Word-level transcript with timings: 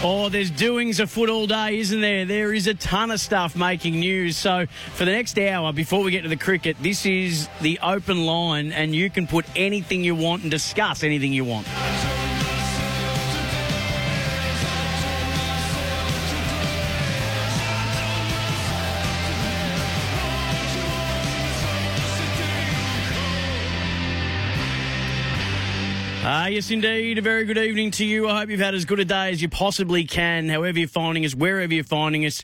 Oh, 0.00 0.28
there's 0.28 0.52
doings 0.52 1.00
afoot 1.00 1.28
all 1.28 1.48
day, 1.48 1.80
isn't 1.80 2.00
there? 2.00 2.24
There 2.24 2.54
is 2.54 2.68
a 2.68 2.74
ton 2.74 3.10
of 3.10 3.18
stuff 3.18 3.56
making 3.56 3.98
news. 3.98 4.36
So, 4.36 4.66
for 4.94 5.04
the 5.04 5.10
next 5.10 5.36
hour, 5.40 5.72
before 5.72 6.04
we 6.04 6.12
get 6.12 6.22
to 6.22 6.28
the 6.28 6.36
cricket, 6.36 6.76
this 6.80 7.04
is 7.04 7.48
the 7.62 7.80
open 7.82 8.24
line, 8.24 8.70
and 8.70 8.94
you 8.94 9.10
can 9.10 9.26
put 9.26 9.44
anything 9.56 10.04
you 10.04 10.14
want 10.14 10.42
and 10.42 10.52
discuss 10.52 11.02
anything 11.02 11.32
you 11.32 11.44
want. 11.44 11.66
Yes, 26.48 26.70
indeed. 26.70 27.18
A 27.18 27.22
very 27.22 27.44
good 27.44 27.58
evening 27.58 27.90
to 27.92 28.04
you. 28.04 28.28
I 28.28 28.40
hope 28.40 28.48
you've 28.48 28.60
had 28.60 28.74
as 28.74 28.84
good 28.84 29.00
a 29.00 29.04
day 29.04 29.30
as 29.30 29.42
you 29.42 29.48
possibly 29.48 30.04
can, 30.04 30.48
however 30.48 30.78
you're 30.78 30.88
finding 30.88 31.24
us, 31.24 31.34
wherever 31.34 31.72
you're 31.72 31.84
finding 31.84 32.24
us. 32.24 32.42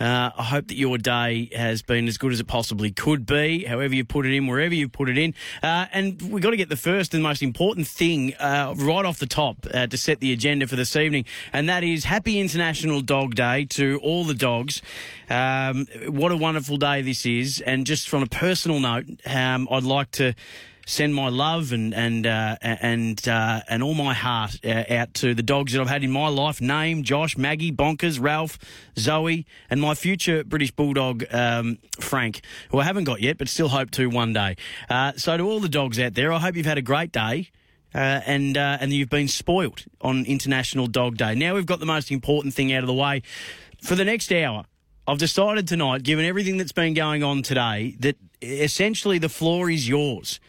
Uh, 0.00 0.30
I 0.36 0.42
hope 0.42 0.68
that 0.68 0.76
your 0.76 0.96
day 0.96 1.50
has 1.54 1.82
been 1.82 2.08
as 2.08 2.16
good 2.16 2.32
as 2.32 2.40
it 2.40 2.46
possibly 2.46 2.90
could 2.90 3.26
be, 3.26 3.64
however 3.64 3.94
you 3.94 4.04
put 4.04 4.26
it 4.26 4.34
in, 4.34 4.46
wherever 4.46 4.74
you 4.74 4.88
put 4.88 5.08
it 5.08 5.18
in. 5.18 5.34
Uh, 5.62 5.86
and 5.92 6.20
we've 6.22 6.42
got 6.42 6.50
to 6.50 6.56
get 6.56 6.70
the 6.70 6.76
first 6.76 7.14
and 7.14 7.22
most 7.22 7.42
important 7.42 7.86
thing 7.86 8.34
uh, 8.34 8.74
right 8.76 9.04
off 9.04 9.18
the 9.18 9.26
top 9.26 9.66
uh, 9.72 9.86
to 9.86 9.98
set 9.98 10.20
the 10.20 10.32
agenda 10.32 10.66
for 10.66 10.76
this 10.76 10.96
evening, 10.96 11.24
and 11.52 11.68
that 11.68 11.84
is 11.84 12.04
Happy 12.04 12.40
International 12.40 13.00
Dog 13.00 13.34
Day 13.34 13.66
to 13.66 14.00
all 14.02 14.24
the 14.24 14.34
dogs. 14.34 14.80
Um, 15.28 15.86
what 16.08 16.32
a 16.32 16.36
wonderful 16.36 16.78
day 16.78 17.02
this 17.02 17.26
is. 17.26 17.60
And 17.60 17.86
just 17.86 18.08
from 18.08 18.22
a 18.22 18.26
personal 18.26 18.80
note, 18.80 19.06
um, 19.26 19.68
I'd 19.70 19.84
like 19.84 20.10
to 20.12 20.34
send 20.86 21.14
my 21.14 21.28
love 21.28 21.72
and 21.72 21.94
and 21.94 22.26
uh, 22.26 22.56
and 22.60 23.26
uh, 23.28 23.60
and 23.68 23.82
all 23.82 23.94
my 23.94 24.14
heart 24.14 24.58
uh, 24.64 24.84
out 24.90 25.14
to 25.14 25.34
the 25.34 25.42
dogs 25.42 25.72
that 25.72 25.80
I've 25.80 25.88
had 25.88 26.04
in 26.04 26.10
my 26.10 26.28
life. 26.28 26.60
Name, 26.60 27.02
Josh, 27.02 27.36
Maggie, 27.36 27.72
Bonkers, 27.72 28.20
Ralph, 28.20 28.58
Zoe, 28.98 29.46
and 29.70 29.80
my 29.80 29.94
future 29.94 30.44
British 30.44 30.70
Bulldog 30.70 31.24
um, 31.32 31.78
Frank, 32.00 32.42
who 32.70 32.78
I 32.78 32.84
haven't 32.84 33.04
got 33.04 33.20
yet, 33.20 33.38
but 33.38 33.48
still 33.48 33.68
hope 33.68 33.90
to 33.92 34.08
one 34.08 34.32
day. 34.32 34.56
Uh, 34.88 35.12
so 35.16 35.36
to 35.36 35.42
all 35.42 35.60
the 35.60 35.68
dogs 35.68 35.98
out 35.98 36.14
there, 36.14 36.32
I 36.32 36.38
hope 36.38 36.56
you've 36.56 36.66
had 36.66 36.78
a 36.78 36.82
great 36.82 37.12
day. 37.12 37.50
Uh, 37.94 38.20
and 38.24 38.56
uh, 38.56 38.78
and 38.80 38.90
you've 38.90 39.10
been 39.10 39.28
spoilt 39.28 39.84
on 40.00 40.24
International 40.24 40.86
Dog 40.86 41.18
Day. 41.18 41.34
Now 41.34 41.54
we've 41.54 41.66
got 41.66 41.78
the 41.78 41.86
most 41.86 42.10
important 42.10 42.54
thing 42.54 42.72
out 42.72 42.82
of 42.82 42.86
the 42.86 42.94
way. 42.94 43.22
For 43.82 43.94
the 43.94 44.04
next 44.04 44.32
hour, 44.32 44.64
I've 45.06 45.18
decided 45.18 45.68
tonight, 45.68 46.02
given 46.02 46.24
everything 46.24 46.56
that's 46.56 46.72
been 46.72 46.94
going 46.94 47.22
on 47.22 47.42
today, 47.42 47.96
that 48.00 48.16
essentially 48.40 49.18
the 49.18 49.28
floor 49.28 49.68
is 49.68 49.88
yours. 49.88 50.40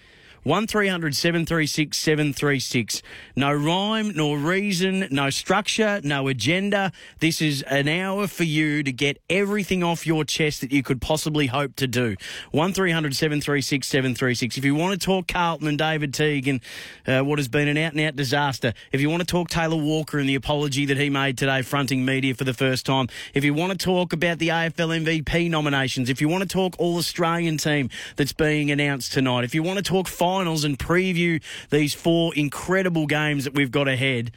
1300 0.43 1.15
736 1.15 1.97
736. 1.97 3.01
No 3.35 3.53
rhyme, 3.53 4.11
nor 4.13 4.37
reason, 4.37 5.07
no 5.09 5.29
structure, 5.29 6.01
no 6.03 6.27
agenda. 6.27 6.91
This 7.19 7.41
is 7.41 7.61
an 7.63 7.87
hour 7.87 8.27
for 8.27 8.43
you 8.43 8.83
to 8.83 8.91
get 8.91 9.19
everything 9.29 9.83
off 9.83 10.05
your 10.05 10.25
chest 10.25 10.61
that 10.61 10.71
you 10.71 10.83
could 10.83 11.01
possibly 11.01 11.47
hope 11.47 11.75
to 11.77 11.87
do. 11.87 12.15
1300 12.51 13.15
736 13.15 13.87
736. 13.87 14.57
If 14.57 14.65
you 14.65 14.75
want 14.75 14.99
to 14.99 15.05
talk 15.05 15.27
Carlton 15.27 15.67
and 15.67 15.77
David 15.77 16.13
Teague 16.13 16.47
and 16.47 16.59
uh, 17.07 17.21
what 17.21 17.39
has 17.39 17.47
been 17.47 17.69
an 17.69 17.77
out 17.77 17.93
and 17.93 18.01
out 18.01 18.17
disaster, 18.17 18.73
if 18.91 18.99
you 18.99 19.09
want 19.09 19.21
to 19.21 19.25
talk 19.25 19.49
Taylor 19.49 19.77
Walker 19.77 20.19
and 20.19 20.27
the 20.27 20.35
apology 20.35 20.85
that 20.87 20.97
he 20.97 21.09
made 21.09 21.37
today 21.37 21.61
fronting 21.61 22.03
media 22.03 22.35
for 22.35 22.43
the 22.43 22.53
first 22.53 22.85
time, 22.85 23.07
if 23.33 23.45
you 23.45 23.53
want 23.53 23.71
to 23.71 23.77
talk 23.77 24.11
about 24.11 24.39
the 24.39 24.49
AFL 24.49 25.05
MVP 25.05 25.49
nominations, 25.49 26.09
if 26.09 26.19
you 26.19 26.27
want 26.27 26.41
to 26.41 26.49
talk 26.49 26.75
All 26.79 26.97
Australian 26.97 27.57
team 27.57 27.89
that's 28.17 28.33
being 28.33 28.71
announced 28.71 29.13
tonight, 29.13 29.45
if 29.45 29.55
you 29.55 29.63
want 29.63 29.77
to 29.77 29.83
talk 29.83 30.07
finals 30.33 30.63
and 30.63 30.79
preview 30.79 31.41
these 31.69 31.93
four 31.93 32.33
incredible 32.35 33.05
games 33.05 33.43
that 33.43 33.53
we've 33.53 33.69
got 33.69 33.87
ahead, 33.87 34.31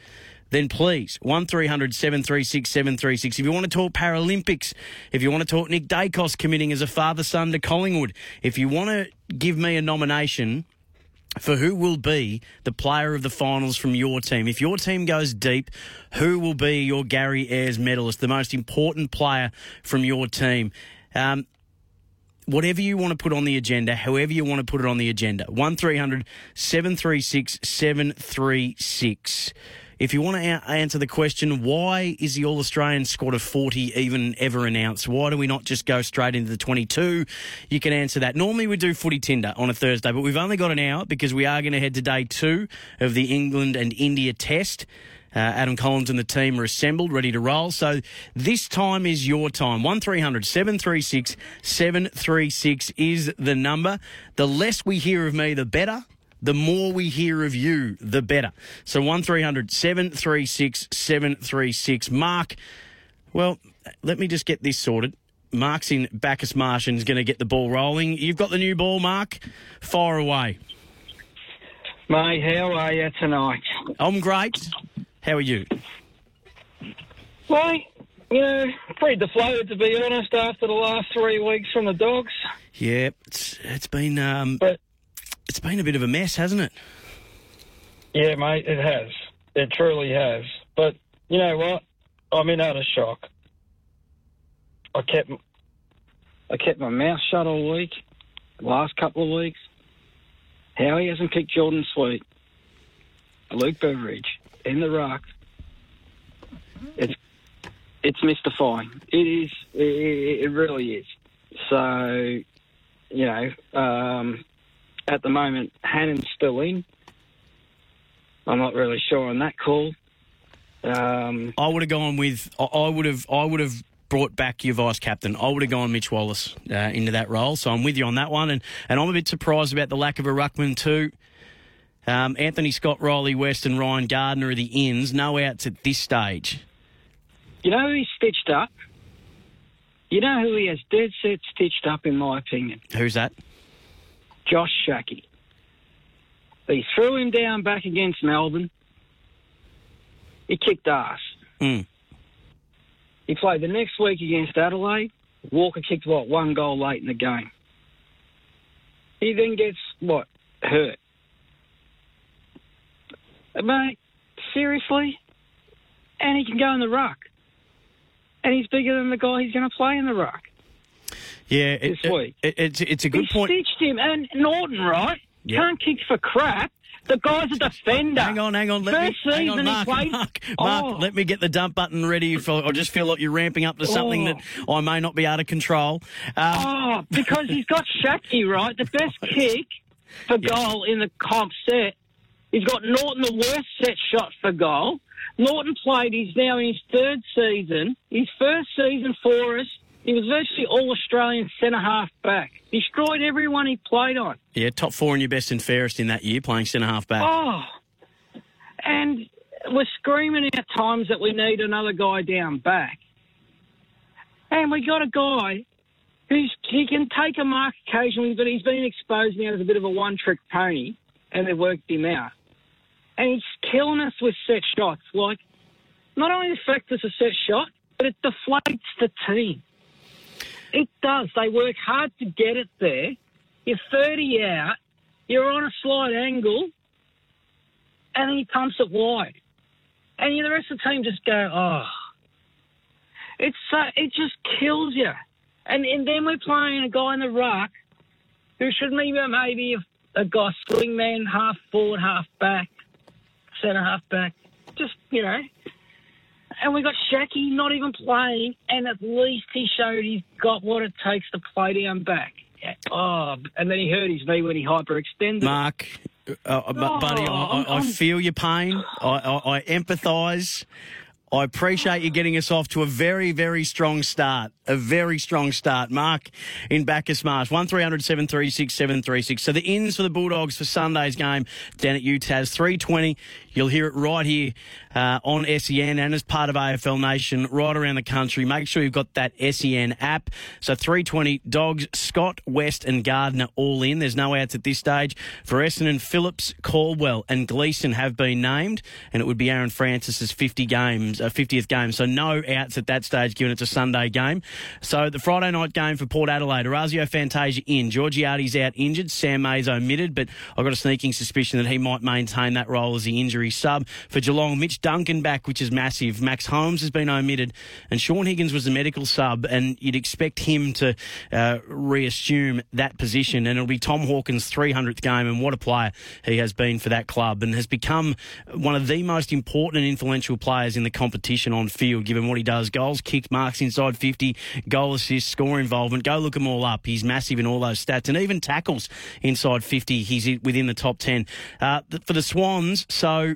then 0.51 0.69
please, 0.69 1.17
1300 1.23 1.93
736 1.95 2.69
736. 2.69 3.39
If 3.39 3.45
you 3.45 3.51
want 3.51 3.63
to 3.63 3.69
talk 3.69 3.93
Paralympics, 3.93 4.73
if 5.11 5.23
you 5.23 5.31
want 5.31 5.41
to 5.41 5.47
talk 5.47 5.69
Nick 5.69 5.87
Daicos 5.87 6.37
committing 6.37 6.71
as 6.71 6.81
a 6.81 6.87
father 6.87 7.23
son 7.23 7.51
to 7.51 7.59
Collingwood, 7.59 8.13
if 8.43 8.59
you 8.59 8.69
want 8.69 8.89
to 8.89 9.35
give 9.35 9.57
me 9.57 9.75
a 9.75 9.81
nomination 9.81 10.65
for 11.39 11.55
who 11.55 11.75
will 11.75 11.97
be 11.97 12.41
the 12.63 12.71
player 12.71 13.15
of 13.15 13.23
the 13.23 13.29
finals 13.29 13.75
from 13.75 13.95
your 13.95 14.21
team. 14.21 14.47
If 14.47 14.61
your 14.61 14.77
team 14.77 15.05
goes 15.05 15.33
deep, 15.33 15.71
who 16.13 16.39
will 16.39 16.53
be 16.53 16.83
your 16.83 17.03
Gary 17.03 17.49
Ayres 17.49 17.77
medalist, 17.77 18.21
the 18.21 18.27
most 18.27 18.53
important 18.53 19.11
player 19.11 19.51
from 19.83 20.03
your 20.03 20.27
team? 20.27 20.71
Um, 21.13 21.45
whatever 22.47 22.81
you 22.81 22.97
want 22.97 23.11
to 23.11 23.17
put 23.21 23.31
on 23.33 23.45
the 23.45 23.55
agenda, 23.57 23.95
however 23.95 24.33
you 24.33 24.43
want 24.43 24.59
to 24.59 24.65
put 24.65 24.81
it 24.81 24.87
on 24.87 24.97
the 24.97 25.09
agenda. 25.09 25.45
1300 25.49 26.25
736 26.55 27.59
736. 27.61 29.53
If 29.99 30.13
you 30.13 30.21
want 30.21 30.37
to 30.37 30.43
a- 30.43 30.69
answer 30.71 30.99
the 30.99 31.07
question, 31.07 31.63
why 31.63 32.15
is 32.19 32.35
the 32.35 32.45
All 32.45 32.59
Australian 32.59 33.03
squad 33.05 33.33
of 33.33 33.41
40 33.41 33.99
even 33.99 34.35
ever 34.37 34.67
announced? 34.67 35.07
Why 35.07 35.31
do 35.31 35.37
we 35.37 35.47
not 35.47 35.63
just 35.63 35.85
go 35.85 36.01
straight 36.03 36.35
into 36.35 36.51
the 36.51 36.57
22? 36.57 37.25
You 37.69 37.79
can 37.79 37.93
answer 37.93 38.19
that. 38.19 38.35
Normally 38.35 38.67
we 38.67 38.77
do 38.77 38.93
footy 38.93 39.19
tinder 39.19 39.53
on 39.57 39.69
a 39.71 39.73
Thursday, 39.73 40.11
but 40.11 40.21
we've 40.21 40.37
only 40.37 40.55
got 40.55 40.71
an 40.71 40.79
hour 40.79 41.05
because 41.05 41.33
we 41.33 41.45
are 41.47 41.61
going 41.63 41.73
to 41.73 41.79
head 41.79 41.95
to 41.95 42.01
day 42.01 42.25
two 42.25 42.67
of 42.99 43.15
the 43.15 43.33
England 43.35 43.75
and 43.75 43.91
India 43.97 44.33
test. 44.33 44.85
Uh, 45.37 45.53
Adam 45.53 45.75
Collins 45.75 46.09
and 46.09 46.17
the 46.17 46.23
team 46.23 46.59
are 46.59 46.63
assembled, 46.63 47.11
ready 47.11 47.31
to 47.31 47.39
roll. 47.39 47.69
So 47.69 48.01
this 48.35 48.67
time 48.67 49.05
is 49.05 49.27
your 49.27 49.51
time. 49.51 49.83
1300 49.83 50.43
736 50.43 51.37
736 51.61 52.91
is 52.97 53.31
the 53.37 53.53
number. 53.53 53.99
The 54.35 54.47
less 54.47 54.83
we 54.83 54.97
hear 54.97 55.27
of 55.27 55.35
me, 55.35 55.53
the 55.53 55.63
better. 55.63 56.05
The 56.41 56.55
more 56.55 56.91
we 56.91 57.09
hear 57.09 57.43
of 57.43 57.53
you, 57.53 57.97
the 58.01 58.23
better. 58.23 58.51
So 58.83 58.99
1300 58.99 59.69
736 59.69 60.87
736. 60.91 62.09
Mark, 62.09 62.55
well, 63.31 63.59
let 64.01 64.17
me 64.17 64.27
just 64.27 64.47
get 64.47 64.63
this 64.63 64.79
sorted. 64.79 65.15
Mark's 65.51 65.91
in 65.91 66.07
Bacchus 66.11 66.55
Marsh 66.55 66.87
and 66.87 66.97
is 66.97 67.03
going 67.03 67.17
to 67.17 67.23
get 67.23 67.37
the 67.37 67.45
ball 67.45 67.69
rolling. 67.69 68.17
You've 68.17 68.37
got 68.37 68.49
the 68.49 68.57
new 68.57 68.75
ball, 68.75 68.99
Mark. 68.99 69.37
Far 69.81 70.17
away. 70.17 70.57
Mate, 72.09 72.41
how 72.41 72.73
are 72.73 72.91
you 72.91 73.11
tonight? 73.19 73.61
I'm 73.99 74.19
great. 74.19 74.67
How 75.21 75.33
are 75.33 75.41
you? 75.41 75.65
Mate, 77.49 77.85
you 78.31 78.41
know, 78.41 78.65
pretty 78.97 79.15
deflated 79.17 79.67
to 79.69 79.75
be 79.75 80.01
honest 80.01 80.33
after 80.33 80.67
the 80.67 80.73
last 80.73 81.07
three 81.13 81.39
weeks 81.39 81.69
from 81.71 81.85
the 81.85 81.93
dogs. 81.93 82.31
Yeah, 82.73 83.09
it's 83.25 83.57
it's 83.63 83.87
been 83.87 84.19
um, 84.19 84.57
But 84.57 84.79
it's 85.49 85.59
been 85.59 85.79
a 85.79 85.83
bit 85.83 85.95
of 85.95 86.03
a 86.03 86.07
mess, 86.07 86.35
hasn't 86.35 86.61
it? 86.61 86.71
yeah, 88.13 88.35
mate, 88.35 88.65
it 88.67 88.83
has. 88.83 89.09
It 89.55 89.71
truly 89.71 90.11
has. 90.11 90.43
But 90.75 90.95
you 91.29 91.37
know 91.39 91.57
what? 91.57 91.83
I'm 92.31 92.49
in 92.49 92.59
utter 92.61 92.83
shock. 92.95 93.27
I 94.93 95.01
kept 95.01 95.31
I 96.49 96.57
kept 96.57 96.79
my 96.79 96.89
mouth 96.89 97.19
shut 97.31 97.47
all 97.47 97.71
week, 97.71 97.91
last 98.61 98.95
couple 98.97 99.23
of 99.23 99.41
weeks. 99.41 99.59
How 100.75 100.97
he 100.97 101.07
hasn't 101.07 101.31
picked 101.31 101.51
Jordan 101.51 101.85
Sweet, 101.93 102.21
Luke 103.51 103.79
Beveridge, 103.79 104.27
in 104.67 104.79
the 104.79 104.89
ruck. 104.89 105.23
It's 106.95 107.13
it's 108.03 108.23
mystifying. 108.23 109.01
It 109.09 109.17
is. 109.17 109.51
It, 109.73 110.43
it 110.45 110.51
really 110.51 110.93
is. 110.95 111.05
So, 111.69 112.39
you 113.09 113.25
know, 113.25 113.51
um, 113.73 114.45
at 115.07 115.23
the 115.23 115.29
moment, 115.29 115.73
Hannan's 115.81 116.27
still 116.35 116.59
in. 116.61 116.83
I'm 118.45 118.59
not 118.59 118.73
really 118.75 119.01
sure 119.09 119.27
on 119.29 119.39
that 119.39 119.57
call. 119.57 119.93
Um, 120.83 121.53
I 121.57 121.67
would 121.67 121.81
have 121.81 121.89
gone 121.89 122.17
with. 122.17 122.49
I- 122.59 122.63
I 122.65 122.89
would 122.89 123.05
have. 123.05 123.25
I 123.29 123.43
would 123.43 123.59
have 123.59 123.83
brought 124.09 124.35
back 124.35 124.63
your 124.63 124.73
vice 124.75 124.99
captain. 124.99 125.35
I 125.35 125.49
would 125.49 125.61
have 125.63 125.71
gone 125.71 125.91
Mitch 125.91 126.11
Wallis 126.11 126.55
uh, 126.71 126.75
into 126.75 127.11
that 127.11 127.29
role. 127.29 127.55
So 127.57 127.71
I'm 127.71 127.83
with 127.83 127.97
you 127.97 128.05
on 128.05 128.15
that 128.15 128.31
one, 128.31 128.49
and 128.49 128.61
and 128.87 128.99
I'm 128.99 129.09
a 129.09 129.13
bit 129.13 129.27
surprised 129.27 129.73
about 129.73 129.89
the 129.89 129.97
lack 129.97 130.19
of 130.19 130.25
a 130.27 130.29
ruckman 130.29 130.75
too. 130.77 131.11
Um, 132.07 132.37
Anthony 132.39 132.71
Scott, 132.71 133.01
Riley 133.01 133.35
West, 133.35 133.65
and 133.65 133.77
Ryan 133.77 134.07
Gardner 134.07 134.49
are 134.49 134.55
the 134.55 134.87
ins. 134.87 135.13
No 135.13 135.37
outs 135.37 135.67
at 135.67 135.83
this 135.83 135.97
stage. 135.97 136.63
you 137.63 137.71
know 137.71 137.87
who 137.87 137.93
he's 137.95 138.07
stitched 138.15 138.49
up? 138.49 138.69
You 140.09 140.21
know 140.21 140.41
who 140.41 140.55
he 140.55 140.67
has 140.67 140.79
dead 140.89 141.09
set 141.21 141.39
stitched 141.53 141.85
up, 141.85 142.05
in 142.05 142.15
my 142.15 142.39
opinion? 142.39 142.79
Who's 142.93 143.15
that? 143.15 143.33
Josh 144.49 144.71
Schache. 144.87 145.25
He 146.67 146.85
threw 146.95 147.17
him 147.17 147.31
down 147.31 147.63
back 147.63 147.83
against 147.83 148.23
Melbourne. 148.23 148.69
He 150.47 150.57
kicked 150.57 150.87
ass. 150.87 151.19
Mm. 151.59 151.85
He 153.25 153.35
played 153.35 153.59
the 153.61 153.67
next 153.67 153.99
week 153.99 154.21
against 154.21 154.57
Adelaide. 154.57 155.11
Walker 155.51 155.81
kicked, 155.81 156.07
what, 156.07 156.29
one 156.29 156.53
goal 156.53 156.79
late 156.79 157.01
in 157.01 157.07
the 157.07 157.13
game. 157.13 157.51
He 159.19 159.33
then 159.33 159.57
gets, 159.57 159.77
what, 159.99 160.27
hurt. 160.61 160.99
Mate, 163.63 163.99
seriously? 164.53 165.19
And 166.19 166.37
he 166.37 166.45
can 166.45 166.57
go 166.57 166.71
in 166.73 166.79
the 166.79 166.89
ruck. 166.89 167.17
And 168.43 168.53
he's 168.53 168.67
bigger 168.67 168.95
than 168.97 169.09
the 169.09 169.17
guy 169.17 169.43
he's 169.43 169.53
going 169.53 169.69
to 169.69 169.75
play 169.75 169.97
in 169.97 170.05
the 170.05 170.13
ruck. 170.13 170.41
Yeah, 171.47 171.73
it, 171.73 171.97
This 172.01 172.11
week. 172.11 172.35
it- 172.43 172.55
it's 172.57 172.81
it's 172.81 173.05
a 173.05 173.09
good 173.09 173.25
he 173.25 173.33
point. 173.33 173.49
stitched 173.51 173.81
him. 173.81 173.97
And 173.99 174.27
Norton, 174.35 174.79
right? 174.81 175.19
Yeah. 175.45 175.59
Can't 175.59 175.79
kick 175.79 175.99
for 176.07 176.17
crap. 176.17 176.71
The 177.05 177.17
guy's 177.17 177.49
a 177.53 177.55
defender. 177.55 178.19
Hang 178.21 178.37
on, 178.37 178.53
hang 178.53 178.69
on. 178.69 178.83
Let 178.83 178.93
First 178.95 179.25
me, 179.27 179.33
hang 179.33 179.49
on, 179.51 179.57
he 179.59 179.63
Mark, 179.63 179.87
played- 179.87 180.11
Mark, 180.11 180.39
Mark, 180.59 180.83
Oh. 180.85 180.97
let 180.99 181.15
me 181.15 181.23
get 181.23 181.39
the 181.39 181.47
dump 181.47 181.73
button 181.73 182.05
ready. 182.05 182.35
For, 182.35 182.65
I 182.65 182.71
just 182.71 182.91
feel 182.91 183.05
like 183.05 183.19
you're 183.19 183.31
ramping 183.31 183.63
up 183.63 183.77
to 183.79 183.85
something 183.87 184.27
Oh. 184.27 184.33
that 184.33 184.41
I 184.69 184.81
may 184.81 184.99
not 184.99 185.15
be 185.15 185.23
able 185.25 185.37
to 185.37 185.45
control. 185.45 186.01
Um, 186.35 186.55
Oh, 186.65 187.03
because 187.09 187.47
he's 187.47 187.63
got 187.65 187.85
Schache, 188.03 188.43
right? 188.45 188.75
The 188.75 188.85
best 188.85 189.19
kick 189.33 189.67
for 190.27 190.37
goal 190.37 190.83
in 190.83 190.99
the 190.99 191.09
comp 191.17 191.53
set. 191.69 191.93
He's 192.51 192.63
got 192.63 192.81
Norton, 192.83 193.21
the 193.21 193.33
worst 193.33 193.67
set 193.83 193.95
shot 194.11 194.31
for 194.41 194.51
goal. 194.51 194.99
Norton 195.37 195.75
played, 195.83 196.13
he's 196.13 196.35
now 196.35 196.57
in 196.57 196.67
his 196.67 196.81
third 196.91 197.19
season. 197.35 197.95
His 198.09 198.27
first 198.39 198.69
season 198.75 199.15
for 199.21 199.59
us, 199.59 199.67
he 200.03 200.13
was 200.13 200.25
virtually 200.25 200.65
all 200.65 200.91
Australian 200.91 201.49
centre 201.59 201.79
half 201.79 202.09
back. 202.23 202.51
Destroyed 202.71 203.21
everyone 203.21 203.67
he 203.67 203.77
played 203.85 204.17
on. 204.17 204.37
yeah, 204.53 204.69
top 204.69 204.93
four 204.93 205.15
in 205.15 205.21
your 205.21 205.29
best 205.29 205.51
and 205.51 205.61
fairest 205.61 205.99
in 205.99 206.07
that 206.07 206.23
year, 206.23 206.41
playing 206.41 206.65
centre 206.65 206.87
half 206.87 207.07
back. 207.07 207.23
Oh, 207.25 207.61
and 208.83 209.19
we're 209.69 209.85
screaming 209.99 210.45
at 210.45 210.65
times 210.75 211.09
that 211.09 211.19
we 211.19 211.33
need 211.33 211.59
another 211.59 211.91
guy 211.91 212.21
down 212.21 212.59
back. 212.59 212.99
And 214.49 214.71
we 214.71 214.85
got 214.85 215.01
a 215.01 215.07
guy 215.07 215.65
who's 216.29 216.55
he 216.69 216.87
can 216.87 217.09
take 217.09 217.37
a 217.37 217.43
mark 217.43 217.75
occasionally, 217.87 218.33
but 218.33 218.47
he's 218.47 218.61
been 218.61 218.85
exposed 218.85 219.37
now 219.37 219.53
as 219.53 219.61
a 219.61 219.65
bit 219.65 219.75
of 219.75 219.83
a 219.83 219.89
one-trick 219.89 220.39
pony, 220.51 220.95
and 221.31 221.45
they've 221.45 221.57
worked 221.57 221.89
him 221.89 222.05
out. 222.05 222.31
And 223.17 223.29
he's 223.31 223.71
killing 223.71 223.99
us 224.01 224.13
with 224.21 224.35
set 224.45 224.61
shots. 224.77 225.01
Like, 225.13 225.39
not 226.15 226.31
only 226.31 226.51
affects 226.51 226.91
it's 226.91 227.03
a 227.03 227.09
set 227.17 227.33
shot, 227.49 227.67
but 227.97 228.07
it 228.07 228.15
deflates 228.23 228.79
the 228.99 229.09
team. 229.27 229.63
It 230.73 230.89
does. 231.01 231.29
They 231.35 231.49
work 231.49 231.75
hard 231.83 232.11
to 232.19 232.25
get 232.25 232.57
it 232.57 232.69
there. 232.79 233.11
You're 233.65 233.79
30 233.91 234.43
out. 234.43 234.75
You're 235.27 235.51
on 235.51 235.65
a 235.65 235.71
slight 235.81 236.13
angle, 236.13 236.69
and 238.15 238.29
then 238.29 238.37
he 238.37 238.45
pumps 238.45 238.75
it 238.79 238.89
wide, 238.89 239.35
and 240.17 240.33
the 240.33 240.49
rest 240.49 240.71
of 240.71 240.79
the 240.83 240.89
team 240.89 241.03
just 241.03 241.23
go, 241.25 241.49
oh. 241.53 241.85
It's 243.39 243.57
it 243.95 244.13
just 244.13 244.33
kills 244.59 244.95
you, 244.95 245.11
and 245.65 245.85
and 245.85 246.07
then 246.07 246.25
we're 246.25 246.39
playing 246.39 246.83
a 246.83 246.89
guy 246.89 247.13
in 247.13 247.19
the 247.19 247.29
ruck 247.29 247.69
who 248.57 248.71
should 248.71 248.91
maybe 248.91 249.19
maybe 249.29 249.75
a, 249.75 250.21
a 250.21 250.25
guy 250.25 250.49
swingman, 250.67 251.25
half 251.31 251.55
forward, 251.71 251.99
half 251.99 252.25
back, 252.39 252.69
centre 253.61 253.83
half 253.83 254.01
back, 254.09 254.33
just 254.77 254.93
you 255.09 255.21
know. 255.23 255.39
And 256.63 256.73
we 256.73 256.81
got 256.81 256.95
Schache 257.11 257.29
not 257.35 257.71
even 257.71 257.93
playing, 257.93 258.55
and 258.69 258.87
at 258.87 259.01
least 259.01 259.45
he 259.53 259.67
showed 259.77 260.03
he's 260.03 260.23
got 260.41 260.63
what 260.63 260.81
it 260.81 260.93
takes 261.05 261.29
to 261.31 261.39
play 261.53 261.83
down 261.83 262.03
back. 262.03 262.33
Oh, 262.91 263.35
and 263.55 263.69
then 263.69 263.77
he 263.77 263.91
hurt 263.91 264.09
his 264.09 264.27
knee 264.27 264.41
when 264.41 264.55
he 264.55 264.65
hyperextended. 264.65 265.43
Mark, 265.43 265.85
uh, 266.27 266.33
uh, 266.45 266.73
bu- 266.73 266.99
buddy, 266.99 267.21
I, 267.27 267.63
I, 267.67 267.77
I 267.77 267.81
feel 267.81 268.19
your 268.19 268.33
pain. 268.33 268.83
I, 269.01 269.07
I, 269.07 269.57
I 269.57 269.61
empathise. 269.61 270.65
I 271.29 271.43
appreciate 271.43 272.03
you 272.03 272.09
getting 272.09 272.37
us 272.37 272.51
off 272.51 272.69
to 272.69 272.83
a 272.83 272.85
very, 272.85 273.33
very 273.33 273.65
strong 273.65 274.01
start. 274.01 274.53
A 274.65 274.77
very 274.77 275.19
strong 275.19 275.51
start. 275.51 275.91
Mark 275.91 276.29
in 276.69 276.85
Bacchus 276.85 277.21
Marsh, 277.21 277.51
1300 277.51 278.01
736 278.01 278.73
736. 278.73 279.43
So 279.43 279.51
the 279.51 279.59
ins 279.59 279.97
for 279.97 280.03
the 280.03 280.09
Bulldogs 280.09 280.57
for 280.57 280.63
Sunday's 280.63 281.17
game 281.17 281.45
down 281.77 281.97
at 281.97 282.01
UTAS, 282.01 282.53
320. 282.53 283.17
You'll 283.57 283.69
hear 283.69 283.87
it 283.87 283.95
right 283.95 284.23
here 284.23 284.53
uh, 284.93 285.19
on 285.23 285.43
SEN 285.43 285.97
and 285.97 286.13
as 286.13 286.21
part 286.21 286.51
of 286.51 286.55
AFL 286.55 287.01
Nation 287.01 287.47
right 287.49 287.75
around 287.75 287.95
the 287.95 288.03
country. 288.03 288.45
Make 288.45 288.67
sure 288.67 288.83
you've 288.83 288.93
got 288.93 289.15
that 289.15 289.33
SEN 289.39 289.93
app. 289.99 290.29
So 290.59 290.75
320 290.75 291.41
Dogs, 291.49 291.87
Scott, 291.91 292.39
West 292.45 292.85
and 292.85 293.03
Gardner 293.03 293.47
all 293.55 293.81
in. 293.81 293.97
There's 293.97 294.15
no 294.15 294.35
outs 294.35 294.53
at 294.53 294.63
this 294.63 294.77
stage. 294.77 295.15
For 295.43 295.57
Essendon, 295.57 295.99
Phillips, 295.99 296.53
Caldwell 296.61 297.25
and 297.27 297.47
Gleeson 297.47 297.93
have 297.93 298.15
been 298.15 298.41
named 298.41 298.83
and 299.11 299.21
it 299.21 299.25
would 299.25 299.39
be 299.39 299.49
Aaron 299.49 299.71
Francis's 299.71 300.31
50 300.31 300.67
games, 300.67 301.19
uh, 301.19 301.29
50th 301.29 301.67
game. 301.67 301.91
So 301.91 302.05
no 302.05 302.43
outs 302.47 302.77
at 302.77 302.85
that 302.85 303.05
stage 303.05 303.33
given 303.33 303.51
it's 303.51 303.63
a 303.63 303.65
Sunday 303.65 304.09
game. 304.09 304.43
So 304.81 305.09
the 305.09 305.17
Friday 305.17 305.49
night 305.49 305.73
game 305.73 305.97
for 305.97 306.05
Port 306.05 306.29
Adelaide, 306.29 306.67
Orazio 306.67 307.07
Fantasia 307.07 307.63
in. 307.65 307.89
Georgiades 307.89 308.55
out 308.55 308.73
injured. 308.75 309.09
Sam 309.09 309.41
Mayes 309.41 309.67
omitted, 309.67 310.13
but 310.13 310.29
I've 310.55 310.63
got 310.63 310.73
a 310.73 310.75
sneaking 310.75 311.13
suspicion 311.13 311.57
that 311.57 311.67
he 311.67 311.79
might 311.79 312.03
maintain 312.03 312.53
that 312.53 312.69
role 312.69 312.95
as 312.95 313.05
the 313.05 313.19
injury 313.19 313.46
sub. 313.49 313.87
For 314.09 314.19
Geelong, 314.19 314.59
Mitch 314.59 314.81
Duncan 314.81 315.21
back, 315.21 315.47
which 315.47 315.61
is 315.61 315.71
massive. 315.71 316.21
Max 316.21 316.45
Holmes 316.47 316.81
has 316.81 316.91
been 316.91 317.09
omitted, 317.09 317.53
and 317.89 317.99
Sean 317.99 318.25
Higgins 318.25 318.53
was 318.53 318.65
the 318.65 318.71
medical 318.71 319.05
sub, 319.05 319.45
and 319.49 319.77
you'd 319.81 319.95
expect 319.95 320.39
him 320.39 320.73
to 320.73 320.95
uh, 321.31 321.59
reassume 321.67 322.61
that 322.73 322.97
position. 322.97 323.47
And 323.47 323.57
it'll 323.57 323.67
be 323.67 323.79
Tom 323.79 324.01
Hawkins' 324.01 324.49
300th 324.49 325.01
game, 325.01 325.27
and 325.27 325.41
what 325.41 325.53
a 325.53 325.57
player 325.57 325.91
he 326.23 326.37
has 326.37 326.53
been 326.53 326.79
for 326.79 326.89
that 326.89 327.07
club, 327.07 327.43
and 327.43 327.55
has 327.55 327.67
become 327.67 328.15
one 328.53 328.75
of 328.75 328.87
the 328.87 329.03
most 329.03 329.31
important 329.31 329.81
and 329.81 329.89
influential 329.89 330.37
players 330.37 330.77
in 330.77 330.83
the 330.83 330.89
competition 330.89 331.53
on 331.53 331.67
field, 331.67 332.05
given 332.05 332.27
what 332.27 332.37
he 332.37 332.43
does. 332.43 332.69
Goals, 332.69 333.01
kicks, 333.01 333.31
marks 333.31 333.61
inside 333.61 333.97
50, 333.97 334.35
goal 334.67 334.93
assists, 334.93 335.29
score 335.29 335.59
involvement. 335.59 336.03
Go 336.03 336.17
look 336.17 336.33
them 336.33 336.47
all 336.47 336.65
up. 336.65 336.85
He's 336.85 337.03
massive 337.03 337.39
in 337.39 337.45
all 337.45 337.59
those 337.59 337.83
stats, 337.83 338.07
and 338.07 338.17
even 338.17 338.41
tackles 338.41 338.89
inside 339.21 339.63
50. 339.63 340.03
He's 340.03 340.39
within 340.41 340.67
the 340.67 340.73
top 340.73 340.97
10. 340.97 341.25
Uh, 341.59 341.81
for 342.05 342.13
the 342.13 342.21
Swans, 342.21 342.85
so 342.89 343.35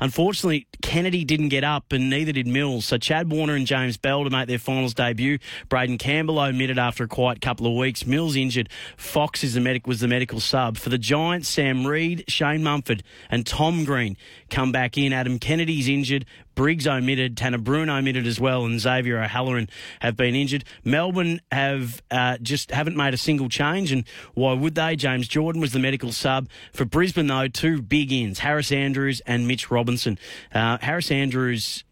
Unfortunately, 0.00 0.66
Kennedy 0.82 1.24
didn't 1.24 1.48
get 1.48 1.64
up, 1.64 1.92
and 1.92 2.10
neither 2.10 2.32
did 2.32 2.46
Mills. 2.46 2.84
So 2.84 2.98
Chad 2.98 3.30
Warner 3.30 3.54
and 3.54 3.66
James 3.66 3.96
Bell 3.96 4.24
to 4.24 4.30
make 4.30 4.48
their 4.48 4.58
finals 4.58 4.94
debut. 4.94 5.38
Braeden 5.68 5.98
Campbell 5.98 6.38
omitted 6.38 6.78
after 6.78 7.04
a 7.04 7.08
quiet 7.08 7.40
couple 7.40 7.66
of 7.66 7.74
weeks. 7.74 8.06
Mills 8.06 8.36
injured. 8.36 8.68
Fox 8.96 9.44
is 9.44 9.54
the 9.54 9.60
medic 9.60 9.86
was 9.86 10.00
the 10.00 10.08
medical 10.08 10.40
sub 10.40 10.76
for 10.76 10.90
the 10.90 10.98
Giants. 10.98 11.48
Sam 11.48 11.86
Reid, 11.86 12.24
Shane 12.28 12.62
Mumford, 12.62 13.02
and 13.30 13.46
Tom 13.46 13.84
Green 13.84 14.16
come 14.50 14.72
back 14.72 14.98
in. 14.98 15.12
Adam 15.12 15.38
Kennedy's 15.38 15.88
injured. 15.88 16.26
Briggs 16.54 16.86
omitted, 16.86 17.36
Tanner 17.36 17.58
Bruhn 17.58 17.88
omitted 17.88 18.28
as 18.28 18.38
well, 18.38 18.64
and 18.64 18.78
Xavier 18.78 19.20
O'Halloran 19.20 19.68
have 20.00 20.16
been 20.16 20.36
injured. 20.36 20.64
Melbourne 20.84 21.40
have 21.50 22.00
uh, 22.12 22.38
just 22.38 22.70
haven't 22.70 22.96
made 22.96 23.12
a 23.12 23.16
single 23.16 23.48
change, 23.48 23.90
and 23.90 24.04
why 24.34 24.52
would 24.52 24.76
they? 24.76 24.94
James 24.94 25.28
Jordon 25.28 25.60
was 25.60 25.72
the 25.72 25.80
medical 25.80 26.12
sub 26.12 26.48
for 26.72 26.84
Brisbane, 26.84 27.26
though. 27.26 27.48
Two 27.48 27.82
big 27.82 28.12
ins: 28.12 28.38
Harris 28.38 28.70
Andrews 28.70 29.20
and 29.26 29.48
Mitch 29.48 29.70
Robinson. 29.70 29.93
Uh, 30.52 30.78
Harris 30.80 31.10
Andrews 31.10 31.84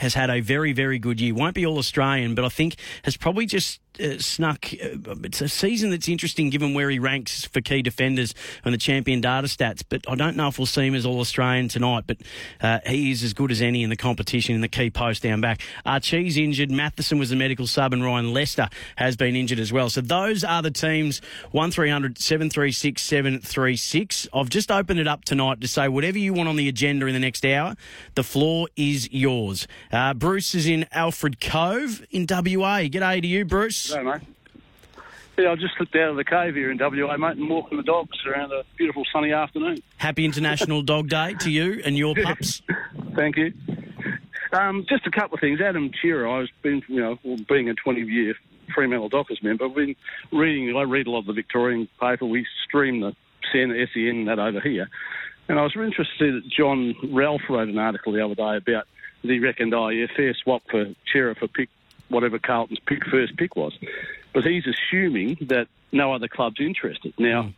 has 0.00 0.14
had 0.14 0.30
a 0.30 0.40
very, 0.40 0.72
very 0.72 0.98
good 0.98 1.20
year. 1.20 1.34
Won't 1.34 1.54
be 1.54 1.66
all 1.66 1.78
Australian, 1.78 2.34
but 2.34 2.44
I 2.44 2.48
think 2.48 2.76
has 3.02 3.16
probably 3.16 3.46
just 3.46 3.80
uh, 4.00 4.18
snuck. 4.18 4.66
Uh, 4.72 5.14
it's 5.24 5.40
a 5.40 5.48
season 5.48 5.90
that's 5.90 6.08
interesting 6.08 6.50
given 6.50 6.74
where 6.74 6.90
he 6.90 6.98
ranks 6.98 7.44
for 7.44 7.60
key 7.60 7.82
defenders 7.82 8.34
on 8.64 8.72
the 8.72 8.78
champion 8.78 9.20
data 9.20 9.46
stats. 9.46 9.82
But 9.88 10.08
I 10.08 10.14
don't 10.14 10.36
know 10.36 10.48
if 10.48 10.58
we'll 10.58 10.66
see 10.66 10.86
him 10.86 10.94
as 10.94 11.06
all 11.06 11.20
Australian 11.20 11.68
tonight. 11.68 12.04
But 12.06 12.18
uh, 12.60 12.80
he 12.86 13.10
is 13.10 13.22
as 13.22 13.32
good 13.34 13.50
as 13.50 13.60
any 13.60 13.82
in 13.82 13.90
the 13.90 13.96
competition 13.96 14.54
in 14.54 14.60
the 14.60 14.68
key 14.68 14.90
post 14.90 15.22
down 15.22 15.40
back. 15.40 15.60
Archie's 15.84 16.36
injured. 16.36 16.70
Matheson 16.70 17.18
was 17.18 17.30
the 17.30 17.36
medical 17.36 17.66
sub, 17.66 17.92
and 17.92 18.04
Ryan 18.04 18.32
Lester 18.32 18.68
has 18.96 19.16
been 19.16 19.36
injured 19.36 19.58
as 19.58 19.72
well. 19.72 19.90
So 19.90 20.00
those 20.00 20.44
are 20.44 20.62
the 20.62 20.70
teams. 20.70 21.20
One 21.50 21.72
736 21.72 23.02
736. 23.02 24.28
I've 24.32 24.48
just 24.50 24.70
opened 24.70 25.00
it 25.00 25.08
up 25.08 25.24
tonight 25.24 25.60
to 25.60 25.68
say 25.68 25.88
whatever 25.88 26.18
you 26.18 26.32
want 26.34 26.48
on 26.48 26.56
the 26.56 26.68
agenda 26.68 27.06
in 27.06 27.14
the 27.14 27.20
next 27.20 27.44
hour. 27.44 27.76
The 28.14 28.22
floor 28.22 28.68
is 28.76 29.10
yours. 29.12 29.66
Uh, 29.90 30.14
Bruce 30.14 30.54
is 30.54 30.66
in 30.66 30.86
Alfred 30.92 31.40
Cove 31.40 32.04
in 32.10 32.22
WA. 32.22 32.82
G'day 32.82 33.20
to 33.20 33.26
you, 33.26 33.44
Bruce. 33.44 33.81
Hey, 33.88 34.02
mate. 34.02 34.20
Yeah, 35.38 35.52
I 35.52 35.54
just 35.56 35.76
slipped 35.76 35.96
out 35.96 36.10
of 36.10 36.16
the 36.16 36.24
cave 36.24 36.54
here 36.54 36.70
in 36.70 36.78
WA, 36.78 37.16
mate, 37.16 37.38
and 37.38 37.48
walking 37.48 37.78
the 37.78 37.82
dogs 37.82 38.18
around 38.26 38.52
a 38.52 38.64
beautiful 38.76 39.02
sunny 39.10 39.32
afternoon. 39.32 39.82
Happy 39.96 40.24
International 40.24 40.82
Dog 40.82 41.08
Day 41.08 41.34
to 41.40 41.50
you 41.50 41.80
and 41.84 41.96
your 41.96 42.14
pups. 42.14 42.62
Thank 43.14 43.36
you. 43.36 43.52
Um, 44.52 44.84
just 44.88 45.06
a 45.06 45.10
couple 45.10 45.36
of 45.36 45.40
things. 45.40 45.60
Adam 45.60 45.90
Cerra, 46.00 46.30
I've 46.30 46.48
been, 46.62 46.82
you 46.86 47.00
know, 47.00 47.18
being 47.48 47.70
a 47.70 47.74
20 47.74 48.02
year 48.02 48.34
Fremantle 48.74 49.08
Dockers 49.08 49.42
member, 49.42 49.64
I've 49.64 49.74
been 49.74 49.96
reading, 50.30 50.76
I 50.76 50.82
read 50.82 51.06
a 51.06 51.10
lot 51.10 51.20
of 51.20 51.26
the 51.26 51.32
Victorian 51.32 51.88
paper. 51.98 52.26
We 52.26 52.46
stream 52.66 53.00
the 53.00 53.16
SEN, 53.50 53.74
SEN 53.92 54.26
that 54.26 54.38
over 54.38 54.60
here. 54.60 54.88
And 55.48 55.58
I 55.58 55.62
was 55.62 55.72
interested 55.74 56.34
that 56.34 56.48
John 56.48 56.94
Ralph 57.10 57.42
wrote 57.48 57.68
an 57.68 57.78
article 57.78 58.12
the 58.12 58.24
other 58.24 58.34
day 58.34 58.56
about 58.56 58.86
he 59.22 59.38
reckoned, 59.38 59.72
oh, 59.72 59.88
yeah, 59.88 60.06
fair 60.16 60.34
swap 60.34 60.62
for 60.70 60.86
Cerra 61.12 61.34
for 61.34 61.46
pick, 61.48 61.68
whatever 62.12 62.38
Carlton's 62.38 62.80
pick 62.86 63.04
first 63.06 63.36
pick 63.36 63.56
was. 63.56 63.76
But 64.32 64.44
he's 64.44 64.64
assuming 64.66 65.36
that 65.48 65.66
no 65.90 66.12
other 66.12 66.28
club's 66.28 66.60
interested. 66.60 67.12
Now, 67.18 67.52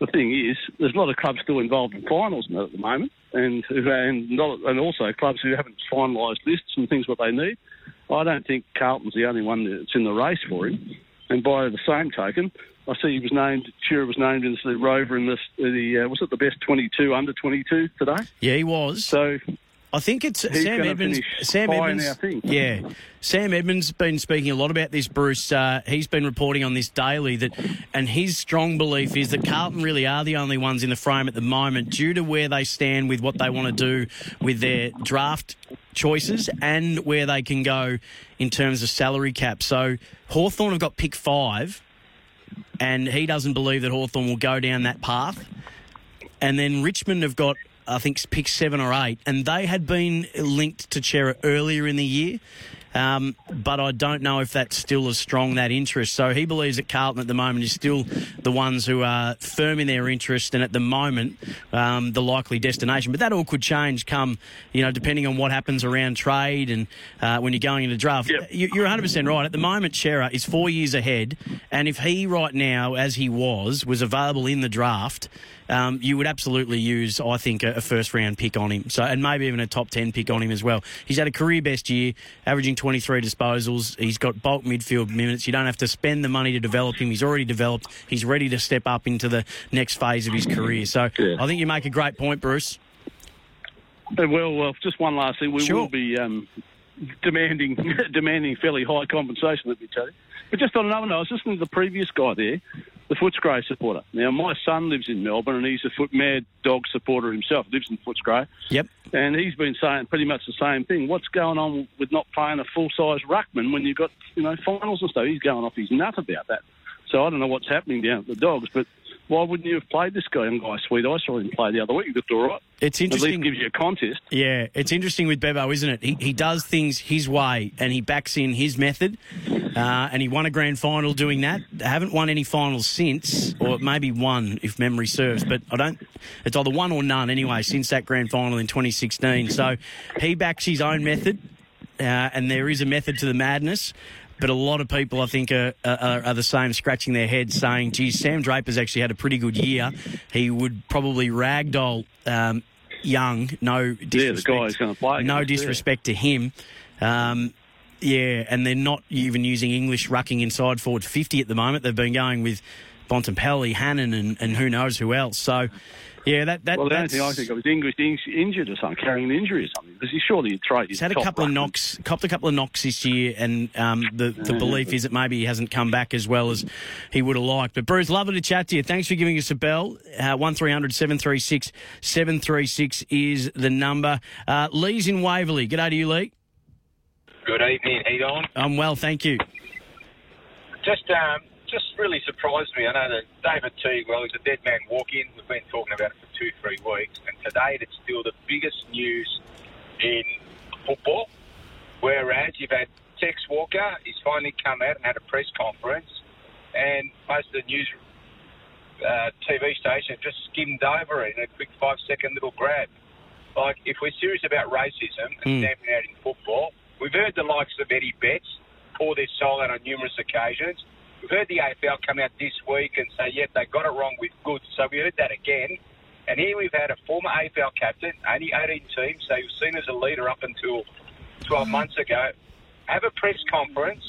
the 0.00 0.06
thing 0.06 0.34
is, 0.34 0.56
there's 0.78 0.94
a 0.94 0.98
lot 0.98 1.08
of 1.08 1.16
clubs 1.16 1.40
still 1.42 1.60
involved 1.60 1.94
in 1.94 2.02
finals 2.02 2.46
at 2.50 2.72
the 2.72 2.78
moment, 2.78 3.12
and 3.32 3.64
and 3.70 4.30
not, 4.30 4.58
and 4.66 4.78
also 4.80 5.12
clubs 5.12 5.40
who 5.42 5.54
haven't 5.54 5.76
finalised 5.92 6.44
lists 6.46 6.74
and 6.76 6.88
things 6.88 7.08
what 7.08 7.18
they 7.18 7.30
need. 7.30 7.56
I 8.10 8.24
don't 8.24 8.46
think 8.46 8.64
Carlton's 8.76 9.14
the 9.14 9.26
only 9.26 9.42
one 9.42 9.64
that's 9.64 9.94
in 9.94 10.04
the 10.04 10.12
race 10.12 10.40
for 10.48 10.66
him. 10.66 10.94
And 11.30 11.42
by 11.42 11.68
the 11.68 11.78
same 11.86 12.10
token, 12.10 12.52
I 12.86 12.92
see 13.00 13.14
he 13.14 13.20
was 13.20 13.32
named. 13.32 13.72
Cerra 13.88 14.04
was 14.04 14.18
named 14.18 14.44
as 14.44 14.58
the 14.62 14.76
rover 14.76 15.16
in 15.16 15.26
this. 15.26 15.38
The 15.56 16.00
uh, 16.00 16.08
was 16.08 16.20
it 16.20 16.30
the 16.30 16.36
best 16.36 16.60
22 16.60 17.14
under 17.14 17.32
22 17.32 17.88
today? 17.98 18.16
Yeah, 18.40 18.56
he 18.56 18.64
was. 18.64 19.04
So 19.04 19.38
I 19.94 20.00
think 20.00 20.24
it's 20.24 20.40
Sam 20.40 20.82
Edmonds. 20.82 21.20
Sam 21.42 21.70
Edmonds. 21.70 22.04
now, 22.04 22.10
I 22.10 22.14
think. 22.14 22.44
Yeah, 22.44 22.80
Sam 23.20 23.54
Edmonds 23.54 23.92
been 23.92 24.18
speaking 24.18 24.50
a 24.50 24.56
lot 24.56 24.72
about 24.72 24.90
this. 24.90 25.06
Bruce, 25.06 25.52
uh, 25.52 25.82
he's 25.86 26.08
been 26.08 26.24
reporting 26.24 26.64
on 26.64 26.74
this 26.74 26.88
daily 26.88 27.36
that, 27.36 27.52
and 27.94 28.08
his 28.08 28.36
strong 28.36 28.76
belief 28.76 29.16
is 29.16 29.30
that 29.30 29.46
Carlton 29.46 29.82
really 29.82 30.04
are 30.04 30.24
the 30.24 30.34
only 30.34 30.58
ones 30.58 30.82
in 30.82 30.90
the 30.90 30.96
frame 30.96 31.28
at 31.28 31.34
the 31.34 31.40
moment, 31.40 31.90
due 31.90 32.12
to 32.12 32.22
where 32.22 32.48
they 32.48 32.64
stand 32.64 33.08
with 33.08 33.20
what 33.20 33.38
they 33.38 33.48
want 33.50 33.68
to 33.68 33.84
do 33.84 34.10
with 34.40 34.58
their 34.58 34.90
draft 35.04 35.54
choices 35.94 36.50
and 36.60 37.06
where 37.06 37.24
they 37.24 37.42
can 37.42 37.62
go 37.62 37.98
in 38.40 38.50
terms 38.50 38.82
of 38.82 38.90
salary 38.90 39.32
cap. 39.32 39.62
So 39.62 39.96
Hawthorn 40.30 40.72
have 40.72 40.80
got 40.80 40.96
pick 40.96 41.14
five, 41.14 41.80
and 42.80 43.06
he 43.06 43.26
doesn't 43.26 43.54
believe 43.54 43.82
that 43.82 43.92
Hawthorn 43.92 44.26
will 44.26 44.36
go 44.38 44.58
down 44.58 44.82
that 44.82 45.00
path. 45.00 45.46
And 46.40 46.58
then 46.58 46.82
Richmond 46.82 47.22
have 47.22 47.36
got, 47.36 47.56
I 47.86 47.98
think, 47.98 48.28
pick 48.30 48.48
seven 48.48 48.80
or 48.80 48.92
eight, 48.92 49.18
and 49.26 49.44
they 49.44 49.66
had 49.66 49.86
been 49.86 50.26
linked 50.38 50.90
to 50.92 51.02
Cerra 51.02 51.36
earlier 51.44 51.86
in 51.86 51.96
the 51.96 52.04
year. 52.04 52.40
Um, 52.96 53.34
but 53.52 53.80
I 53.80 53.90
don't 53.90 54.22
know 54.22 54.38
if 54.38 54.52
that's 54.52 54.76
still 54.76 55.08
as 55.08 55.18
strong 55.18 55.56
that 55.56 55.72
interest. 55.72 56.12
So 56.14 56.32
he 56.32 56.44
believes 56.44 56.76
that 56.76 56.88
Carlton 56.88 57.20
at 57.20 57.26
the 57.26 57.34
moment 57.34 57.64
is 57.64 57.72
still 57.72 58.04
the 58.38 58.52
ones 58.52 58.86
who 58.86 59.02
are 59.02 59.34
firm 59.40 59.80
in 59.80 59.88
their 59.88 60.08
interest, 60.08 60.54
and 60.54 60.62
at 60.62 60.72
the 60.72 60.78
moment 60.78 61.36
um, 61.72 62.12
the 62.12 62.22
likely 62.22 62.60
destination. 62.60 63.10
But 63.10 63.18
that 63.18 63.32
all 63.32 63.44
could 63.44 63.62
change 63.62 64.06
come, 64.06 64.38
you 64.72 64.82
know, 64.82 64.92
depending 64.92 65.26
on 65.26 65.36
what 65.36 65.50
happens 65.50 65.82
around 65.82 66.16
trade 66.16 66.70
and 66.70 66.86
uh, 67.20 67.40
when 67.40 67.52
you're 67.52 67.58
going 67.58 67.82
into 67.82 67.96
draft. 67.96 68.30
Yep. 68.30 68.48
You- 68.52 68.68
You're 68.72 68.84
100 68.84 69.02
percent 69.02 69.26
right. 69.26 69.44
At 69.44 69.50
the 69.50 69.58
moment, 69.58 69.96
Cerra 69.96 70.30
is 70.32 70.44
four 70.44 70.70
years 70.70 70.94
ahead, 70.94 71.36
and 71.72 71.88
if 71.88 71.98
he 71.98 72.28
right 72.28 72.54
now, 72.54 72.94
as 72.94 73.16
he 73.16 73.28
was, 73.28 73.84
was 73.84 74.02
available 74.02 74.46
in 74.46 74.60
the 74.60 74.68
draft. 74.68 75.28
Um, 75.68 75.98
you 76.02 76.16
would 76.18 76.26
absolutely 76.26 76.78
use, 76.78 77.20
I 77.20 77.38
think, 77.38 77.62
a, 77.62 77.72
a 77.74 77.80
first 77.80 78.12
round 78.12 78.36
pick 78.36 78.56
on 78.56 78.70
him. 78.70 78.90
So, 78.90 79.02
and 79.02 79.22
maybe 79.22 79.46
even 79.46 79.60
a 79.60 79.66
top 79.66 79.88
ten 79.90 80.12
pick 80.12 80.28
on 80.30 80.42
him 80.42 80.50
as 80.50 80.62
well. 80.62 80.84
He's 81.06 81.16
had 81.16 81.26
a 81.26 81.30
career 81.32 81.62
best 81.62 81.88
year, 81.88 82.12
averaging 82.46 82.74
23 82.76 83.20
disposals. 83.22 83.98
He's 83.98 84.18
got 84.18 84.42
bulk 84.42 84.64
midfield 84.64 85.08
minutes. 85.10 85.46
You 85.46 85.52
don't 85.52 85.66
have 85.66 85.78
to 85.78 85.88
spend 85.88 86.22
the 86.24 86.28
money 86.28 86.52
to 86.52 86.60
develop 86.60 86.96
him. 86.96 87.08
He's 87.08 87.22
already 87.22 87.44
developed. 87.46 87.86
He's 88.08 88.24
ready 88.24 88.48
to 88.50 88.58
step 88.58 88.82
up 88.86 89.06
into 89.06 89.28
the 89.28 89.44
next 89.72 89.94
phase 89.98 90.26
of 90.26 90.34
his 90.34 90.44
career. 90.46 90.84
So, 90.86 91.08
Yeah. 91.18 91.36
I 91.40 91.46
think 91.46 91.58
you 91.60 91.66
make 91.66 91.86
a 91.86 91.90
great 91.90 92.18
point, 92.18 92.40
Bruce. 92.42 92.78
Well, 94.18 94.52
well, 94.54 94.74
just 94.82 95.00
one 95.00 95.16
last 95.16 95.38
thing. 95.40 95.50
We 95.52 95.64
Sure. 95.64 95.76
will 95.76 95.88
be 95.88 96.18
um, 96.18 96.46
demanding 97.22 97.74
demanding 98.12 98.56
fairly 98.56 98.84
high 98.84 99.06
compensation, 99.06 99.62
let 99.70 99.80
me 99.80 99.88
tell 99.92 100.06
you. 100.06 100.12
But 100.50 100.60
just 100.60 100.76
on 100.76 100.86
another 100.86 101.06
note, 101.06 101.14
I 101.16 101.18
was 101.20 101.30
listening 101.30 101.56
to 101.56 101.60
the 101.64 101.70
previous 101.70 102.10
guy 102.10 102.34
there, 102.34 102.60
the 103.08 103.14
Footscray 103.16 103.64
supporter. 103.66 104.02
Now, 104.12 104.30
my 104.30 104.54
son 104.64 104.88
lives 104.88 105.08
in 105.08 105.22
Melbourne, 105.22 105.56
and 105.56 105.66
he's 105.66 105.84
a 105.84 105.90
foot 105.90 106.12
mad 106.12 106.46
dog 106.62 106.82
supporter 106.90 107.32
himself. 107.32 107.66
Lives 107.72 107.90
in 107.90 107.98
Footscray, 107.98 108.46
Yep. 108.70 108.86
and 109.12 109.36
he's 109.36 109.54
been 109.54 109.74
saying 109.80 110.06
pretty 110.06 110.24
much 110.24 110.46
the 110.46 110.54
same 110.58 110.84
thing. 110.84 111.08
What's 111.08 111.28
going 111.28 111.58
on 111.58 111.86
with 111.98 112.10
not 112.12 112.26
playing 112.32 112.60
a 112.60 112.64
full 112.64 112.88
size 112.90 113.20
ruckman 113.28 113.72
when 113.72 113.82
you've 113.82 113.96
got 113.96 114.10
you 114.34 114.42
know 114.42 114.56
finals 114.64 115.02
and 115.02 115.10
stuff? 115.10 115.26
He's 115.26 115.40
going 115.40 115.64
off 115.64 115.74
his 115.76 115.90
nut 115.90 116.16
about 116.18 116.46
that. 116.48 116.60
So 117.10 117.24
I 117.24 117.30
don't 117.30 117.38
know 117.40 117.46
what's 117.46 117.68
happening 117.68 118.00
down 118.02 118.18
at 118.20 118.26
the 118.26 118.36
Dogs, 118.36 118.68
but. 118.72 118.86
Why 119.28 119.42
wouldn't 119.42 119.66
you 119.66 119.74
have 119.76 119.88
played 119.88 120.12
this 120.12 120.24
guy, 120.30 120.44
young 120.44 120.58
guy, 120.58 120.76
Sweet? 120.86 121.06
I 121.06 121.16
saw 121.24 121.38
him 121.38 121.50
play 121.50 121.72
the 121.72 121.80
other 121.80 121.94
week. 121.94 122.08
He 122.08 122.12
looked 122.12 122.30
all 122.30 122.46
right. 122.46 122.60
It's 122.80 123.00
At 123.00 123.04
interesting. 123.04 123.30
least 123.40 123.42
gives 123.42 123.58
you 123.58 123.66
a 123.68 123.70
contest. 123.70 124.20
Yeah, 124.30 124.66
it's 124.74 124.92
interesting 124.92 125.26
with 125.26 125.40
Bevo, 125.40 125.70
isn't 125.70 125.88
it? 125.88 126.02
He, 126.02 126.16
he 126.20 126.32
does 126.34 126.64
things 126.64 126.98
his 126.98 127.26
way 127.28 127.72
and 127.78 127.90
he 127.90 128.02
backs 128.02 128.36
in 128.36 128.52
his 128.52 128.76
method. 128.76 129.16
Uh, 129.48 130.08
and 130.12 130.20
he 130.20 130.28
won 130.28 130.44
a 130.46 130.50
grand 130.50 130.78
final 130.78 131.14
doing 131.14 131.40
that. 131.40 131.60
They 131.72 131.84
Haven't 131.86 132.12
won 132.12 132.28
any 132.28 132.44
finals 132.44 132.86
since, 132.86 133.54
or 133.60 133.78
maybe 133.78 134.12
one 134.12 134.58
if 134.62 134.78
memory 134.78 135.06
serves. 135.06 135.42
But 135.44 135.62
I 135.70 135.76
don't. 135.76 135.98
It's 136.44 136.56
either 136.56 136.70
one 136.70 136.92
or 136.92 137.02
none 137.02 137.30
anyway 137.30 137.62
since 137.62 137.90
that 137.90 138.04
grand 138.04 138.30
final 138.30 138.58
in 138.58 138.66
2016. 138.66 139.50
So 139.50 139.76
he 140.20 140.34
backs 140.36 140.64
his 140.64 140.80
own 140.80 141.02
method, 141.02 141.38
uh, 141.98 142.02
and 142.02 142.48
there 142.50 142.68
is 142.68 142.82
a 142.82 142.86
method 142.86 143.18
to 143.18 143.26
the 143.26 143.34
madness. 143.34 143.92
But 144.40 144.50
a 144.50 144.54
lot 144.54 144.80
of 144.80 144.88
people, 144.88 145.20
I 145.20 145.26
think, 145.26 145.52
are, 145.52 145.74
are, 145.84 146.24
are 146.24 146.34
the 146.34 146.42
same, 146.42 146.72
scratching 146.72 147.14
their 147.14 147.28
heads, 147.28 147.54
saying, 147.54 147.92
"Geez, 147.92 148.18
Sam 148.18 148.42
Draper's 148.42 148.78
actually 148.78 149.02
had 149.02 149.10
a 149.10 149.14
pretty 149.14 149.38
good 149.38 149.56
year. 149.56 149.92
He 150.32 150.50
would 150.50 150.82
probably 150.88 151.28
ragdoll 151.28 152.04
um, 152.26 152.62
Young. 153.02 153.50
No 153.60 153.94
disrespect. 153.94 154.48
yeah, 154.48 154.54
guy 154.54 154.64
who's 154.64 154.76
gonna 154.76 154.94
play 154.94 155.22
No 155.22 155.44
disrespect 155.44 156.04
to 156.04 156.14
him. 156.14 156.52
Um, 157.00 157.52
yeah, 158.00 158.44
and 158.48 158.66
they're 158.66 158.74
not 158.74 159.02
even 159.08 159.44
using 159.44 159.70
English 159.70 160.08
rucking 160.08 160.42
inside 160.42 160.80
forward 160.80 161.04
50 161.04 161.40
at 161.40 161.48
the 161.48 161.54
moment. 161.54 161.84
They've 161.84 161.94
been 161.94 162.12
going 162.12 162.42
with 162.42 162.60
Bontempelli, 163.08 163.74
Hannan, 163.74 164.12
and, 164.12 164.36
and 164.40 164.56
who 164.56 164.68
knows 164.68 164.98
who 164.98 165.14
else. 165.14 165.38
So, 165.38 165.68
yeah, 166.24 166.44
that, 166.46 166.64
that 166.64 166.78
Well, 166.78 166.88
the 166.88 166.96
only 166.96 167.08
thing 167.08 167.20
I 167.20 167.32
think 167.32 167.50
of 167.50 167.58
is 167.58 167.64
English 167.66 167.94
in- 167.98 168.18
injured 168.34 168.68
or 168.68 168.76
something, 168.76 168.96
carrying 169.02 169.30
an 169.30 169.36
injury 169.36 169.64
or 169.64 169.68
something. 169.76 169.94
Because 169.94 170.10
he's 170.10 170.22
surely 170.22 170.54
a 170.54 170.58
trade. 170.58 170.88
He's 170.88 171.00
had 171.00 171.12
a 171.12 171.22
couple 171.22 171.44
of 171.44 171.50
knocks, 171.50 171.98
copped 172.04 172.24
a 172.24 172.28
couple 172.28 172.48
of 172.48 172.54
knocks 172.54 172.82
this 172.82 173.04
year, 173.04 173.34
and 173.36 173.68
um, 173.76 174.08
the 174.12 174.30
the 174.30 174.54
belief 174.54 174.92
is 174.92 175.02
that 175.02 175.12
maybe 175.12 175.38
he 175.38 175.44
hasn't 175.44 175.70
come 175.70 175.90
back 175.90 176.14
as 176.14 176.26
well 176.26 176.50
as 176.50 176.64
he 177.10 177.22
would 177.22 177.36
have 177.36 177.44
liked. 177.44 177.74
But 177.74 177.86
Bruce, 177.86 178.10
lovely 178.10 178.34
to 178.34 178.40
chat 178.40 178.68
to 178.68 178.76
you. 178.76 178.82
Thanks 178.82 179.08
for 179.08 179.14
giving 179.14 179.36
us 179.38 179.50
a 179.50 179.54
bell. 179.54 179.98
Uh, 180.18 180.36
One 180.36 180.54
736 180.54 181.72
736 182.00 183.04
is 183.10 183.50
the 183.54 183.70
number. 183.70 184.20
Uh, 184.48 184.68
Lee's 184.72 185.08
in 185.08 185.22
Waverley. 185.22 185.68
G'day 185.68 185.90
to 185.90 185.96
you, 185.96 186.08
Lee. 186.08 186.32
Good 187.46 187.60
evening. 187.60 188.02
How 188.06 188.10
you 188.12 188.18
going? 188.20 188.46
I'm 188.56 188.76
well, 188.76 188.96
thank 188.96 189.24
you. 189.24 189.38
Just, 190.82 191.04
um, 191.10 191.40
just 191.74 191.98
really 191.98 192.22
surprised 192.24 192.70
me. 192.76 192.86
I 192.86 192.92
know 192.92 193.08
that 193.18 193.24
David 193.42 193.72
Teague, 193.82 194.06
well, 194.08 194.22
he's 194.22 194.34
a 194.38 194.44
dead 194.44 194.58
man 194.64 194.78
walking. 194.88 195.24
We've 195.34 195.48
been 195.48 195.66
talking 195.70 195.92
about 195.92 196.12
it 196.12 196.16
for 196.22 196.30
two, 196.38 196.50
three 196.62 196.78
weeks, 196.86 197.18
and 197.26 197.34
today 197.44 197.78
it's 197.80 197.98
still 198.04 198.22
the 198.22 198.32
biggest 198.46 198.78
news 198.92 199.28
in 200.00 200.22
football. 200.86 201.28
Whereas 202.00 202.52
you've 202.58 202.70
had 202.70 202.86
Tex 203.18 203.42
Walker, 203.50 203.96
he's 204.04 204.14
finally 204.22 204.54
come 204.62 204.82
out 204.82 204.96
and 204.96 205.04
had 205.04 205.16
a 205.16 205.20
press 205.26 205.46
conference, 205.58 206.06
and 206.76 207.10
most 207.28 207.48
of 207.48 207.54
the 207.54 207.62
news 207.66 207.88
uh, 209.04 209.30
TV 209.50 209.74
station 209.74 210.16
just 210.22 210.36
skimmed 210.52 210.82
over 210.84 211.24
it 211.26 211.36
in 211.36 211.42
a 211.42 211.46
quick 211.48 211.70
five-second 211.80 212.34
little 212.34 212.54
grab. 212.56 212.88
Like, 213.56 213.78
if 213.84 213.96
we're 214.00 214.14
serious 214.20 214.42
about 214.44 214.70
racism 214.70 215.26
and 215.42 215.58
Mm. 215.58 215.60
stamping 215.62 215.90
out 215.94 216.04
in 216.06 216.14
football, 216.22 216.72
we've 217.00 217.12
heard 217.12 217.34
the 217.34 217.42
likes 217.42 217.74
of 217.80 217.90
Eddie 217.90 218.14
Betts 218.20 218.46
pour 218.94 219.16
their 219.16 219.26
soul 219.40 219.60
out 219.60 219.70
on 219.70 219.80
numerous 219.84 220.16
occasions. 220.18 220.84
We've 221.24 221.38
heard 221.38 221.48
the 221.48 221.56
AFL 221.56 222.04
come 222.06 222.18
out 222.18 222.32
this 222.38 222.52
week 222.68 222.98
and 222.98 223.06
say, 223.16 223.32
yep, 223.32 223.48
they 223.54 223.64
got 223.72 223.86
it 223.86 223.96
wrong 223.96 224.14
with 224.20 224.32
good. 224.44 224.60
So 224.76 224.86
we 224.92 224.98
heard 224.98 225.14
that 225.16 225.32
again. 225.32 225.78
And 226.28 226.38
here 226.38 226.54
we've 226.54 226.70
had 226.70 226.90
a 226.90 226.96
former 227.06 227.30
AFL 227.30 227.70
captain, 227.80 228.12
only 228.28 228.52
18 228.52 228.84
teams, 228.94 229.24
so 229.26 229.34
he 229.36 229.44
was 229.44 229.52
seen 229.58 229.74
as 229.74 229.88
a 229.88 229.94
leader 229.94 230.28
up 230.28 230.42
until 230.42 230.82
12 231.46 231.68
months 231.68 231.96
ago, 231.96 232.32
have 232.84 233.04
a 233.04 233.10
press 233.12 233.38
conference, 233.50 234.04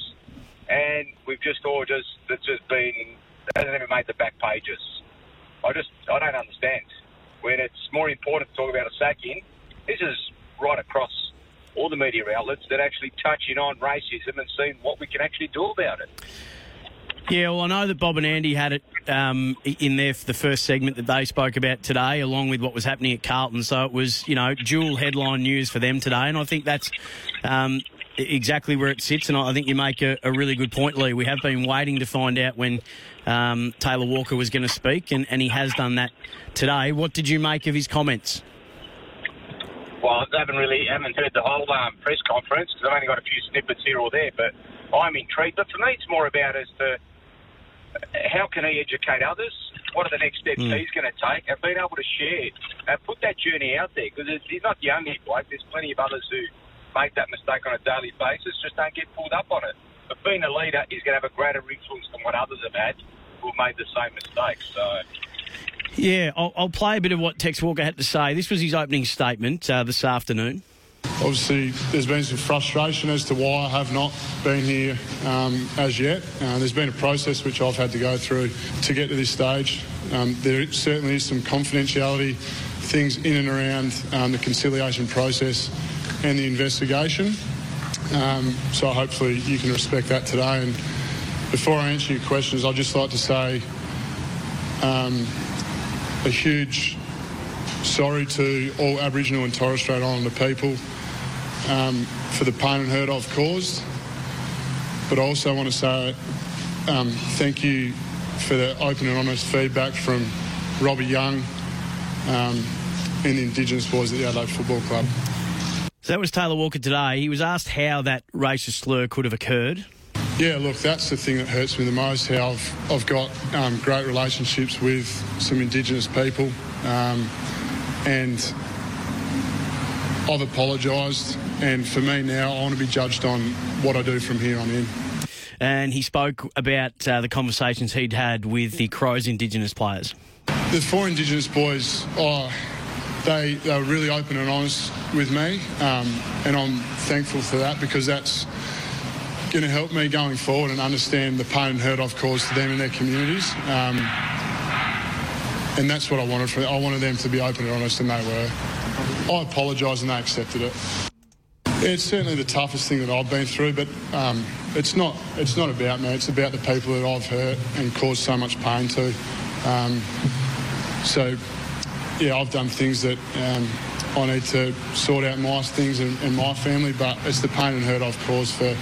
and 0.67 1.07
we've 1.25 1.39
just 1.39 1.63
all 1.63 1.85
just, 1.85 2.19
it's 2.27 2.45
just 2.45 2.67
been, 2.67 3.15
hasn't 3.55 3.73
even 3.73 3.87
made 3.89 4.07
the 4.07 4.13
back 4.15 4.37
pages. 4.39 4.83
I 5.63 5.71
just, 5.71 5.91
I 6.11 6.19
don't 6.19 6.35
understand. 6.35 6.83
When 7.39 7.61
it's 7.61 7.79
more 7.93 8.09
important 8.09 8.51
to 8.51 8.57
talk 8.57 8.69
about 8.69 8.87
a 8.87 8.95
sacking, 8.99 9.41
this 9.87 10.01
is 10.01 10.17
right 10.61 10.79
across 10.79 11.31
all 11.77 11.87
the 11.87 11.95
media 11.95 12.23
outlets 12.37 12.63
that 12.69 12.81
actually 12.81 13.13
touching 13.23 13.57
on 13.57 13.79
racism 13.79 14.37
and 14.37 14.51
seeing 14.57 14.75
what 14.81 14.99
we 14.99 15.07
can 15.07 15.21
actually 15.21 15.47
do 15.47 15.63
about 15.63 16.01
it. 16.01 16.09
Yeah, 17.29 17.49
well, 17.49 17.61
I 17.61 17.67
know 17.67 17.87
that 17.87 17.97
Bob 17.97 18.17
and 18.17 18.25
Andy 18.25 18.53
had 18.53 18.71
it 18.71 18.83
um, 19.07 19.57
in 19.63 19.97
there 19.97 20.13
for 20.13 20.25
the 20.25 20.33
first 20.35 20.63
segment 20.63 20.95
that 20.97 21.07
they 21.07 21.25
spoke 21.25 21.57
about 21.57 21.81
today, 21.81 22.19
along 22.19 22.49
with 22.49 22.61
what 22.61 22.75
was 22.75 22.85
happening 22.85 23.13
at 23.13 23.23
Carlton. 23.23 23.63
So 23.63 23.83
it 23.83 23.91
was, 23.91 24.27
you 24.27 24.35
know, 24.35 24.53
dual 24.53 24.95
headline 24.95 25.41
news 25.41 25.71
for 25.71 25.79
them 25.79 25.99
today, 25.99 26.27
and 26.29 26.37
I 26.37 26.43
think 26.43 26.65
that's 26.65 26.91
um, 27.43 27.81
exactly 28.15 28.75
where 28.75 28.89
it 28.89 29.01
sits. 29.01 29.27
And 29.27 29.37
I 29.37 29.53
think 29.53 29.65
you 29.67 29.73
make 29.73 30.03
a, 30.03 30.19
a 30.21 30.31
really 30.31 30.53
good 30.53 30.71
point, 30.71 30.97
Lee. 30.97 31.13
We 31.13 31.25
have 31.25 31.39
been 31.41 31.65
waiting 31.65 31.97
to 31.97 32.05
find 32.05 32.37
out 32.37 32.57
when 32.57 32.81
um, 33.25 33.73
Taylor 33.79 34.05
Walker 34.05 34.35
was 34.35 34.51
going 34.51 34.63
to 34.63 34.69
speak, 34.69 35.11
and, 35.11 35.25
and 35.31 35.41
he 35.41 35.47
has 35.47 35.73
done 35.73 35.95
that 35.95 36.11
today. 36.53 36.91
What 36.91 37.13
did 37.13 37.27
you 37.27 37.39
make 37.39 37.65
of 37.65 37.73
his 37.73 37.87
comments? 37.87 38.43
Well, 40.03 40.13
I 40.13 40.25
haven't 40.37 40.57
really 40.57 40.85
haven't 40.87 41.15
heard 41.15 41.31
the 41.33 41.41
whole 41.41 41.65
um, 41.71 41.97
press 42.01 42.19
conference 42.27 42.69
because 42.71 42.87
I've 42.87 42.95
only 42.97 43.07
got 43.07 43.17
a 43.17 43.23
few 43.23 43.41
snippets 43.49 43.81
here 43.83 43.97
or 43.97 44.11
there. 44.11 44.29
But 44.37 44.53
I'm 44.95 45.15
intrigued. 45.15 45.55
But 45.55 45.65
for 45.71 45.79
me, 45.83 45.93
it's 45.97 46.07
more 46.07 46.27
about 46.27 46.55
as 46.55 46.67
to 46.77 46.97
how 48.31 48.47
can 48.47 48.65
he 48.65 48.79
educate 48.79 49.23
others. 49.23 49.53
What 49.93 50.07
are 50.07 50.09
the 50.09 50.17
next 50.17 50.39
steps 50.39 50.59
he's 50.59 50.91
going 50.91 51.07
to 51.07 51.15
take, 51.15 51.47
and 51.47 51.55
being 51.61 51.77
able 51.77 51.95
to 51.95 52.03
share 52.19 52.51
and 52.87 53.03
put 53.03 53.21
that 53.21 53.37
journey 53.37 53.77
out 53.77 53.91
there 53.95 54.09
because 54.13 54.27
he's 54.49 54.63
not 54.63 54.77
the 54.81 54.91
only 54.91 55.19
bloke. 55.25 55.45
There's 55.49 55.63
plenty 55.71 55.91
of 55.93 55.99
others 55.99 56.27
who 56.29 56.41
make 56.95 57.15
that 57.15 57.29
mistake 57.29 57.65
on 57.65 57.75
a 57.75 57.77
daily 57.79 58.13
basis, 58.17 58.55
just 58.61 58.75
don't 58.75 58.93
get 58.93 59.05
pulled 59.15 59.33
up 59.33 59.45
on 59.51 59.63
it. 59.63 59.75
But 60.07 60.23
being 60.23 60.43
a 60.43 60.51
leader 60.51 60.85
is 60.89 61.03
going 61.03 61.15
to 61.15 61.21
have 61.21 61.29
a 61.29 61.35
greater 61.35 61.59
influence 61.59 62.07
than 62.11 62.21
what 62.23 62.35
others 62.35 62.59
have 62.63 62.73
had 62.73 62.95
who've 63.41 63.53
made 63.57 63.75
the 63.77 63.85
same 63.95 64.13
mistakes. 64.15 64.71
So. 64.73 64.99
Yeah, 65.95 66.31
I'll, 66.35 66.53
I'll 66.55 66.69
play 66.69 66.97
a 66.97 67.01
bit 67.01 67.11
of 67.11 67.19
what 67.19 67.39
Tex 67.39 67.61
Walker 67.61 67.83
had 67.83 67.97
to 67.97 68.03
say. 68.03 68.33
This 68.33 68.49
was 68.49 68.61
his 68.61 68.73
opening 68.73 69.05
statement 69.05 69.69
uh, 69.69 69.83
this 69.83 70.03
afternoon. 70.03 70.63
Obviously, 71.21 71.69
there's 71.91 72.05
been 72.05 72.23
some 72.23 72.37
frustration 72.37 73.09
as 73.09 73.23
to 73.25 73.35
why 73.35 73.65
I 73.65 73.69
have 73.69 73.93
not 73.93 74.13
been 74.43 74.63
here 74.63 74.97
um, 75.25 75.67
as 75.77 75.99
yet. 75.99 76.21
Uh, 76.41 76.59
there's 76.59 76.73
been 76.73 76.89
a 76.89 76.93
process 76.93 77.43
which 77.43 77.61
I've 77.61 77.75
had 77.75 77.91
to 77.93 77.99
go 77.99 78.17
through 78.17 78.51
to 78.83 78.93
get 78.93 79.07
to 79.09 79.15
this 79.15 79.29
stage. 79.29 79.83
Um, 80.11 80.35
there 80.41 80.71
certainly 80.71 81.15
is 81.15 81.25
some 81.25 81.39
confidentiality 81.39 82.35
things 82.35 83.17
in 83.17 83.37
and 83.37 83.47
around 83.47 83.93
um, 84.13 84.31
the 84.33 84.37
conciliation 84.37 85.07
process 85.07 85.69
and 86.23 86.37
the 86.37 86.45
investigation. 86.45 87.33
Um, 88.13 88.51
so 88.71 88.89
hopefully 88.89 89.39
you 89.39 89.57
can 89.57 89.71
respect 89.71 90.07
that 90.07 90.25
today. 90.25 90.63
And 90.63 90.73
before 91.49 91.77
I 91.77 91.89
answer 91.89 92.13
your 92.13 92.21
questions, 92.23 92.65
I'd 92.65 92.75
just 92.75 92.95
like 92.95 93.09
to 93.11 93.17
say 93.17 93.61
um, 94.83 95.25
a 96.25 96.29
huge 96.29 96.97
sorry 97.83 98.25
to 98.25 98.73
all 98.79 98.99
Aboriginal 98.99 99.43
and 99.43 99.53
Torres 99.53 99.81
Strait 99.81 100.01
Islander 100.01 100.29
people 100.31 100.75
um, 101.69 102.05
for 102.31 102.43
the 102.43 102.51
pain 102.51 102.81
and 102.81 102.89
hurt 102.89 103.09
I've 103.09 103.29
caused. 103.33 103.83
But 105.09 105.19
I 105.19 105.21
also 105.21 105.53
want 105.53 105.71
to 105.71 105.77
say 105.77 106.15
um, 106.87 107.09
thank 107.37 107.63
you 107.63 107.91
for 108.47 108.55
the 108.55 108.77
open 108.79 109.07
and 109.07 109.17
honest 109.17 109.45
feedback 109.45 109.93
from 109.93 110.25
Robbie 110.81 111.05
Young 111.05 111.35
um, 112.27 112.63
and 113.23 113.37
the 113.37 113.43
Indigenous 113.43 113.89
boys 113.89 114.11
at 114.11 114.19
the 114.19 114.25
Adelaide 114.25 114.49
Football 114.49 114.81
Club. 114.81 115.05
So 116.01 116.13
that 116.13 116.19
was 116.19 116.29
Taylor 116.29 116.55
Walker 116.55 116.77
today. 116.77 117.19
He 117.19 117.29
was 117.29 117.41
asked 117.41 117.69
how 117.69 118.03
that 118.03 118.23
racist 118.31 118.83
slur 118.83 119.07
could 119.07 119.25
have 119.25 119.33
occurred. 119.33 119.85
Yeah, 120.37 120.57
look, 120.57 120.75
that's 120.75 121.09
the 121.09 121.17
thing 121.17 121.37
that 121.37 121.47
hurts 121.47 121.79
me 121.79 121.85
the 121.85 121.91
most. 121.91 122.27
How 122.27 122.49
I've, 122.49 122.91
I've 122.91 123.05
got 123.05 123.31
um, 123.55 123.79
great 123.79 124.05
relationships 124.05 124.81
with 124.81 125.07
some 125.41 125.61
Indigenous 125.61 126.07
people, 126.07 126.51
um, 126.83 127.27
and 128.05 128.53
I've 130.29 130.41
apologised. 130.41 131.37
And 131.61 131.87
for 131.87 132.01
me 132.01 132.23
now, 132.23 132.51
I 132.53 132.61
want 132.61 132.73
to 132.73 132.79
be 132.79 132.87
judged 132.87 133.25
on 133.25 133.41
what 133.83 133.95
I 133.95 134.01
do 134.01 134.19
from 134.19 134.39
here 134.39 134.59
on 134.59 134.69
in. 134.69 134.85
And 135.59 135.93
he 135.93 136.01
spoke 136.01 136.47
about 136.55 137.07
uh, 137.07 137.21
the 137.21 137.29
conversations 137.29 137.93
he'd 137.93 138.13
had 138.13 138.45
with 138.45 138.73
the 138.73 138.87
Crows 138.87 139.27
Indigenous 139.27 139.73
players. 139.73 140.15
The 140.71 140.81
four 140.81 141.07
Indigenous 141.07 141.47
boys, 141.47 142.05
oh, 142.17 142.51
they, 143.23 143.55
they 143.55 143.77
were 143.77 143.85
really 143.85 144.09
open 144.09 144.37
and 144.37 144.49
honest 144.49 144.91
with 145.13 145.31
me, 145.31 145.59
um, 145.79 146.07
and 146.45 146.55
I'm 146.55 146.77
thankful 147.07 147.41
for 147.41 147.57
that 147.57 147.79
because 147.79 148.05
that's 148.05 148.45
going 149.51 149.63
to 149.63 149.69
help 149.69 149.93
me 149.93 150.09
going 150.09 150.35
forward 150.35 150.71
and 150.71 150.79
understand 150.79 151.37
the 151.37 151.45
pain 151.45 151.71
and 151.71 151.79
hurt 151.79 151.99
I've 151.99 152.15
caused 152.17 152.49
to 152.49 152.55
them 152.55 152.71
and 152.71 152.79
their 152.79 152.89
communities. 152.89 153.51
Um, 153.67 153.97
and 155.77 155.89
that's 155.89 156.09
what 156.09 156.19
I 156.19 156.25
wanted 156.25 156.49
from 156.49 156.63
I 156.63 156.79
wanted 156.79 157.01
them 157.01 157.17
to 157.17 157.29
be 157.29 157.41
open 157.41 157.65
and 157.65 157.75
honest, 157.75 157.99
and 157.99 158.09
they 158.09 158.25
were. 158.25 158.49
I 159.31 159.41
apologised 159.41 160.03
and 160.03 160.11
they 160.11 160.19
accepted 160.19 160.61
it. 160.61 160.73
It's 161.81 162.03
certainly 162.03 162.35
the 162.35 162.43
toughest 162.43 162.87
thing 162.87 163.05
that 163.05 163.09
I've 163.09 163.29
been 163.29 163.45
through, 163.45 163.73
but 163.73 163.87
um, 164.13 164.45
it's 164.75 164.95
not. 164.95 165.15
It's 165.35 165.57
not 165.57 165.69
about 165.69 165.99
me. 165.99 166.09
It's 166.09 166.29
about 166.29 166.51
the 166.51 166.57
people 166.59 166.93
that 166.93 167.05
I've 167.05 167.25
hurt 167.25 167.57
and 167.77 167.93
caused 167.95 168.23
so 168.23 168.37
much 168.37 168.59
pain 168.61 168.87
to. 168.89 169.13
Um, 169.65 170.01
so, 171.03 171.35
yeah, 172.19 172.37
I've 172.37 172.51
done 172.51 172.67
things 172.67 173.01
that 173.01 173.17
um, 173.37 173.67
I 174.15 174.27
need 174.27 174.43
to 174.45 174.73
sort 174.95 175.25
out 175.25 175.37
my 175.39 175.61
things 175.61 175.99
and, 175.99 176.17
and 176.21 176.35
my 176.35 176.53
family, 176.53 176.93
but 176.93 177.17
it's 177.25 177.41
the 177.41 177.47
pain 177.49 177.73
and 177.73 177.83
hurt 177.83 178.01
I've 178.01 178.17
caused 178.25 178.53
for 178.53 178.73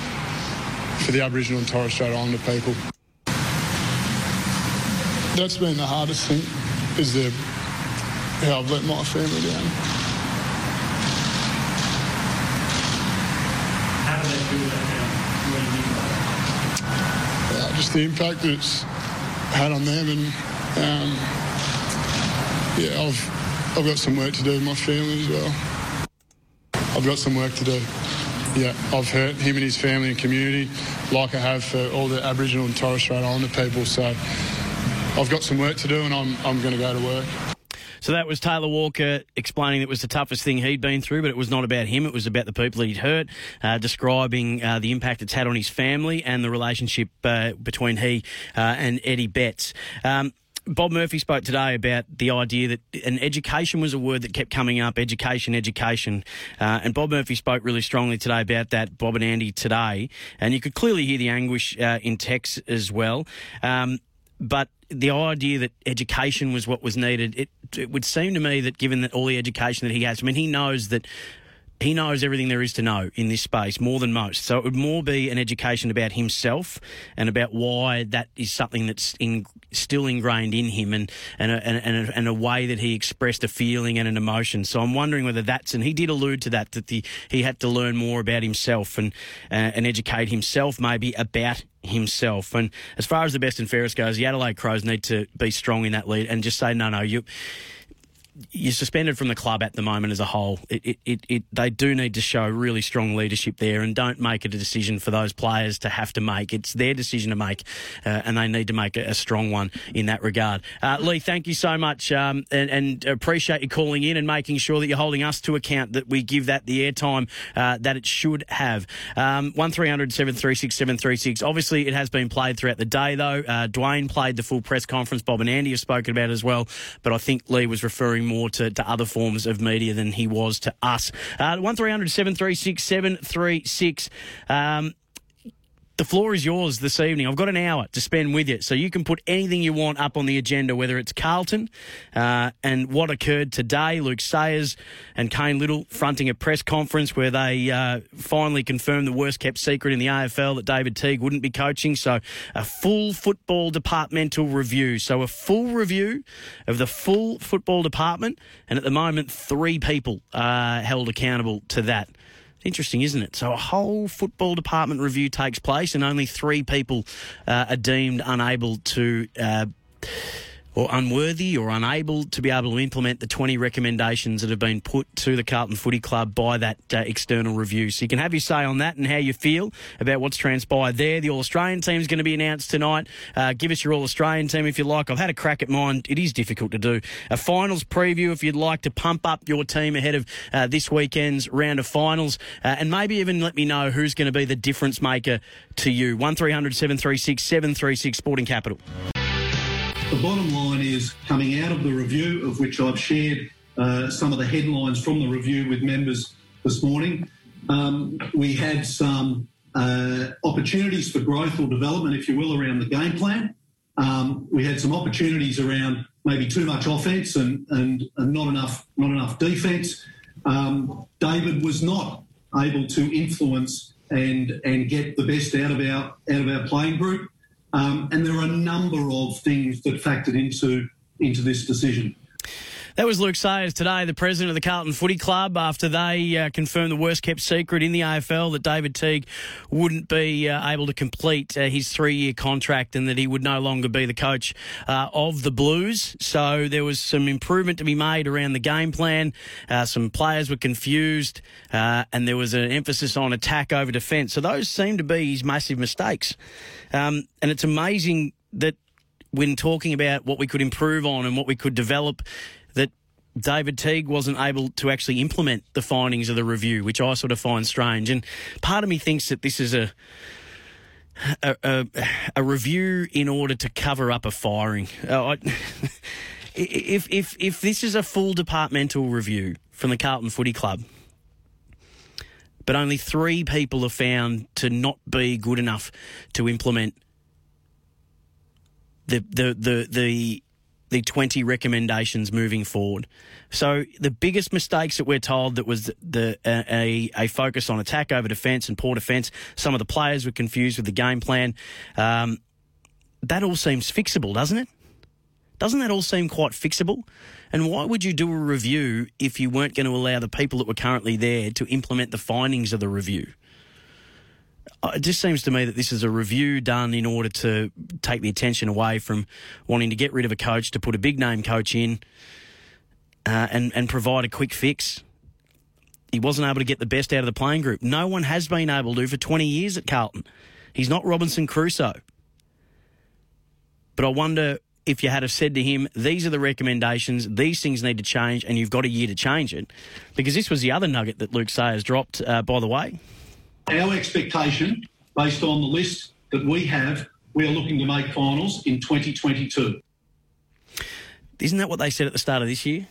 for 1.03 1.11
the 1.11 1.21
Aboriginal 1.21 1.59
and 1.59 1.67
Torres 1.67 1.93
Strait 1.93 2.11
Islander 2.11 2.37
people. 2.39 2.73
That's 5.35 5.57
been 5.57 5.75
the 5.75 5.85
hardest 5.85 6.27
thing, 6.27 6.41
is 6.99 7.13
the 7.13 7.31
how 8.45 8.59
I've 8.59 8.69
let 8.69 8.83
my 8.83 9.03
family 9.03 9.41
down. 9.41 9.63
How 14.05 14.21
do 14.21 14.27
they 14.27 14.43
feel 14.51 14.67
that 14.69 14.85
now? 14.93 15.05
What 15.49 15.59
do 15.59 15.65
you 15.65 15.71
think? 15.73 16.03
Uh, 17.55 17.75
just 17.77 17.93
the 17.93 18.01
impact 18.03 18.41
that 18.41 18.51
it's 18.51 18.83
had 19.53 19.71
on 19.71 19.85
them, 19.85 20.09
and 20.09 20.25
um, 20.77 21.09
yeah, 22.77 23.01
I've 23.01 23.77
I've 23.77 23.85
got 23.85 23.97
some 23.97 24.17
work 24.17 24.33
to 24.33 24.43
do 24.43 24.51
with 24.51 24.63
my 24.63 24.75
family 24.75 25.21
as 25.21 25.29
well. 25.29 25.55
I've 26.95 27.05
got 27.05 27.17
some 27.17 27.35
work 27.35 27.53
to 27.53 27.63
do. 27.63 27.81
Yeah, 28.55 28.75
I've 28.93 29.09
hurt 29.09 29.35
him 29.35 29.55
and 29.55 29.63
his 29.63 29.77
family 29.77 30.09
and 30.09 30.17
community, 30.17 30.69
like 31.11 31.33
I 31.33 31.39
have 31.39 31.63
for 31.63 31.89
all 31.95 32.07
the 32.07 32.23
Aboriginal 32.23 32.65
and 32.65 32.77
Torres 32.77 33.01
Strait 33.01 33.23
Islander 33.23 33.47
people. 33.47 33.83
So 33.83 34.13
I've 35.15 35.29
got 35.29 35.43
some 35.43 35.59
work 35.59 35.77
to 35.77 35.87
do, 35.87 36.01
and 36.01 36.13
I'm 36.13 36.35
I'm 36.43 36.59
going 36.61 36.73
to 36.73 36.79
go 36.79 36.91
to 36.91 37.05
work. 37.05 37.25
So 37.99 38.13
that 38.13 38.27
was 38.27 38.39
Taylor 38.39 38.67
Walker 38.67 39.21
explaining 39.35 39.81
it 39.81 39.87
was 39.87 40.01
the 40.01 40.07
toughest 40.07 40.43
thing 40.43 40.57
he'd 40.57 40.81
been 40.81 41.01
through, 41.01 41.21
but 41.21 41.29
it 41.29 41.37
was 41.37 41.51
not 41.51 41.63
about 41.63 41.85
him. 41.85 42.05
It 42.05 42.13
was 42.13 42.25
about 42.25 42.45
the 42.45 42.51
people 42.51 42.81
he'd 42.81 42.97
hurt, 42.97 43.27
uh, 43.61 43.77
describing 43.77 44.61
uh, 44.61 44.79
the 44.79 44.91
impact 44.91 45.21
it's 45.21 45.31
had 45.31 45.45
on 45.47 45.55
his 45.55 45.69
family 45.69 46.23
and 46.23 46.43
the 46.43 46.49
relationship 46.49 47.09
uh, 47.23 47.53
between 47.53 47.97
he 47.97 48.23
uh, 48.57 48.59
and 48.59 48.99
Eddie 49.03 49.27
Betts. 49.27 49.73
Um, 50.03 50.33
Bob 50.65 50.91
Murphy 50.91 51.19
spoke 51.19 51.43
today 51.43 51.75
about 51.75 52.05
the 52.09 52.31
idea 52.31 52.69
that 52.69 52.81
an 53.05 53.19
education 53.19 53.81
was 53.81 53.93
a 53.93 53.99
word 53.99 54.23
that 54.23 54.33
kept 54.33 54.49
coming 54.49 54.79
up 54.79 54.97
education, 54.97 55.53
education. 55.53 56.23
Uh, 56.59 56.81
and 56.83 56.93
Bob 56.93 57.11
Murphy 57.11 57.35
spoke 57.35 57.63
really 57.63 57.81
strongly 57.81 58.17
today 58.17 58.41
about 58.41 58.71
that, 58.71 58.97
Bob 58.97 59.15
and 59.15 59.23
Andy 59.23 59.51
today. 59.51 60.09
And 60.39 60.53
you 60.53 60.59
could 60.59 60.73
clearly 60.73 61.05
hear 61.05 61.19
the 61.19 61.29
anguish 61.29 61.79
uh, 61.79 61.99
in 62.01 62.17
Tex 62.17 62.57
as 62.67 62.91
well. 62.91 63.27
Um, 63.61 63.99
but 64.43 64.67
the 64.89 65.09
idea 65.09 65.57
that 65.59 65.71
education 65.85 66.51
was 66.51 66.67
what 66.67 66.83
was 66.83 66.97
needed, 66.97 67.33
it, 67.37 67.49
it 67.77 67.89
would 67.89 68.03
seem 68.03 68.33
to 68.33 68.41
me 68.41 68.59
that 68.61 68.77
given 68.77 68.99
that 69.01 69.13
all 69.13 69.25
the 69.25 69.37
education 69.37 69.87
that 69.87 69.93
he 69.93 70.03
has, 70.03 70.21
I 70.21 70.25
mean, 70.25 70.35
he 70.35 70.47
knows 70.47 70.89
that 70.89 71.07
he 71.79 71.93
knows 71.93 72.23
everything 72.23 72.47
there 72.47 72.61
is 72.61 72.73
to 72.73 72.81
know 72.81 73.09
in 73.15 73.27
this 73.27 73.41
space 73.41 73.79
more 73.79 73.99
than 73.99 74.13
most. 74.13 74.45
So 74.45 74.57
it 74.57 74.63
would 74.63 74.75
more 74.75 75.03
be 75.03 75.29
an 75.29 75.37
education 75.37 75.91
about 75.91 76.13
himself 76.13 76.79
and 77.17 77.27
about 77.27 77.53
why 77.53 78.03
that 78.05 78.29
is 78.35 78.51
something 78.51 78.85
that's 78.85 79.15
in, 79.19 79.45
still 79.71 80.07
ingrained 80.07 80.53
in 80.53 80.65
him 80.65 80.93
and 80.93 81.11
and 81.37 81.51
a, 81.51 81.65
and, 81.65 82.09
a, 82.09 82.17
and 82.17 82.27
a 82.27 82.33
way 82.33 82.67
that 82.67 82.79
he 82.79 82.95
expressed 82.95 83.43
a 83.43 83.47
feeling 83.47 83.99
and 83.99 84.07
an 84.07 84.17
emotion. 84.17 84.63
So 84.63 84.79
I'm 84.79 84.93
wondering 84.93 85.25
whether 85.25 85.41
that's 85.41 85.73
and 85.73 85.83
he 85.83 85.93
did 85.93 86.09
allude 86.09 86.41
to 86.43 86.49
that 86.51 86.71
that 86.71 86.87
the, 86.87 87.03
he 87.27 87.43
had 87.43 87.59
to 87.61 87.67
learn 87.67 87.97
more 87.97 88.21
about 88.21 88.43
himself 88.43 88.97
and 88.97 89.13
uh, 89.51 89.55
and 89.75 89.85
educate 89.85 90.29
himself 90.29 90.79
maybe 90.79 91.13
about 91.13 91.63
himself. 91.81 92.55
And 92.55 92.71
as 92.97 93.05
far 93.05 93.25
as 93.25 93.33
the 93.33 93.39
best 93.39 93.59
and 93.59 93.69
fairest 93.69 93.97
goes, 93.97 94.15
the 94.17 94.25
Adelaide 94.25 94.55
Crows 94.55 94.85
need 94.85 95.03
to 95.03 95.27
be 95.35 95.51
strong 95.51 95.85
in 95.85 95.91
that 95.91 96.07
lead 96.07 96.27
and 96.27 96.43
just 96.43 96.57
say 96.57 96.73
no, 96.73 96.89
no, 96.89 97.01
you 97.01 97.23
you're 98.51 98.71
suspended 98.71 99.17
from 99.17 99.27
the 99.27 99.35
club 99.35 99.61
at 99.61 99.73
the 99.73 99.81
moment 99.81 100.11
as 100.11 100.19
a 100.19 100.25
whole. 100.25 100.59
It, 100.69 100.97
it, 101.05 101.25
it, 101.29 101.43
they 101.51 101.69
do 101.69 101.93
need 101.93 102.15
to 102.15 102.21
show 102.21 102.47
really 102.47 102.81
strong 102.81 103.15
leadership 103.15 103.57
there 103.57 103.81
and 103.81 103.95
don't 103.95 104.19
make 104.19 104.43
it 104.45 104.53
a 104.53 104.57
decision 104.57 104.99
for 104.99 105.11
those 105.11 105.33
players 105.33 105.79
to 105.79 105.89
have 105.89 106.13
to 106.13 106.21
make. 106.21 106.53
It's 106.53 106.73
their 106.73 106.93
decision 106.93 107.29
to 107.29 107.35
make, 107.35 107.63
uh, 108.05 108.21
and 108.25 108.37
they 108.37 108.47
need 108.47 108.67
to 108.67 108.73
make 108.73 108.97
a, 108.97 109.09
a, 109.09 109.13
strong 109.13 109.51
one 109.51 109.71
in 109.93 110.07
that 110.07 110.23
regard. 110.23 110.63
Uh, 110.81 110.97
Lee, 110.99 111.19
thank 111.19 111.45
you 111.47 111.53
so 111.53 111.77
much 111.77 112.11
um, 112.11 112.43
and, 112.51 112.69
and, 112.69 113.05
appreciate 113.05 113.61
you 113.61 113.69
calling 113.69 114.03
in 114.03 114.17
and 114.17 114.25
making 114.25 114.57
sure 114.57 114.79
that 114.79 114.87
you're 114.87 114.97
holding 114.97 115.23
us 115.23 115.39
to 115.41 115.55
account 115.55 115.93
that 115.93 116.09
we 116.09 116.23
give 116.23 116.47
that 116.47 116.65
the 116.65 116.91
airtime 116.91 117.29
uh, 117.55 117.77
that 117.81 117.95
it 117.97 118.05
should 118.05 118.43
have. 118.49 118.87
Um, 119.15 119.51
1300 119.53 120.11
736 120.11 120.75
736. 120.75 121.41
Obviously, 121.43 121.87
it 121.87 121.93
has 121.93 122.09
been 122.09 122.29
played 122.29 122.57
throughout 122.57 122.77
the 122.77 122.85
day, 122.85 123.15
though. 123.15 123.43
Uh, 123.47 123.67
Dwayne 123.67 124.09
played 124.09 124.37
the 124.37 124.43
full 124.43 124.61
press 124.61 124.85
conference. 124.85 125.21
Bob 125.21 125.41
and 125.41 125.49
Andy 125.49 125.69
have 125.71 125.79
spoken 125.79 126.11
about 126.11 126.29
as 126.29 126.43
well, 126.43 126.67
but 127.03 127.13
I 127.13 127.17
think 127.17 127.49
Lee 127.49 127.67
was 127.67 127.83
referring 127.83 128.22
more 128.23 128.49
to, 128.51 128.71
to 128.71 128.89
other 128.89 129.05
forms 129.05 129.45
of 129.45 129.61
media 129.61 129.93
than 129.93 130.11
he 130.11 130.27
was 130.27 130.59
to 130.61 130.73
us. 130.81 131.11
Uh, 131.39 131.57
1300 131.57 132.09
736 132.09 132.83
736. 132.83 134.09
Um, 134.49 134.93
the 135.97 136.05
floor 136.05 136.33
is 136.33 136.43
yours 136.43 136.79
this 136.79 136.99
evening. 136.99 137.27
I've 137.27 137.35
got 137.35 137.49
an 137.49 137.57
hour 137.57 137.85
to 137.91 138.01
spend 138.01 138.33
with 138.33 138.49
you, 138.49 138.61
so 138.61 138.73
you 138.73 138.89
can 138.89 139.03
put 139.03 139.21
anything 139.27 139.61
you 139.61 139.73
want 139.73 139.99
up 139.99 140.17
on 140.17 140.25
the 140.25 140.39
agenda, 140.39 140.75
whether 140.75 140.97
it's 140.97 141.13
Carlton 141.13 141.69
uh, 142.15 142.49
and 142.63 142.91
what 142.91 143.11
occurred 143.11 143.51
today. 143.51 143.99
Luke 143.99 144.19
Sayers 144.19 144.75
and 145.15 145.29
Cain 145.29 145.59
Liddle 145.59 145.85
fronting 145.89 146.29
a 146.29 146.33
press 146.33 146.63
conference 146.63 147.15
where 147.15 147.29
they 147.29 147.69
uh, 147.69 147.99
finally 148.15 148.63
confirmed 148.63 149.05
the 149.05 149.13
worst 149.13 149.39
kept 149.39 149.59
secret 149.59 149.93
in 149.93 149.99
the 149.99 150.07
AFL 150.07 150.55
that 150.55 150.65
David 150.65 150.95
Teague 150.95 151.21
wouldn't 151.21 151.43
be 151.43 151.51
coaching. 151.51 151.95
So, 151.95 152.19
a 152.55 152.65
full 152.65 153.13
football 153.13 153.69
departmental 153.69 154.47
review. 154.47 154.97
So, 154.97 155.21
a 155.21 155.27
full 155.27 155.67
review 155.67 156.23
of 156.65 156.79
the 156.79 156.87
full 156.87 157.37
football 157.37 157.83
department, 157.83 158.39
and 158.67 158.77
at 158.77 158.83
the 158.83 158.91
moment, 158.91 159.29
three 159.29 159.77
people 159.77 160.21
are 160.33 160.81
held 160.81 161.07
accountable 161.07 161.61
to 161.67 161.83
that. 161.83 162.09
Interesting, 162.63 163.01
isn't 163.01 163.21
it? 163.21 163.35
So 163.35 163.51
a 163.51 163.57
whole 163.57 164.07
football 164.07 164.55
department 164.55 165.01
review 165.01 165.29
takes 165.29 165.59
place, 165.59 165.95
and 165.95 166.03
only 166.03 166.25
three 166.25 166.63
people 166.63 167.05
uh, 167.47 167.65
are 167.69 167.75
deemed 167.75 168.21
unable 168.25 168.77
to. 168.77 169.27
Uh, 169.39 169.65
or 170.75 170.87
unworthy 170.91 171.57
or 171.57 171.69
unable 171.69 172.23
to 172.25 172.41
be 172.41 172.49
able 172.49 172.71
to 172.71 172.79
implement 172.79 173.19
the 173.19 173.27
20 173.27 173.57
recommendations 173.57 174.41
that 174.41 174.49
have 174.49 174.59
been 174.59 174.81
put 174.81 175.07
to 175.15 175.35
the 175.35 175.43
Carlton 175.43 175.75
Footy 175.75 175.99
Club 175.99 176.33
by 176.33 176.57
that 176.57 176.77
uh, 176.93 176.97
external 176.97 177.55
review. 177.55 177.91
So 177.91 178.03
you 178.03 178.07
can 178.09 178.19
have 178.19 178.33
your 178.33 178.39
say 178.39 178.63
on 178.63 178.79
that 178.79 178.97
and 178.97 179.05
how 179.05 179.17
you 179.17 179.33
feel 179.33 179.71
about 179.99 180.21
what's 180.21 180.37
transpired 180.37 180.97
there. 180.97 181.21
The 181.21 181.29
All 181.29 181.39
Australian 181.39 181.81
team 181.81 181.99
is 182.01 182.07
going 182.07 182.17
to 182.17 182.23
be 182.23 182.33
announced 182.33 182.71
tonight. 182.71 183.07
Uh, 183.35 183.53
give 183.53 183.71
us 183.71 183.83
your 183.83 183.93
All 183.93 184.03
Australian 184.03 184.47
team 184.47 184.65
if 184.65 184.77
you 184.77 184.83
like. 184.83 185.09
I've 185.09 185.19
had 185.19 185.29
a 185.29 185.33
crack 185.33 185.61
at 185.61 185.69
mine. 185.69 186.01
It 186.09 186.19
is 186.19 186.33
difficult 186.33 186.71
to 186.71 186.79
do. 186.79 187.01
A 187.29 187.37
finals 187.37 187.83
preview 187.83 188.31
if 188.31 188.43
you'd 188.43 188.55
like 188.55 188.81
to 188.81 188.91
pump 188.91 189.25
up 189.25 189.47
your 189.47 189.63
team 189.63 189.95
ahead 189.95 190.15
of 190.15 190.25
uh, 190.51 190.67
this 190.67 190.89
weekend's 190.91 191.49
round 191.49 191.79
of 191.79 191.87
finals, 191.87 192.39
uh, 192.63 192.75
and 192.79 192.89
maybe 192.89 193.17
even 193.17 193.41
let 193.41 193.55
me 193.55 193.65
know 193.65 193.91
who's 193.91 194.13
going 194.13 194.25
to 194.25 194.31
be 194.31 194.45
the 194.45 194.55
difference 194.55 195.01
maker 195.01 195.39
to 195.77 195.91
you. 195.91 196.17
1300 196.17 196.75
736 196.75 197.43
736 197.43 198.17
Sporting 198.17 198.45
Capital. 198.45 198.79
The 200.13 200.21
bottom 200.21 200.53
line 200.53 200.81
is 200.81 201.11
coming 201.27 201.59
out 201.61 201.71
of 201.71 201.81
the 201.81 201.91
review, 201.91 202.47
of 202.47 202.59
which 202.59 202.79
I've 202.79 202.99
shared 202.99 203.49
uh, 203.79 204.11
some 204.11 204.31
of 204.31 204.37
the 204.37 204.45
headlines 204.45 205.03
from 205.03 205.19
the 205.19 205.27
review 205.27 205.67
with 205.67 205.81
members 205.81 206.35
this 206.63 206.83
morning. 206.83 207.27
Um, 207.67 208.19
we 208.35 208.53
had 208.53 208.85
some 208.85 209.47
uh, 209.73 210.27
opportunities 210.43 211.11
for 211.11 211.19
growth 211.19 211.59
or 211.59 211.67
development, 211.67 212.15
if 212.15 212.29
you 212.29 212.37
will, 212.37 212.61
around 212.61 212.77
the 212.77 212.85
game 212.85 213.13
plan. 213.13 213.55
Um, 213.97 214.47
we 214.51 214.63
had 214.63 214.79
some 214.79 214.93
opportunities 214.93 215.59
around 215.59 216.05
maybe 216.25 216.47
too 216.47 216.65
much 216.65 216.85
offence 216.85 217.35
and, 217.35 217.65
and, 217.71 218.03
and 218.17 218.31
not 218.31 218.49
enough 218.49 218.85
not 218.97 219.09
enough 219.09 219.39
defence. 219.39 220.05
Um, 220.45 221.07
David 221.17 221.65
was 221.65 221.81
not 221.81 222.23
able 222.55 222.85
to 222.85 223.17
influence 223.17 223.95
and 224.11 224.61
and 224.63 224.89
get 224.89 225.17
the 225.17 225.25
best 225.25 225.55
out 225.55 225.71
of 225.71 225.79
our 225.79 226.13
out 226.31 226.41
of 226.41 226.47
our 226.47 226.67
playing 226.67 226.99
group. 226.99 227.31
Um, 227.73 228.07
and 228.11 228.25
there 228.25 228.35
are 228.35 228.43
a 228.43 228.47
number 228.47 229.09
of 229.11 229.39
things 229.39 229.81
that 229.81 229.95
factored 229.95 230.39
into 230.39 230.87
into 231.19 231.41
this 231.41 231.65
decision. 231.65 232.15
That 232.95 233.07
was 233.07 233.19
Luke 233.19 233.35
Sayers 233.35 233.73
today, 233.73 234.05
the 234.05 234.13
president 234.13 234.51
of 234.51 234.53
the 234.53 234.61
Carlton 234.61 234.93
Footy 234.93 235.17
Club, 235.17 235.57
after 235.57 235.89
they 235.89 236.37
uh, 236.37 236.51
confirmed 236.51 236.91
the 236.91 236.95
worst 236.95 237.23
kept 237.23 237.41
secret 237.41 237.81
in 237.81 237.91
the 237.91 238.01
AFL 238.01 238.51
that 238.51 238.61
David 238.61 238.93
Teague 238.93 239.25
wouldn't 239.71 240.07
be 240.07 240.47
uh, 240.47 240.69
able 240.69 240.85
to 240.85 240.93
complete 240.93 241.57
uh, 241.57 241.61
his 241.61 241.89
three 241.89 242.13
year 242.13 242.33
contract 242.33 242.95
and 242.95 243.09
that 243.09 243.17
he 243.17 243.25
would 243.25 243.41
no 243.41 243.59
longer 243.59 243.89
be 243.89 244.05
the 244.05 244.13
coach 244.13 244.53
uh, 244.87 245.09
of 245.11 245.41
the 245.41 245.49
Blues. 245.49 246.15
So 246.19 246.67
there 246.67 246.83
was 246.83 246.99
some 246.99 247.27
improvement 247.27 247.79
to 247.79 247.83
be 247.83 247.95
made 247.95 248.27
around 248.27 248.53
the 248.53 248.59
game 248.59 248.91
plan. 248.91 249.33
Uh, 249.67 249.85
some 249.85 250.11
players 250.11 250.51
were 250.51 250.55
confused 250.55 251.41
uh, 251.71 252.03
and 252.13 252.27
there 252.27 252.37
was 252.37 252.53
an 252.53 252.71
emphasis 252.71 253.17
on 253.17 253.33
attack 253.33 253.73
over 253.73 253.91
defence. 253.91 254.33
So 254.33 254.41
those 254.41 254.69
seem 254.69 254.99
to 254.99 255.03
be 255.03 255.31
his 255.31 255.43
massive 255.43 255.79
mistakes. 255.79 256.37
Um, 256.93 257.23
and 257.41 257.49
it's 257.49 257.63
amazing 257.63 258.33
that 258.53 258.75
when 259.31 259.55
talking 259.55 259.93
about 259.93 260.27
what 260.27 260.37
we 260.37 260.45
could 260.45 260.61
improve 260.61 261.07
on 261.07 261.25
and 261.25 261.35
what 261.35 261.47
we 261.47 261.55
could 261.55 261.73
develop, 261.73 262.21
David 263.37 263.77
Teague 263.77 264.07
wasn't 264.07 264.39
able 264.39 264.69
to 264.69 264.89
actually 264.91 265.19
implement 265.19 265.63
the 265.73 265.81
findings 265.81 266.29
of 266.29 266.35
the 266.35 266.43
review, 266.43 266.83
which 266.83 267.01
I 267.01 267.13
sort 267.15 267.31
of 267.31 267.39
find 267.39 267.65
strange. 267.65 268.09
And 268.09 268.25
part 268.61 268.83
of 268.83 268.89
me 268.89 268.97
thinks 268.97 269.29
that 269.29 269.41
this 269.41 269.59
is 269.59 269.73
a 269.73 269.91
a, 271.43 271.55
a, 271.63 271.87
a 272.37 272.43
review 272.43 273.07
in 273.11 273.29
order 273.29 273.55
to 273.55 273.69
cover 273.69 274.11
up 274.11 274.25
a 274.25 274.31
firing. 274.31 274.87
Uh, 275.07 275.25
I, 275.25 275.33
if 276.55 277.07
if 277.09 277.35
if 277.39 277.61
this 277.61 277.83
is 277.83 277.95
a 277.95 278.03
full 278.03 278.33
departmental 278.33 279.09
review 279.09 279.55
from 279.71 279.89
the 279.89 279.97
Carlton 279.97 280.29
Footy 280.29 280.53
Club, 280.53 280.81
but 282.65 282.75
only 282.75 282.97
three 282.97 283.43
people 283.43 283.85
are 283.85 283.89
found 283.89 284.47
to 284.55 284.69
not 284.69 284.97
be 285.09 285.37
good 285.37 285.59
enough 285.59 285.91
to 286.33 286.49
implement 286.49 286.95
the 289.07 289.19
the 289.19 289.55
the 289.57 289.87
the 289.89 290.43
the 290.93 291.01
20 291.01 291.43
recommendations 291.43 292.31
moving 292.31 292.63
forward. 292.63 293.07
So 293.49 293.83
the 293.99 294.11
biggest 294.11 294.53
mistakes 294.53 294.97
that 294.97 295.05
we're 295.05 295.19
told 295.19 295.55
that 295.55 295.65
was 295.65 295.89
the 296.01 296.37
a, 296.45 297.09
a 297.17 297.27
focus 297.27 297.71
on 297.71 297.79
attack 297.79 298.11
over 298.11 298.27
defence 298.27 298.69
and 298.69 298.77
poor 298.77 298.93
defence. 298.93 299.31
Some 299.55 299.73
of 299.73 299.79
the 299.79 299.85
players 299.85 300.23
were 300.23 300.31
confused 300.31 300.77
with 300.77 300.85
the 300.85 300.91
game 300.91 301.19
plan. 301.19 301.55
Um, 301.97 302.37
that 303.23 303.41
all 303.41 303.55
seems 303.55 303.91
fixable, 303.91 304.35
doesn't 304.35 304.57
it? 304.57 304.67
Doesn't 305.57 305.79
that 305.79 305.89
all 305.89 306.03
seem 306.03 306.29
quite 306.29 306.51
fixable? 306.51 307.03
And 307.51 307.71
why 307.71 307.85
would 307.85 308.03
you 308.03 308.13
do 308.13 308.31
a 308.31 308.35
review 308.35 309.07
if 309.17 309.39
you 309.39 309.49
weren't 309.49 309.73
going 309.73 309.85
to 309.87 309.95
allow 309.95 310.19
the 310.19 310.27
people 310.27 310.59
that 310.59 310.67
were 310.67 310.73
currently 310.75 311.17
there 311.17 311.49
to 311.51 311.65
implement 311.67 312.11
the 312.11 312.17
findings 312.19 312.71
of 312.71 312.79
the 312.79 312.89
review? 312.89 313.33
It 314.91 314.99
just 314.99 315.21
seems 315.21 315.43
to 315.43 315.51
me 315.51 315.65
that 315.65 315.75
this 315.75 315.91
is 315.91 316.03
a 316.03 316.09
review 316.09 316.59
done 316.59 316.93
in 316.93 317.05
order 317.05 317.29
to 317.29 317.71
take 318.01 318.21
the 318.21 318.29
attention 318.29 318.67
away 318.67 318.99
from 318.99 319.25
wanting 319.67 319.89
to 319.89 319.95
get 319.95 320.11
rid 320.11 320.25
of 320.25 320.31
a 320.31 320.35
coach 320.35 320.71
to 320.71 320.79
put 320.79 320.95
a 320.95 320.97
big 320.97 321.19
name 321.19 321.43
coach 321.43 321.73
in 321.73 321.99
uh, 323.25 323.47
and 323.51 323.71
and 323.75 323.87
provide 323.87 324.25
a 324.25 324.29
quick 324.29 324.53
fix. 324.53 325.03
He 326.11 326.19
wasn't 326.19 326.47
able 326.47 326.59
to 326.59 326.65
get 326.65 326.79
the 326.79 326.85
best 326.85 327.11
out 327.13 327.19
of 327.19 327.25
the 327.25 327.33
playing 327.33 327.61
group. 327.61 327.81
No 327.81 328.07
one 328.07 328.23
has 328.23 328.47
been 328.47 328.69
able 328.69 328.93
to 328.95 329.07
for 329.07 329.17
20 329.17 329.45
years 329.45 329.77
at 329.77 329.87
Carlton. 329.87 330.25
He's 330.73 330.89
not 330.89 331.03
Robinson 331.05 331.47
Crusoe. 331.47 331.93
But 333.95 334.05
I 334.05 334.09
wonder 334.09 334.59
if 334.85 335.01
you 335.01 335.09
had 335.09 335.23
have 335.23 335.31
said 335.31 335.55
to 335.55 335.63
him, 335.63 335.87
these 335.95 336.25
are 336.25 336.29
the 336.29 336.39
recommendations, 336.39 337.27
these 337.29 337.61
things 337.61 337.81
need 337.83 337.97
to 337.97 338.03
change, 338.03 338.43
and 338.43 338.57
you've 338.57 338.69
got 338.69 338.85
a 338.85 338.89
year 338.89 339.07
to 339.07 339.15
change 339.15 339.53
it. 339.53 339.71
Because 340.15 340.35
this 340.35 340.49
was 340.49 340.61
the 340.61 340.71
other 340.71 340.87
nugget 340.87 341.19
that 341.19 341.33
Luke 341.33 341.49
Sayers 341.49 341.83
dropped, 341.83 342.21
uh, 342.25 342.41
by 342.41 342.59
the 342.59 342.67
way. 342.67 342.99
Our 343.69 343.93
expectation, 343.93 344.83
based 345.15 345.43
on 345.43 345.61
the 345.61 345.67
list 345.67 346.13
that 346.31 346.45
we 346.45 346.65
have, 346.65 347.07
we 347.33 347.47
are 347.47 347.51
looking 347.51 347.79
to 347.79 347.85
make 347.85 348.07
finals 348.13 348.65
in 348.65 348.79
2022. 348.79 349.81
Isn't 351.39 351.57
that 351.57 351.69
what 351.69 351.79
they 351.79 351.89
said 351.89 352.07
at 352.07 352.13
the 352.13 352.19
start 352.19 352.41
of 352.41 352.47
this 352.47 352.65
year? 352.65 352.87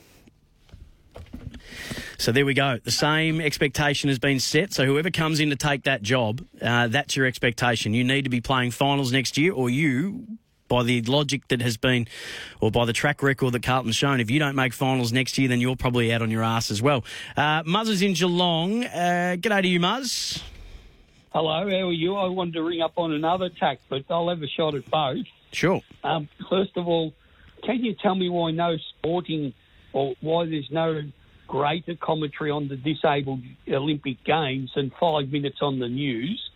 So 2.18 2.30
there 2.30 2.46
we 2.46 2.54
go. 2.54 2.78
The 2.82 2.90
same 2.92 3.40
expectation 3.40 4.08
has 4.08 4.18
been 4.18 4.38
set. 4.38 4.72
So 4.72 4.84
whoever 4.84 5.10
comes 5.10 5.40
in 5.40 5.50
to 5.50 5.56
take 5.56 5.84
that 5.84 6.02
job, 6.02 6.44
uh, 6.60 6.86
that's 6.88 7.16
your 7.16 7.26
expectation. 7.26 7.94
You 7.94 8.04
need 8.04 8.22
to 8.22 8.30
be 8.30 8.40
playing 8.40 8.70
finals 8.70 9.10
next 9.10 9.36
year, 9.36 9.52
or 9.52 9.68
you, 9.68 10.26
by 10.68 10.84
the 10.84 11.02
logic 11.02 11.48
that 11.48 11.60
has 11.62 11.76
been, 11.76 12.06
or 12.60 12.70
by 12.70 12.84
the 12.84 12.92
track 12.92 13.22
record 13.22 13.54
that 13.54 13.62
Carlton's 13.62 13.96
shown, 13.96 14.20
if 14.20 14.30
you 14.30 14.38
don't 14.38 14.54
make 14.54 14.72
finals 14.72 15.12
next 15.12 15.36
year, 15.36 15.48
then 15.48 15.60
you're 15.60 15.74
probably 15.74 16.12
out 16.12 16.22
on 16.22 16.30
your 16.30 16.44
ass 16.44 16.70
as 16.70 16.80
well. 16.80 17.04
Uh, 17.36 17.64
Muzz 17.64 17.88
is 17.88 18.02
in 18.02 18.12
Geelong. 18.12 18.84
Uh, 18.84 19.36
g'day 19.38 19.62
to 19.62 19.68
you, 19.68 19.80
Muzz. 19.80 20.42
Hello, 21.32 21.66
how 21.66 21.88
are 21.88 21.92
you? 21.92 22.14
I 22.14 22.28
wanted 22.28 22.52
to 22.54 22.62
ring 22.62 22.82
up 22.82 22.98
on 22.98 23.10
another 23.10 23.48
tack, 23.48 23.78
but 23.88 24.04
I'll 24.10 24.28
have 24.28 24.42
a 24.42 24.46
shot 24.46 24.74
at 24.74 24.90
both. 24.90 25.24
Sure. 25.50 25.80
Um, 26.04 26.28
first 26.50 26.76
of 26.76 26.86
all, 26.86 27.14
can 27.62 27.82
you 27.82 27.94
tell 27.94 28.14
me 28.14 28.28
why 28.28 28.50
no 28.50 28.76
sporting 28.76 29.54
or 29.94 30.14
why 30.20 30.44
there's 30.44 30.70
no 30.70 31.00
greater 31.48 31.94
commentary 31.94 32.50
on 32.50 32.68
the 32.68 32.76
disabled 32.76 33.40
Olympic 33.66 34.22
Games 34.24 34.72
and 34.76 34.92
five 35.00 35.32
minutes 35.32 35.62
on 35.62 35.78
the 35.78 35.88
news, 35.88 36.50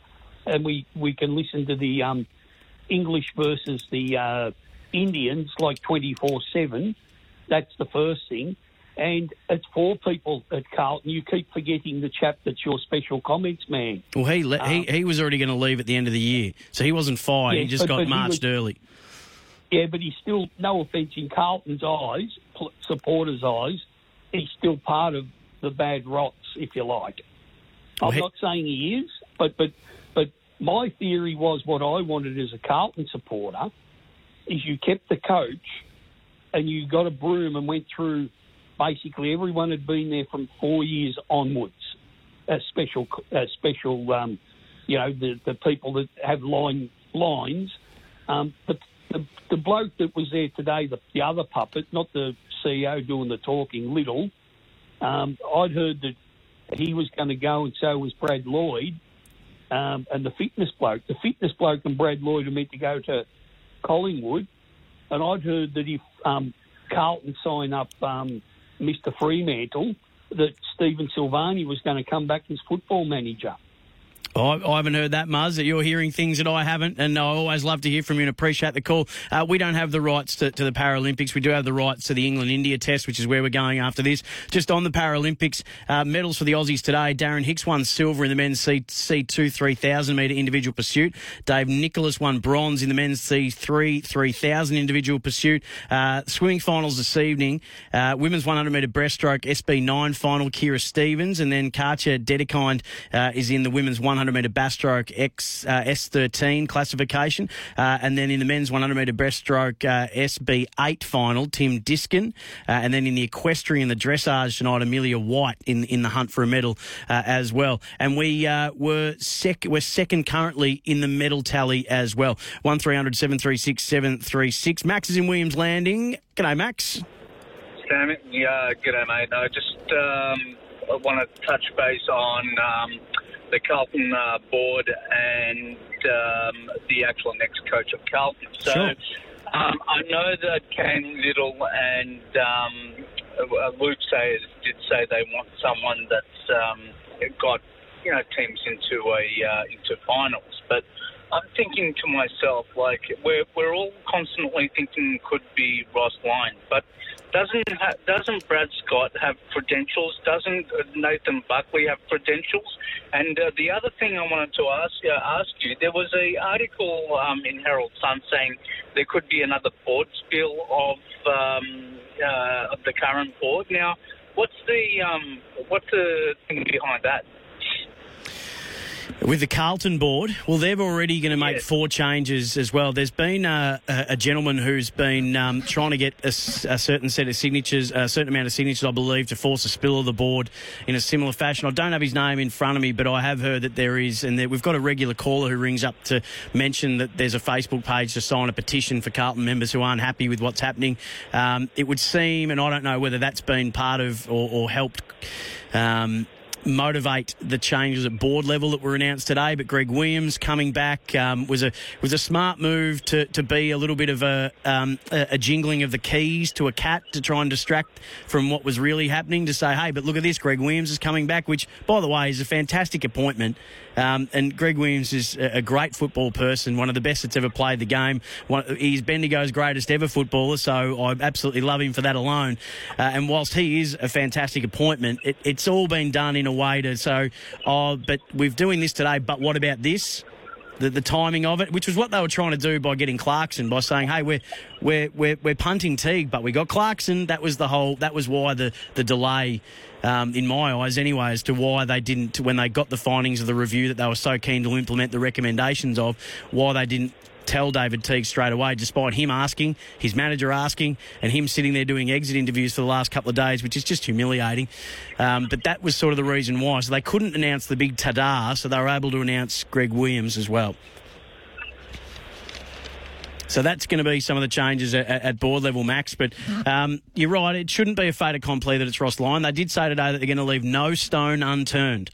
and 0.45 0.63
we, 0.63 0.85
we 0.95 1.15
can 1.15 1.35
listen 1.35 1.65
to 1.69 1.77
the 1.77 2.03
um, 2.03 2.27
English 2.91 3.33
versus 3.35 3.83
the 3.91 4.19
uh, 4.19 4.51
Indians 4.93 5.55
like 5.59 5.81
24 5.81 6.43
7. 6.53 6.95
That's 7.49 7.75
the 7.79 7.87
first 7.87 8.29
thing. 8.29 8.57
And 8.97 9.33
it's 9.51 9.65
four 9.75 9.97
people 9.97 10.45
at 10.51 10.71
Carlton. 10.71 11.11
You 11.11 11.23
keep 11.23 11.53
forgetting 11.53 12.01
the 12.01 12.09
chap 12.09 12.39
that's 12.45 12.65
your 12.65 12.79
special 12.79 13.21
comments 13.21 13.69
man. 13.69 14.03
Well, 14.15 14.25
he 14.25 14.43
le- 14.43 14.59
um, 14.59 14.69
he, 14.69 14.83
he 14.85 15.05
was 15.05 15.21
already 15.21 15.37
going 15.37 15.51
to 15.51 15.55
leave 15.55 15.81
at 15.81 15.87
the 15.87 15.97
end 15.97 16.07
of 16.07 16.15
the 16.15 16.21
year, 16.21 16.55
so 16.73 16.83
he 16.83 16.93
wasn't 16.93 17.19
fired. 17.19 17.57
Yeah, 17.57 17.63
he 17.63 17.67
just 17.69 17.83
but, 17.83 17.89
got 17.89 17.97
but 17.99 18.09
marched 18.09 18.43
was, 18.43 18.45
early. 18.45 18.79
Yeah, 19.71 19.87
but 19.91 20.01
he's 20.01 20.15
still, 20.23 20.47
no 20.59 20.81
offence 20.81 21.13
in 21.17 21.29
Carlton's 21.29 21.83
eyes, 21.85 22.39
supporters' 22.87 23.43
eyes, 23.45 23.83
he's 24.33 24.49
still 24.57 24.77
part 24.79 25.15
of 25.15 25.27
the 25.61 25.71
bad 25.71 26.07
rots, 26.07 26.37
if 26.57 26.75
you 26.75 26.85
like. 26.85 27.21
Well, 28.01 28.11
I'm 28.11 28.15
he- 28.15 28.21
not 28.21 28.33
saying 28.41 28.65
he 28.65 29.03
is, 29.03 29.11
but 29.39 29.57
but 29.57 29.73
but 30.15 30.29
my 30.59 30.93
theory 30.99 31.35
was 31.35 31.63
what 31.67 31.83
I 31.83 32.01
wanted 32.03 32.39
as 32.39 32.53
a 32.53 32.59
Carlton 32.59 33.09
supporter 33.11 33.71
is 34.47 34.65
you 34.65 34.79
kept 34.79 35.09
the 35.09 35.17
coach 35.17 35.85
and 36.53 36.69
you 36.69 36.87
got 36.87 37.07
a 37.07 37.11
broom 37.11 37.57
and 37.57 37.67
went 37.67 37.87
through 37.95 38.29
basically 38.79 39.33
everyone 39.33 39.71
had 39.71 39.87
been 39.87 40.11
there 40.11 40.27
from 40.31 40.49
four 40.61 40.85
years 40.85 41.19
onwards. 41.31 41.75
As 42.49 42.61
special 42.69 43.09
as 43.33 43.49
special 43.55 44.13
um, 44.13 44.39
you 44.87 44.99
know 44.99 45.13
the 45.13 45.41
the 45.45 45.55
people 45.55 45.95
that 45.95 46.09
have 46.25 46.43
line 46.43 46.91
lines. 47.13 47.71
Um, 48.29 48.55
the, 48.67 48.79
the 49.11 49.27
the 49.51 49.57
bloke 49.57 49.93
that 49.99 50.15
was 50.15 50.29
there 50.33 50.49
today 50.55 50.87
the, 50.87 50.99
the 51.15 51.23
other 51.23 51.45
puppet 51.45 51.87
not 51.93 52.13
the 52.13 52.37
CEO 52.65 53.07
doing 53.07 53.29
the 53.29 53.37
talking 53.37 53.95
little 53.95 54.31
um, 55.01 55.39
I'd 55.55 55.73
heard 55.73 56.01
that 56.03 56.79
he 56.79 56.95
was 56.95 57.09
going 57.17 57.29
to 57.29 57.37
go 57.37 57.65
and 57.65 57.75
so 57.81 57.97
was 57.99 58.13
Brad 58.15 58.47
Lloyd 58.47 58.99
um, 59.71 60.07
and 60.13 60.25
the 60.25 60.33
fitness 60.33 60.71
bloke 60.79 61.03
the 61.07 61.15
fitness 61.23 61.53
bloke 61.53 61.83
and 61.85 61.97
Brad 61.97 62.21
Lloyd 62.21 62.49
are 62.49 62.51
meant 62.51 62.71
to 62.73 62.79
go 62.79 63.01
to 63.01 63.25
Collingwood 63.85 64.47
and 65.11 65.23
I'd 65.23 65.43
heard 65.43 65.75
that 65.75 65.87
if 65.87 66.01
um, 66.25 66.53
Carlton 66.91 67.37
sign 67.45 67.73
up 67.73 67.91
um, 68.03 68.43
Mr. 68.81 69.17
Fremantle, 69.19 69.95
that 70.31 70.55
Stephen 70.75 71.09
Silvagni 71.17 71.67
was 71.67 71.81
going 71.81 72.03
to 72.03 72.09
come 72.09 72.27
back 72.27 72.45
as 72.51 72.59
football 72.69 73.05
manager. 73.05 73.57
I, 74.37 74.61
I 74.65 74.77
haven't 74.77 74.95
heard 74.95 75.13
that, 75.13 75.29
Muzz, 75.29 75.57
that 75.57 75.65
you're 75.65 75.83
hearing 75.83 76.13
things 76.13 76.39
that 76.39 76.47
I 76.47 76.63
haven't, 76.63 76.99
and 76.99 77.19
I 77.19 77.23
always 77.23 77.65
love 77.65 77.81
to 77.83 77.91
hear 77.91 78.03
from 78.03 78.17
you 78.17 78.23
and 78.23 78.31
appreciate 78.31 78.75
the 78.75 78.83
call. 78.83 79.09
Uh, 79.31 79.47
we 79.49 79.57
don't 79.57 79.75
have 79.75 79.93
the 79.93 80.01
rights 80.01 80.37
to, 80.37 80.51
to, 80.51 80.65
the 80.65 80.73
Paralympics. 80.73 81.35
We 81.35 81.41
do 81.41 81.51
have 81.51 81.65
the 81.65 81.73
rights 81.73 82.05
to 82.09 82.15
the 82.15 82.27
England-India 82.27 82.77
test, 82.79 83.07
which 83.07 83.19
is 83.19 83.27
where 83.27 83.43
we're 83.43 83.49
going 83.49 83.79
after 83.79 84.03
this. 84.03 84.23
Just 84.51 84.71
on 84.71 84.85
the 84.85 84.91
Paralympics, 84.91 85.63
uh, 85.89 86.05
medals 86.05 86.37
for 86.37 86.45
the 86.45 86.53
Aussies 86.53 86.83
today. 86.83 87.15
Darren 87.15 87.45
Hicks 87.45 87.67
won 87.67 87.85
silver 87.87 88.25
in 88.25 88.29
the 88.29 88.35
men's 88.35 88.61
C, 88.61 88.83
C2 88.83 89.51
3,000 89.51 90.15
metre 90.15 90.35
individual 90.35 90.75
pursuit. 90.75 91.15
Dave 91.47 91.69
Nicholas 91.69 92.21
won 92.21 92.39
bronze 92.39 92.83
in 92.83 92.91
the 92.91 92.95
men's 92.95 93.23
C3 93.23 94.05
3,000 94.05 94.77
individual 94.77 95.19
pursuit. 95.19 95.63
Uh, 95.91 96.23
swimming 96.27 96.61
finals 96.61 96.99
this 96.99 97.17
evening. 97.17 97.63
Uh, 97.93 98.15
women's 98.19 98.45
100 98.45 98.71
metre 98.71 98.89
breaststroke 98.89 99.43
SB9 99.43 100.15
final, 100.15 100.51
Keira 100.51 100.81
Stephens, 100.81 101.41
and 101.41 101.51
then 101.51 101.71
Katja 101.71 102.19
Dedekind 102.19 102.83
uh, 103.15 103.33
is 103.35 103.51
in 103.51 103.63
the 103.63 103.71
women's 103.71 103.99
100 103.99 104.26
100 104.27 104.33
metre 104.33 104.49
backstroke 104.49 105.13
X, 105.17 105.65
uh, 105.67 105.83
S13 105.85 106.69
classification. 106.69 107.49
Uh, 107.79 107.99
and 108.03 108.19
then 108.19 108.31
in 108.31 108.41
the 108.41 108.45
men's 108.45 108.73
100 108.73 108.95
metre 108.95 109.13
breaststroke 109.13 109.85
uh, 109.85 110.09
SB8 110.09 111.05
final, 111.05 111.47
Tim 111.47 111.81
Disken. 111.81 112.33
Uh, 112.69 112.73
and 112.73 112.93
then 112.93 113.07
in 113.07 113.15
the 113.15 113.23
equestrian, 113.23 113.89
the 113.89 113.95
dressage 113.95 114.59
tonight, 114.59 114.83
Amelia 114.83 115.19
White 115.19 115.59
in, 115.65 115.85
in 115.85 116.03
the 116.03 116.09
hunt 116.09 116.33
for 116.33 116.43
a 116.43 116.47
medal 116.47 116.77
uh, 117.09 117.23
as 117.25 117.53
well. 117.53 117.81
And 118.01 118.17
we 118.17 118.47
uh, 118.47 118.73
were 118.75 119.15
sec- 119.19 119.67
we're 119.67 119.81
second 119.81 120.27
currently 120.27 120.83
in 120.85 121.01
the 121.01 121.09
medal 121.09 121.43
tally 121.43 121.89
as 121.89 122.17
well. 122.17 122.37
1300 122.63 123.15
736 123.17 123.83
736. 123.83 124.85
Max 124.85 125.09
is 125.09 125.17
in 125.17 125.29
Williams 125.29 125.57
Landing. 125.57 126.17
G'day, 126.35 126.57
Max. 126.57 127.03
Sam, 127.89 128.17
yeah, 128.33 128.73
g'day, 128.85 129.07
mate. 129.07 129.33
I 129.33 129.47
just 129.49 129.93
um, 129.93 130.57
want 131.05 131.21
to 131.21 131.47
touch 131.47 131.65
base 131.77 132.09
on 132.11 132.45
um, 132.59 133.01
the 133.51 133.61
Carlton 133.61 134.13
uh, 134.13 134.39
board 134.51 134.91
and 135.11 135.77
um, 135.77 136.71
the 136.89 137.05
actual 137.05 137.35
next 137.39 137.61
coach 137.71 137.93
of 137.93 138.01
Carlton. 138.11 138.49
So 138.61 138.73
Sure. 138.73 138.91
um, 139.55 139.79
I 139.89 140.03
know 140.09 140.35
that 140.43 140.61
Cain 140.71 141.23
Liddle 141.23 141.57
and 141.67 142.21
um, 142.37 143.05
uh, 143.39 143.71
Luke 143.81 143.99
Sayers 144.11 144.43
did 144.65 144.77
say 144.91 145.07
they 145.11 145.25
want 145.33 145.49
someone 145.63 146.07
that's 146.11 146.51
um, 146.51 146.81
got 147.41 147.61
you 148.05 148.13
know 148.13 148.23
teams 148.37 148.61
into 148.67 149.03
a 149.11 149.25
uh, 149.45 149.63
into 149.71 150.01
finals, 150.07 150.63
but. 150.69 150.85
I'm 151.33 151.43
thinking 151.57 151.93
to 151.93 152.07
myself, 152.07 152.67
like 152.77 153.01
we're 153.25 153.45
we're 153.57 153.75
all 153.75 153.91
constantly 154.09 154.71
thinking 154.77 155.19
could 155.29 155.43
be 155.57 155.85
Ross 155.93 156.17
Lyon, 156.25 156.55
but 156.71 156.85
doesn't 157.37 157.73
ha- 157.79 158.01
doesn't 158.07 158.49
Brad 158.49 158.69
Scott 158.81 159.13
have 159.21 159.37
credentials? 159.53 160.19
Doesn't 160.25 160.67
uh, 160.73 160.85
Nathan 160.95 161.43
Buckley 161.49 161.85
have 161.87 162.01
credentials? 162.09 162.71
And 163.13 163.39
uh, 163.39 163.51
the 163.61 163.71
other 163.71 163.91
thing 164.01 164.17
I 164.17 164.23
wanted 164.23 164.55
to 164.55 164.65
ask 164.83 164.97
uh, 165.05 165.41
ask 165.41 165.53
you, 165.61 165.77
there 165.81 165.93
was 165.93 166.09
a 166.17 166.37
article 166.41 167.21
um, 167.21 167.43
in 167.45 167.61
Herald 167.61 167.93
Sun 168.01 168.23
saying 168.33 168.57
there 168.95 169.05
could 169.05 169.29
be 169.29 169.43
another 169.43 169.71
board 169.85 170.09
spill 170.25 170.65
of 170.71 170.97
um, 171.29 171.99
uh, 172.25 172.73
of 172.73 172.79
the 172.87 172.95
current 172.95 173.33
board. 173.41 173.67
Now, 173.71 173.97
what's 174.35 174.59
the 174.67 174.83
um, 175.05 175.41
what's 175.69 175.91
the 175.91 176.35
thing 176.49 176.65
behind 176.65 177.05
that? 177.05 177.25
With 179.23 179.41
the 179.41 179.47
Carlton 179.47 179.99
board, 179.99 180.37
well, 180.47 180.59
they're 180.59 180.81
already 180.81 181.21
going 181.21 181.31
to 181.31 181.37
make 181.37 181.61
four 181.61 181.89
changes 181.89 182.57
as 182.57 182.73
well. 182.73 182.93
There's 182.93 183.11
been 183.11 183.45
a, 183.45 183.81
a, 183.89 184.07
a 184.11 184.17
gentleman 184.17 184.59
who's 184.59 184.91
been 184.91 185.37
um, 185.37 185.63
trying 185.63 185.93
to 185.93 185.97
get 185.97 186.15
a 186.25 186.33
certain 186.33 187.09
set 187.09 187.29
of 187.29 187.37
signatures, 187.37 187.93
a 187.93 188.09
certain 188.09 188.29
amount 188.29 188.47
of 188.47 188.53
signatures, 188.53 188.85
I 188.85 188.91
believe, 188.91 189.29
to 189.29 189.37
force 189.37 189.65
a 189.65 189.69
spill 189.69 189.99
of 189.99 190.07
the 190.07 190.13
board 190.13 190.51
in 190.87 190.95
a 190.95 191.01
similar 191.01 191.33
fashion. 191.33 191.69
I 191.69 191.71
don't 191.71 191.93
have 191.93 192.01
his 192.01 192.15
name 192.15 192.39
in 192.39 192.51
front 192.51 192.77
of 192.77 192.83
me, 192.83 192.93
but 192.93 193.07
I 193.07 193.21
have 193.21 193.41
heard 193.41 193.63
that 193.63 193.75
there 193.75 193.99
is, 193.99 194.25
and 194.25 194.39
that 194.39 194.51
we've 194.51 194.63
got 194.63 194.75
a 194.75 194.81
regular 194.81 195.15
caller 195.15 195.51
who 195.51 195.57
rings 195.57 195.85
up 195.85 195.95
to 196.05 196.21
mention 196.53 196.99
that 196.99 197.17
there's 197.17 197.35
a 197.35 197.41
Facebook 197.41 197.85
page 197.85 198.15
to 198.15 198.21
sign 198.21 198.49
a 198.49 198.53
petition 198.53 199.01
for 199.01 199.11
Carlton 199.11 199.45
members 199.45 199.73
who 199.73 199.83
aren't 199.83 200.01
happy 200.01 200.29
with 200.29 200.41
what's 200.41 200.61
happening. 200.61 200.97
Um, 201.33 201.71
it 201.77 201.85
would 201.85 202.01
seem, 202.01 202.51
and 202.51 202.61
I 202.61 202.71
don't 202.71 202.85
know 202.85 202.99
whether 202.99 203.19
that's 203.19 203.41
been 203.41 203.73
part 203.73 204.01
of 204.01 204.31
or, 204.31 204.49
or 204.51 204.71
helped. 204.71 205.03
Um, 205.75 206.27
motivate 206.67 207.35
the 207.41 207.59
changes 207.59 208.05
at 208.05 208.19
board 208.19 208.45
level 208.45 208.71
that 208.73 208.83
were 208.83 208.95
announced 208.95 209.27
today. 209.27 209.55
But 209.55 209.67
Greg 209.67 209.91
Williams 209.91 210.39
coming 210.39 210.73
back 210.73 211.15
um, 211.15 211.47
was 211.47 211.63
a 211.63 211.73
was 212.03 212.13
a 212.13 212.19
smart 212.19 212.61
move 212.61 213.05
to, 213.07 213.27
to 213.27 213.43
be 213.43 213.71
a 213.71 213.79
little 213.79 213.97
bit 213.97 214.09
of 214.09 214.23
a, 214.23 214.53
um, 214.65 214.99
a 215.13 215.27
a 215.33 215.39
jingling 215.39 215.83
of 215.83 215.91
the 215.91 215.99
keys 215.99 216.53
to 216.53 216.69
a 216.69 216.73
cat 216.73 217.03
to 217.13 217.21
try 217.21 217.41
and 217.41 217.51
distract 217.51 218.01
from 218.27 218.51
what 218.51 218.65
was 218.65 218.79
really 218.81 219.09
happening. 219.09 219.47
To 219.47 219.55
say, 219.55 219.75
hey, 219.75 219.91
but 219.91 220.05
look 220.05 220.17
at 220.17 220.23
this, 220.23 220.39
Greg 220.39 220.61
Williams 220.61 220.91
is 220.91 220.99
coming 220.99 221.27
back, 221.27 221.49
which 221.49 221.69
by 221.87 222.01
the 222.01 222.09
way 222.09 222.31
is 222.31 222.41
a 222.41 222.45
fantastic 222.45 223.05
appointment. 223.05 223.57
Um, 223.97 224.29
and 224.33 224.57
Greg 224.57 224.79
Williams 224.79 225.13
is 225.13 225.37
a 225.39 225.63
great 225.63 225.97
football 225.97 226.31
person, 226.31 226.77
one 226.77 226.89
of 226.89 226.95
the 226.95 227.01
best 227.01 227.23
that's 227.23 227.37
ever 227.37 227.51
played 227.51 227.79
the 227.79 227.87
game. 227.87 228.21
One, 228.47 228.77
he's 228.77 229.03
Bendigo's 229.03 229.53
greatest 229.53 229.91
ever 229.91 230.09
footballer, 230.09 230.57
so 230.57 231.01
I 231.03 231.15
absolutely 231.21 231.63
love 231.63 231.81
him 231.81 231.93
for 231.93 232.03
that 232.03 232.17
alone. 232.17 232.59
Uh, 232.99 233.03
and 233.03 233.29
whilst 233.29 233.55
he 233.55 233.81
is 233.81 233.97
a 234.01 234.09
fantastic 234.09 234.65
appointment, 234.65 235.21
it, 235.23 235.37
it's 235.45 235.67
all 235.67 235.89
been 235.89 236.11
done 236.11 236.37
in 236.37 236.47
a 236.47 236.53
way 236.53 236.83
to 236.83 236.97
so, 236.97 237.29
oh, 237.67 237.97
but 237.97 238.21
we're 238.35 238.51
doing 238.51 238.81
this 238.81 238.93
today, 238.93 239.19
but 239.19 239.41
what 239.41 239.57
about 239.57 239.83
this? 239.83 240.25
The, 240.79 240.91
the 240.91 241.01
timing 241.01 241.47
of 241.47 241.63
it, 241.63 241.73
which 241.73 241.87
was 241.87 241.97
what 241.97 242.11
they 242.11 242.21
were 242.21 242.29
trying 242.29 242.51
to 242.51 242.59
do 242.59 242.79
by 242.79 242.97
getting 242.97 243.17
Clarkson, 243.17 243.71
by 243.71 243.81
saying, 243.81 244.09
"Hey, 244.09 244.23
we're 244.23 244.41
we're 244.83 245.09
we're, 245.15 245.39
we're 245.43 245.55
punting 245.55 245.97
Teague, 245.97 246.31
but 246.31 246.43
we 246.43 246.53
got 246.53 246.69
Clarkson." 246.69 247.27
That 247.27 247.41
was 247.41 247.57
the 247.57 247.69
whole. 247.69 247.97
That 247.97 248.13
was 248.13 248.29
why 248.29 248.53
the 248.53 248.73
the 248.95 249.03
delay, 249.03 249.63
um, 250.03 250.35
in 250.35 250.47
my 250.47 250.75
eyes, 250.75 250.99
anyway, 250.99 251.33
as 251.33 251.43
to 251.45 251.55
why 251.55 251.87
they 251.87 252.01
didn't 252.01 252.41
when 252.41 252.57
they 252.57 252.69
got 252.69 252.91
the 252.91 252.99
findings 252.99 253.41
of 253.41 253.47
the 253.47 253.55
review 253.55 253.89
that 253.89 253.97
they 253.97 254.07
were 254.07 254.15
so 254.15 254.39
keen 254.39 254.63
to 254.65 254.77
implement 254.77 255.13
the 255.13 255.19
recommendations 255.19 255.99
of, 255.99 256.17
why 256.51 256.75
they 256.75 256.85
didn't 256.85 257.13
tell 257.47 257.71
David 257.71 258.05
Teague 258.05 258.27
straight 258.27 258.53
away, 258.53 258.75
despite 258.75 259.15
him 259.15 259.31
asking, 259.31 259.77
his 259.99 260.15
manager 260.15 260.53
asking, 260.53 260.97
and 261.23 261.33
him 261.33 261.49
sitting 261.49 261.73
there 261.73 261.85
doing 261.85 262.11
exit 262.11 262.37
interviews 262.37 262.75
for 262.75 262.83
the 262.83 262.87
last 262.87 263.11
couple 263.11 263.31
of 263.31 263.37
days, 263.37 263.63
which 263.63 263.77
is 263.77 263.85
just 263.85 264.05
humiliating. 264.05 264.69
Um, 265.19 265.47
but 265.49 265.65
that 265.65 265.83
was 265.83 265.97
sort 265.97 266.13
of 266.13 266.17
the 266.17 266.25
reason 266.25 266.61
why. 266.61 266.81
So 266.81 266.91
they 266.91 267.01
couldn't 267.01 267.35
announce 267.35 267.67
the 267.67 267.77
big 267.77 267.97
ta-da, 267.97 268.55
so 268.55 268.69
they 268.69 268.79
were 268.79 268.89
able 268.89 269.11
to 269.13 269.21
announce 269.21 269.65
Greg 269.65 269.93
Williams 269.93 270.37
as 270.37 270.49
well. 270.49 270.75
So 273.49 273.63
that's 273.63 273.87
going 273.87 274.03
to 274.03 274.11
be 274.11 274.21
some 274.21 274.37
of 274.37 274.41
the 274.41 274.49
changes 274.49 274.95
at, 274.95 275.07
at 275.07 275.39
board 275.39 275.63
level, 275.63 275.85
Max. 275.85 276.15
But 276.15 276.35
um, 276.67 277.01
you're 277.15 277.31
right, 277.31 277.55
it 277.55 277.71
shouldn't 277.71 277.97
be 277.97 278.09
a 278.09 278.13
fait 278.13 278.35
accompli 278.35 278.79
that 278.79 278.89
it's 278.89 279.01
Ross 279.01 279.21
Lyon. 279.21 279.43
They 279.43 279.53
did 279.53 279.71
say 279.71 279.89
today 279.89 280.13
that 280.13 280.19
they're 280.19 280.27
going 280.27 280.37
to 280.39 280.45
leave 280.45 280.65
no 280.65 280.95
stone 280.95 281.43
unturned. 281.43 282.11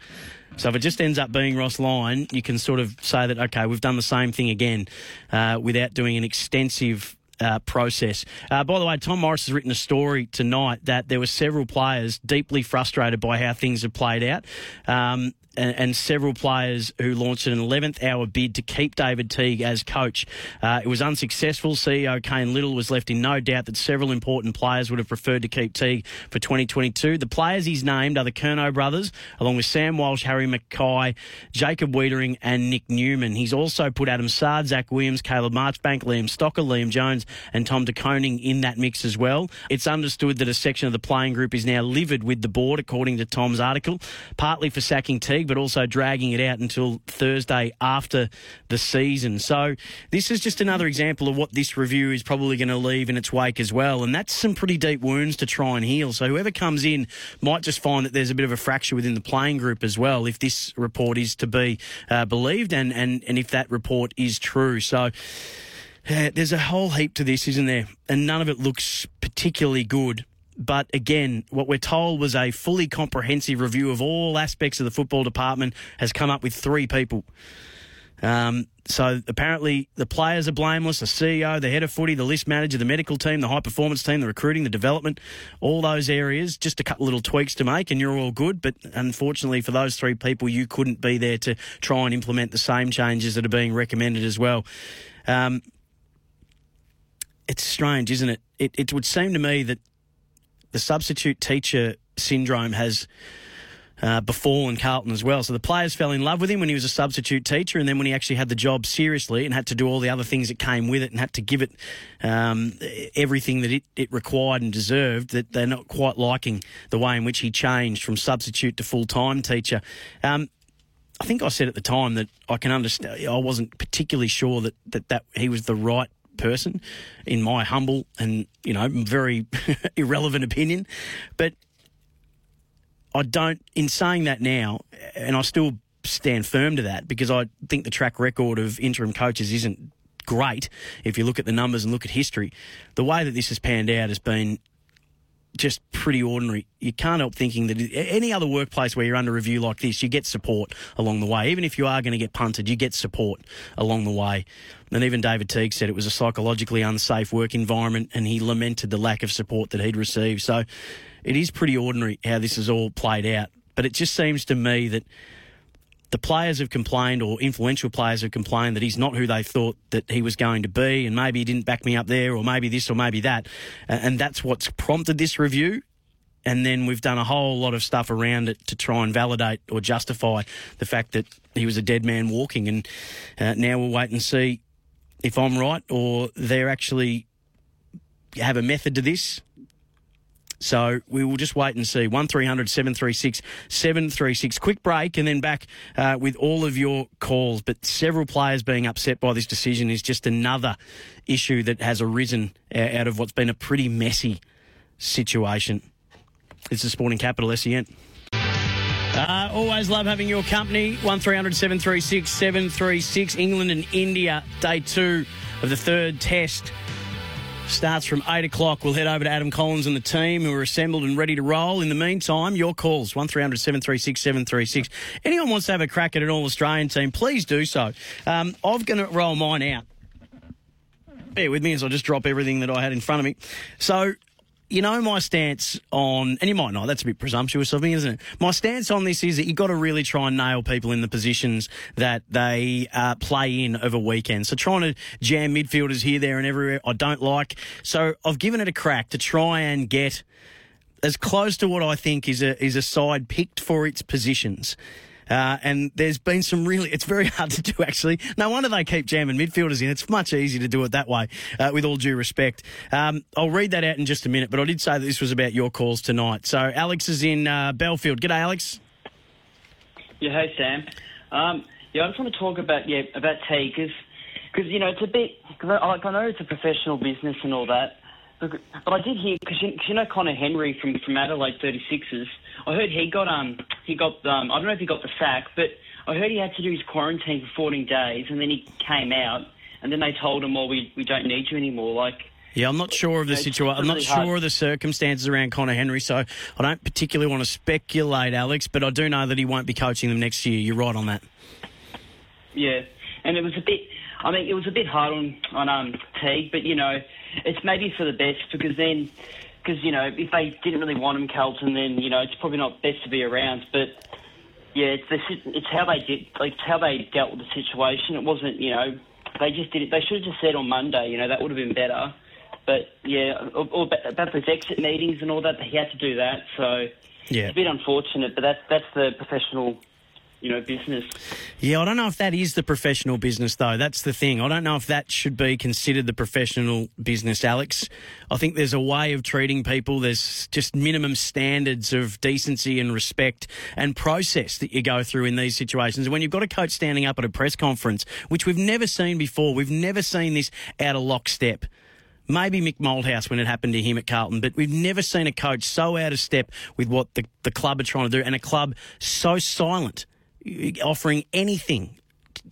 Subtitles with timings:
[0.56, 3.38] So if it just ends up being Ross Lyon, you can sort of say that,
[3.38, 4.86] okay, we've done the same thing again
[5.32, 8.24] uh, without doing an extensive uh, process.
[8.50, 11.66] Uh, by the way, Tom Morris has written a story tonight that there were several
[11.66, 14.44] players deeply frustrated by how things have played out.
[14.86, 19.60] Um, and, and several players who launched an 11th hour bid to keep David Teague
[19.60, 20.26] as coach.
[20.62, 21.74] Uh, it was unsuccessful.
[21.74, 25.42] CEO Cain Liddle was left in no doubt that several important players would have preferred
[25.42, 27.18] to keep Teague for 2022.
[27.18, 31.14] The players he's named are the Curnow brothers, along with Sam Walsh, Harry McKay,
[31.52, 33.34] Jacob Weitering, and Nick Newman.
[33.34, 37.84] He's also put Adam Saad, Zach Williams, Caleb Marchbank, Liam Stocker, Liam Jones, and Tom
[37.84, 39.50] De Koning in that mix as well.
[39.70, 42.80] It's understood that a section of the playing group is now livid with the board,
[42.80, 43.98] according to Tom's article,
[44.36, 48.28] partly for sacking Teague, but also dragging it out until Thursday after
[48.68, 49.38] the season.
[49.38, 49.74] So
[50.10, 53.16] this is just another example of what this review is probably going to leave in
[53.16, 54.02] its wake as well.
[54.04, 56.12] And that's some pretty deep wounds to try and heal.
[56.12, 57.06] So whoever comes in
[57.40, 59.98] might just find that there's a bit of a fracture within the playing group as
[59.98, 61.78] well, if this report is to be
[62.10, 64.80] uh, believed and, and, and if that report is true.
[64.80, 65.10] So.
[66.10, 67.86] Uh, there's a whole heap to this, isn't there?
[68.08, 70.24] And none of it looks particularly good.
[70.56, 74.90] But again, what we're told was a fully comprehensive review of all aspects of the
[74.90, 77.24] football department has come up with three people.
[78.22, 82.46] Um, so apparently the players are blameless, the CEO, the head of footy, the list
[82.46, 85.18] manager, the medical team, the high performance team, the recruiting, the development,
[85.60, 88.62] all those areas, just a couple little tweaks to make and you're all good.
[88.62, 92.58] But unfortunately for those three people, you couldn't be there to try and implement the
[92.58, 94.64] same changes that are being recommended as well.
[95.26, 95.62] Um,
[97.48, 98.40] it's strange, isn't it?
[98.58, 98.74] it?
[98.78, 99.78] It would seem to me that
[100.72, 103.06] the substitute teacher syndrome has
[104.02, 105.42] uh, befallen Carlton as well.
[105.44, 107.88] So the players fell in love with him when he was a substitute teacher, and
[107.88, 110.24] then when he actually had the job seriously and had to do all the other
[110.24, 111.72] things that came with it and had to give it
[112.22, 112.72] um,
[113.14, 117.24] everything that it, it required and deserved, that they're not quite liking the way in
[117.24, 119.80] which he changed from substitute to full time teacher.
[120.24, 120.48] Um,
[121.20, 123.24] I think I said at the time that I can understand.
[123.28, 126.80] I wasn't particularly sure that, that, that he was the right person,
[127.26, 129.46] in my humble and you know very
[129.96, 130.86] irrelevant opinion.
[131.36, 131.54] But
[133.14, 133.62] I don't.
[133.74, 134.80] In saying that now,
[135.14, 135.72] and I still
[136.04, 139.92] stand firm to that because I think the track record of interim coaches isn't
[140.26, 140.68] great.
[141.04, 142.52] If you look at the numbers and look at history,
[142.94, 144.58] the way that this has panned out has been
[145.56, 146.66] just pretty ordinary.
[146.80, 150.08] You can't help thinking that any other workplace where you're under review like this, you
[150.08, 151.50] get support along the way.
[151.50, 153.42] Even if you are going to get punted, you get support
[153.76, 154.44] along the way.
[154.90, 158.90] And even David Teague said it was a psychologically unsafe work environment, and he lamented
[158.90, 160.42] the lack of support that he'd received.
[160.42, 160.64] So
[161.24, 163.48] it is pretty ordinary how this has all played out.
[163.74, 165.04] But it just seems to me that
[166.12, 169.76] the players have complained, or influential players have complained, that he's not who they thought
[169.90, 172.44] that he was going to be, and maybe he didn't back me up there, or
[172.44, 173.48] maybe this, or maybe that.
[173.88, 175.82] And that's what's prompted this review.
[176.44, 179.60] And then we've done a whole lot of stuff around it to try and validate
[179.70, 180.42] or justify
[180.78, 182.68] the fact that he was a dead man walking.
[182.68, 182.88] And
[183.38, 184.60] uh, now we'll wait and see
[185.22, 187.26] if I'm right or they're actually
[188.36, 189.40] have a method to this
[190.62, 192.06] so we will just wait and see.
[192.06, 194.58] 1300 736 736.
[194.58, 197.62] Quick break and then back uh, with all of your calls.
[197.62, 200.76] But several players being upset by this decision is just another
[201.26, 204.40] issue that has arisen uh, out of what's been a pretty messy
[204.98, 205.82] situation.
[206.70, 207.86] It's the Sporting Capital SEN.
[208.32, 210.92] Uh, always love having your company.
[211.02, 213.36] 1300 736 736.
[213.36, 215.26] England and India, day two
[215.62, 216.72] of the third test
[217.72, 218.84] starts from 8 o'clock.
[218.84, 221.42] We'll head over to Adam Collins and the team who are assembled and ready to
[221.42, 221.80] roll.
[221.80, 224.88] In the meantime, your calls, 1300 736 736.
[225.24, 227.92] Anyone wants to have a crack at an All Australian team, please do so.
[228.26, 229.84] Um, I'm going to roll mine out.
[231.32, 233.36] Bear with me as I just drop everything that I had in front of me.
[233.78, 234.14] So,
[234.72, 237.92] you know my stance on, and you might not, that's a bit presumptuous of me,
[237.92, 238.20] isn't it?
[238.40, 241.02] My stance on this is that you've got to really try and nail people in
[241.02, 244.48] the positions that they uh, play in over weekends.
[244.48, 247.56] So trying to jam midfielders here, there, and everywhere, I don't like.
[247.82, 250.22] So I've given it a crack to try and get
[251.02, 254.76] as close to what I think is a is a side picked for its positions.
[255.32, 258.18] Uh, and there's been some really, it's very hard to do actually.
[258.36, 259.88] No wonder they keep jamming midfielders in.
[259.88, 262.62] It's much easier to do it that way, uh, with all due respect.
[262.92, 265.22] Um, I'll read that out in just a minute, but I did say that this
[265.22, 266.46] was about your calls tonight.
[266.46, 268.20] So Alex is in uh, Belfield.
[268.20, 268.78] G'day, Alex.
[270.20, 270.84] Yeah, hey, Sam.
[271.32, 271.64] Um,
[271.94, 275.06] yeah, I just want to talk about, yeah, about T, because, you know, it's a
[275.06, 278.01] bit, cause I, I know it's a professional business and all that,
[278.42, 282.26] but, I did hear, because you, you know Conner Henry from, from Adelaide 36ers,
[282.66, 285.10] I heard he got um he got um I don't know if he got the
[285.18, 285.66] sack, but
[286.06, 289.12] I heard he had to do his quarantine for 14 days, and then he came
[289.12, 289.42] out,
[289.82, 292.20] and then they told him, "Well, we we don't need you anymore." Like.
[292.54, 293.78] Yeah, I'm not sure of the situation.
[293.78, 297.50] I'm not sure of the circumstances around Conner Henry, so I don't particularly want to
[297.50, 298.68] speculate, Alex.
[298.68, 300.58] But I do know that he won't be coaching them next year.
[300.58, 301.22] You're right on that.
[302.52, 302.80] Yeah,
[303.24, 303.80] and it was a bit.
[304.20, 306.98] I mean, it was a bit hard on on um, Teague, but you know,
[307.44, 309.10] it's maybe for the best because then
[309.62, 312.58] because you know if they didn't really want him, Carlton, then you know it's probably
[312.58, 313.66] not best to be around.
[313.72, 313.88] But
[314.74, 315.18] yeah, it's the,
[315.50, 318.16] it's how they did, like how they dealt with the situation.
[318.16, 318.98] It wasn't, you know,
[319.38, 319.90] they just did it.
[319.90, 322.14] They should have just said on Monday, you know, that would have been better.
[322.64, 326.44] But yeah, or, about those exit meetings and all that, he had to do that.
[326.56, 326.88] So
[327.28, 327.44] yeah.
[327.44, 329.78] it's a bit unfortunate, but that's that's the professional
[330.42, 331.04] you know, business.
[331.60, 333.76] Yeah, I don't know if that is the professional business, though.
[333.76, 334.40] That's the thing.
[334.40, 337.88] I don't know if that should be considered the professional business, Alex.
[338.28, 340.00] I think there's a way of treating people.
[340.00, 345.36] There's just minimum standards of decency and respect and process that you go through in
[345.36, 346.08] these situations.
[346.08, 349.18] When you've got a coach standing up at a press conference, which we've never seen
[349.18, 350.50] before, we've never seen this
[350.80, 351.66] out of lockstep
[352.28, 355.32] maybe Mick Malthouse when it happened to him at Carlton, but we've never seen a
[355.32, 358.34] coach so out of step with what the, the club are trying to do and
[358.34, 360.06] a club so silent
[360.82, 361.96] offering anything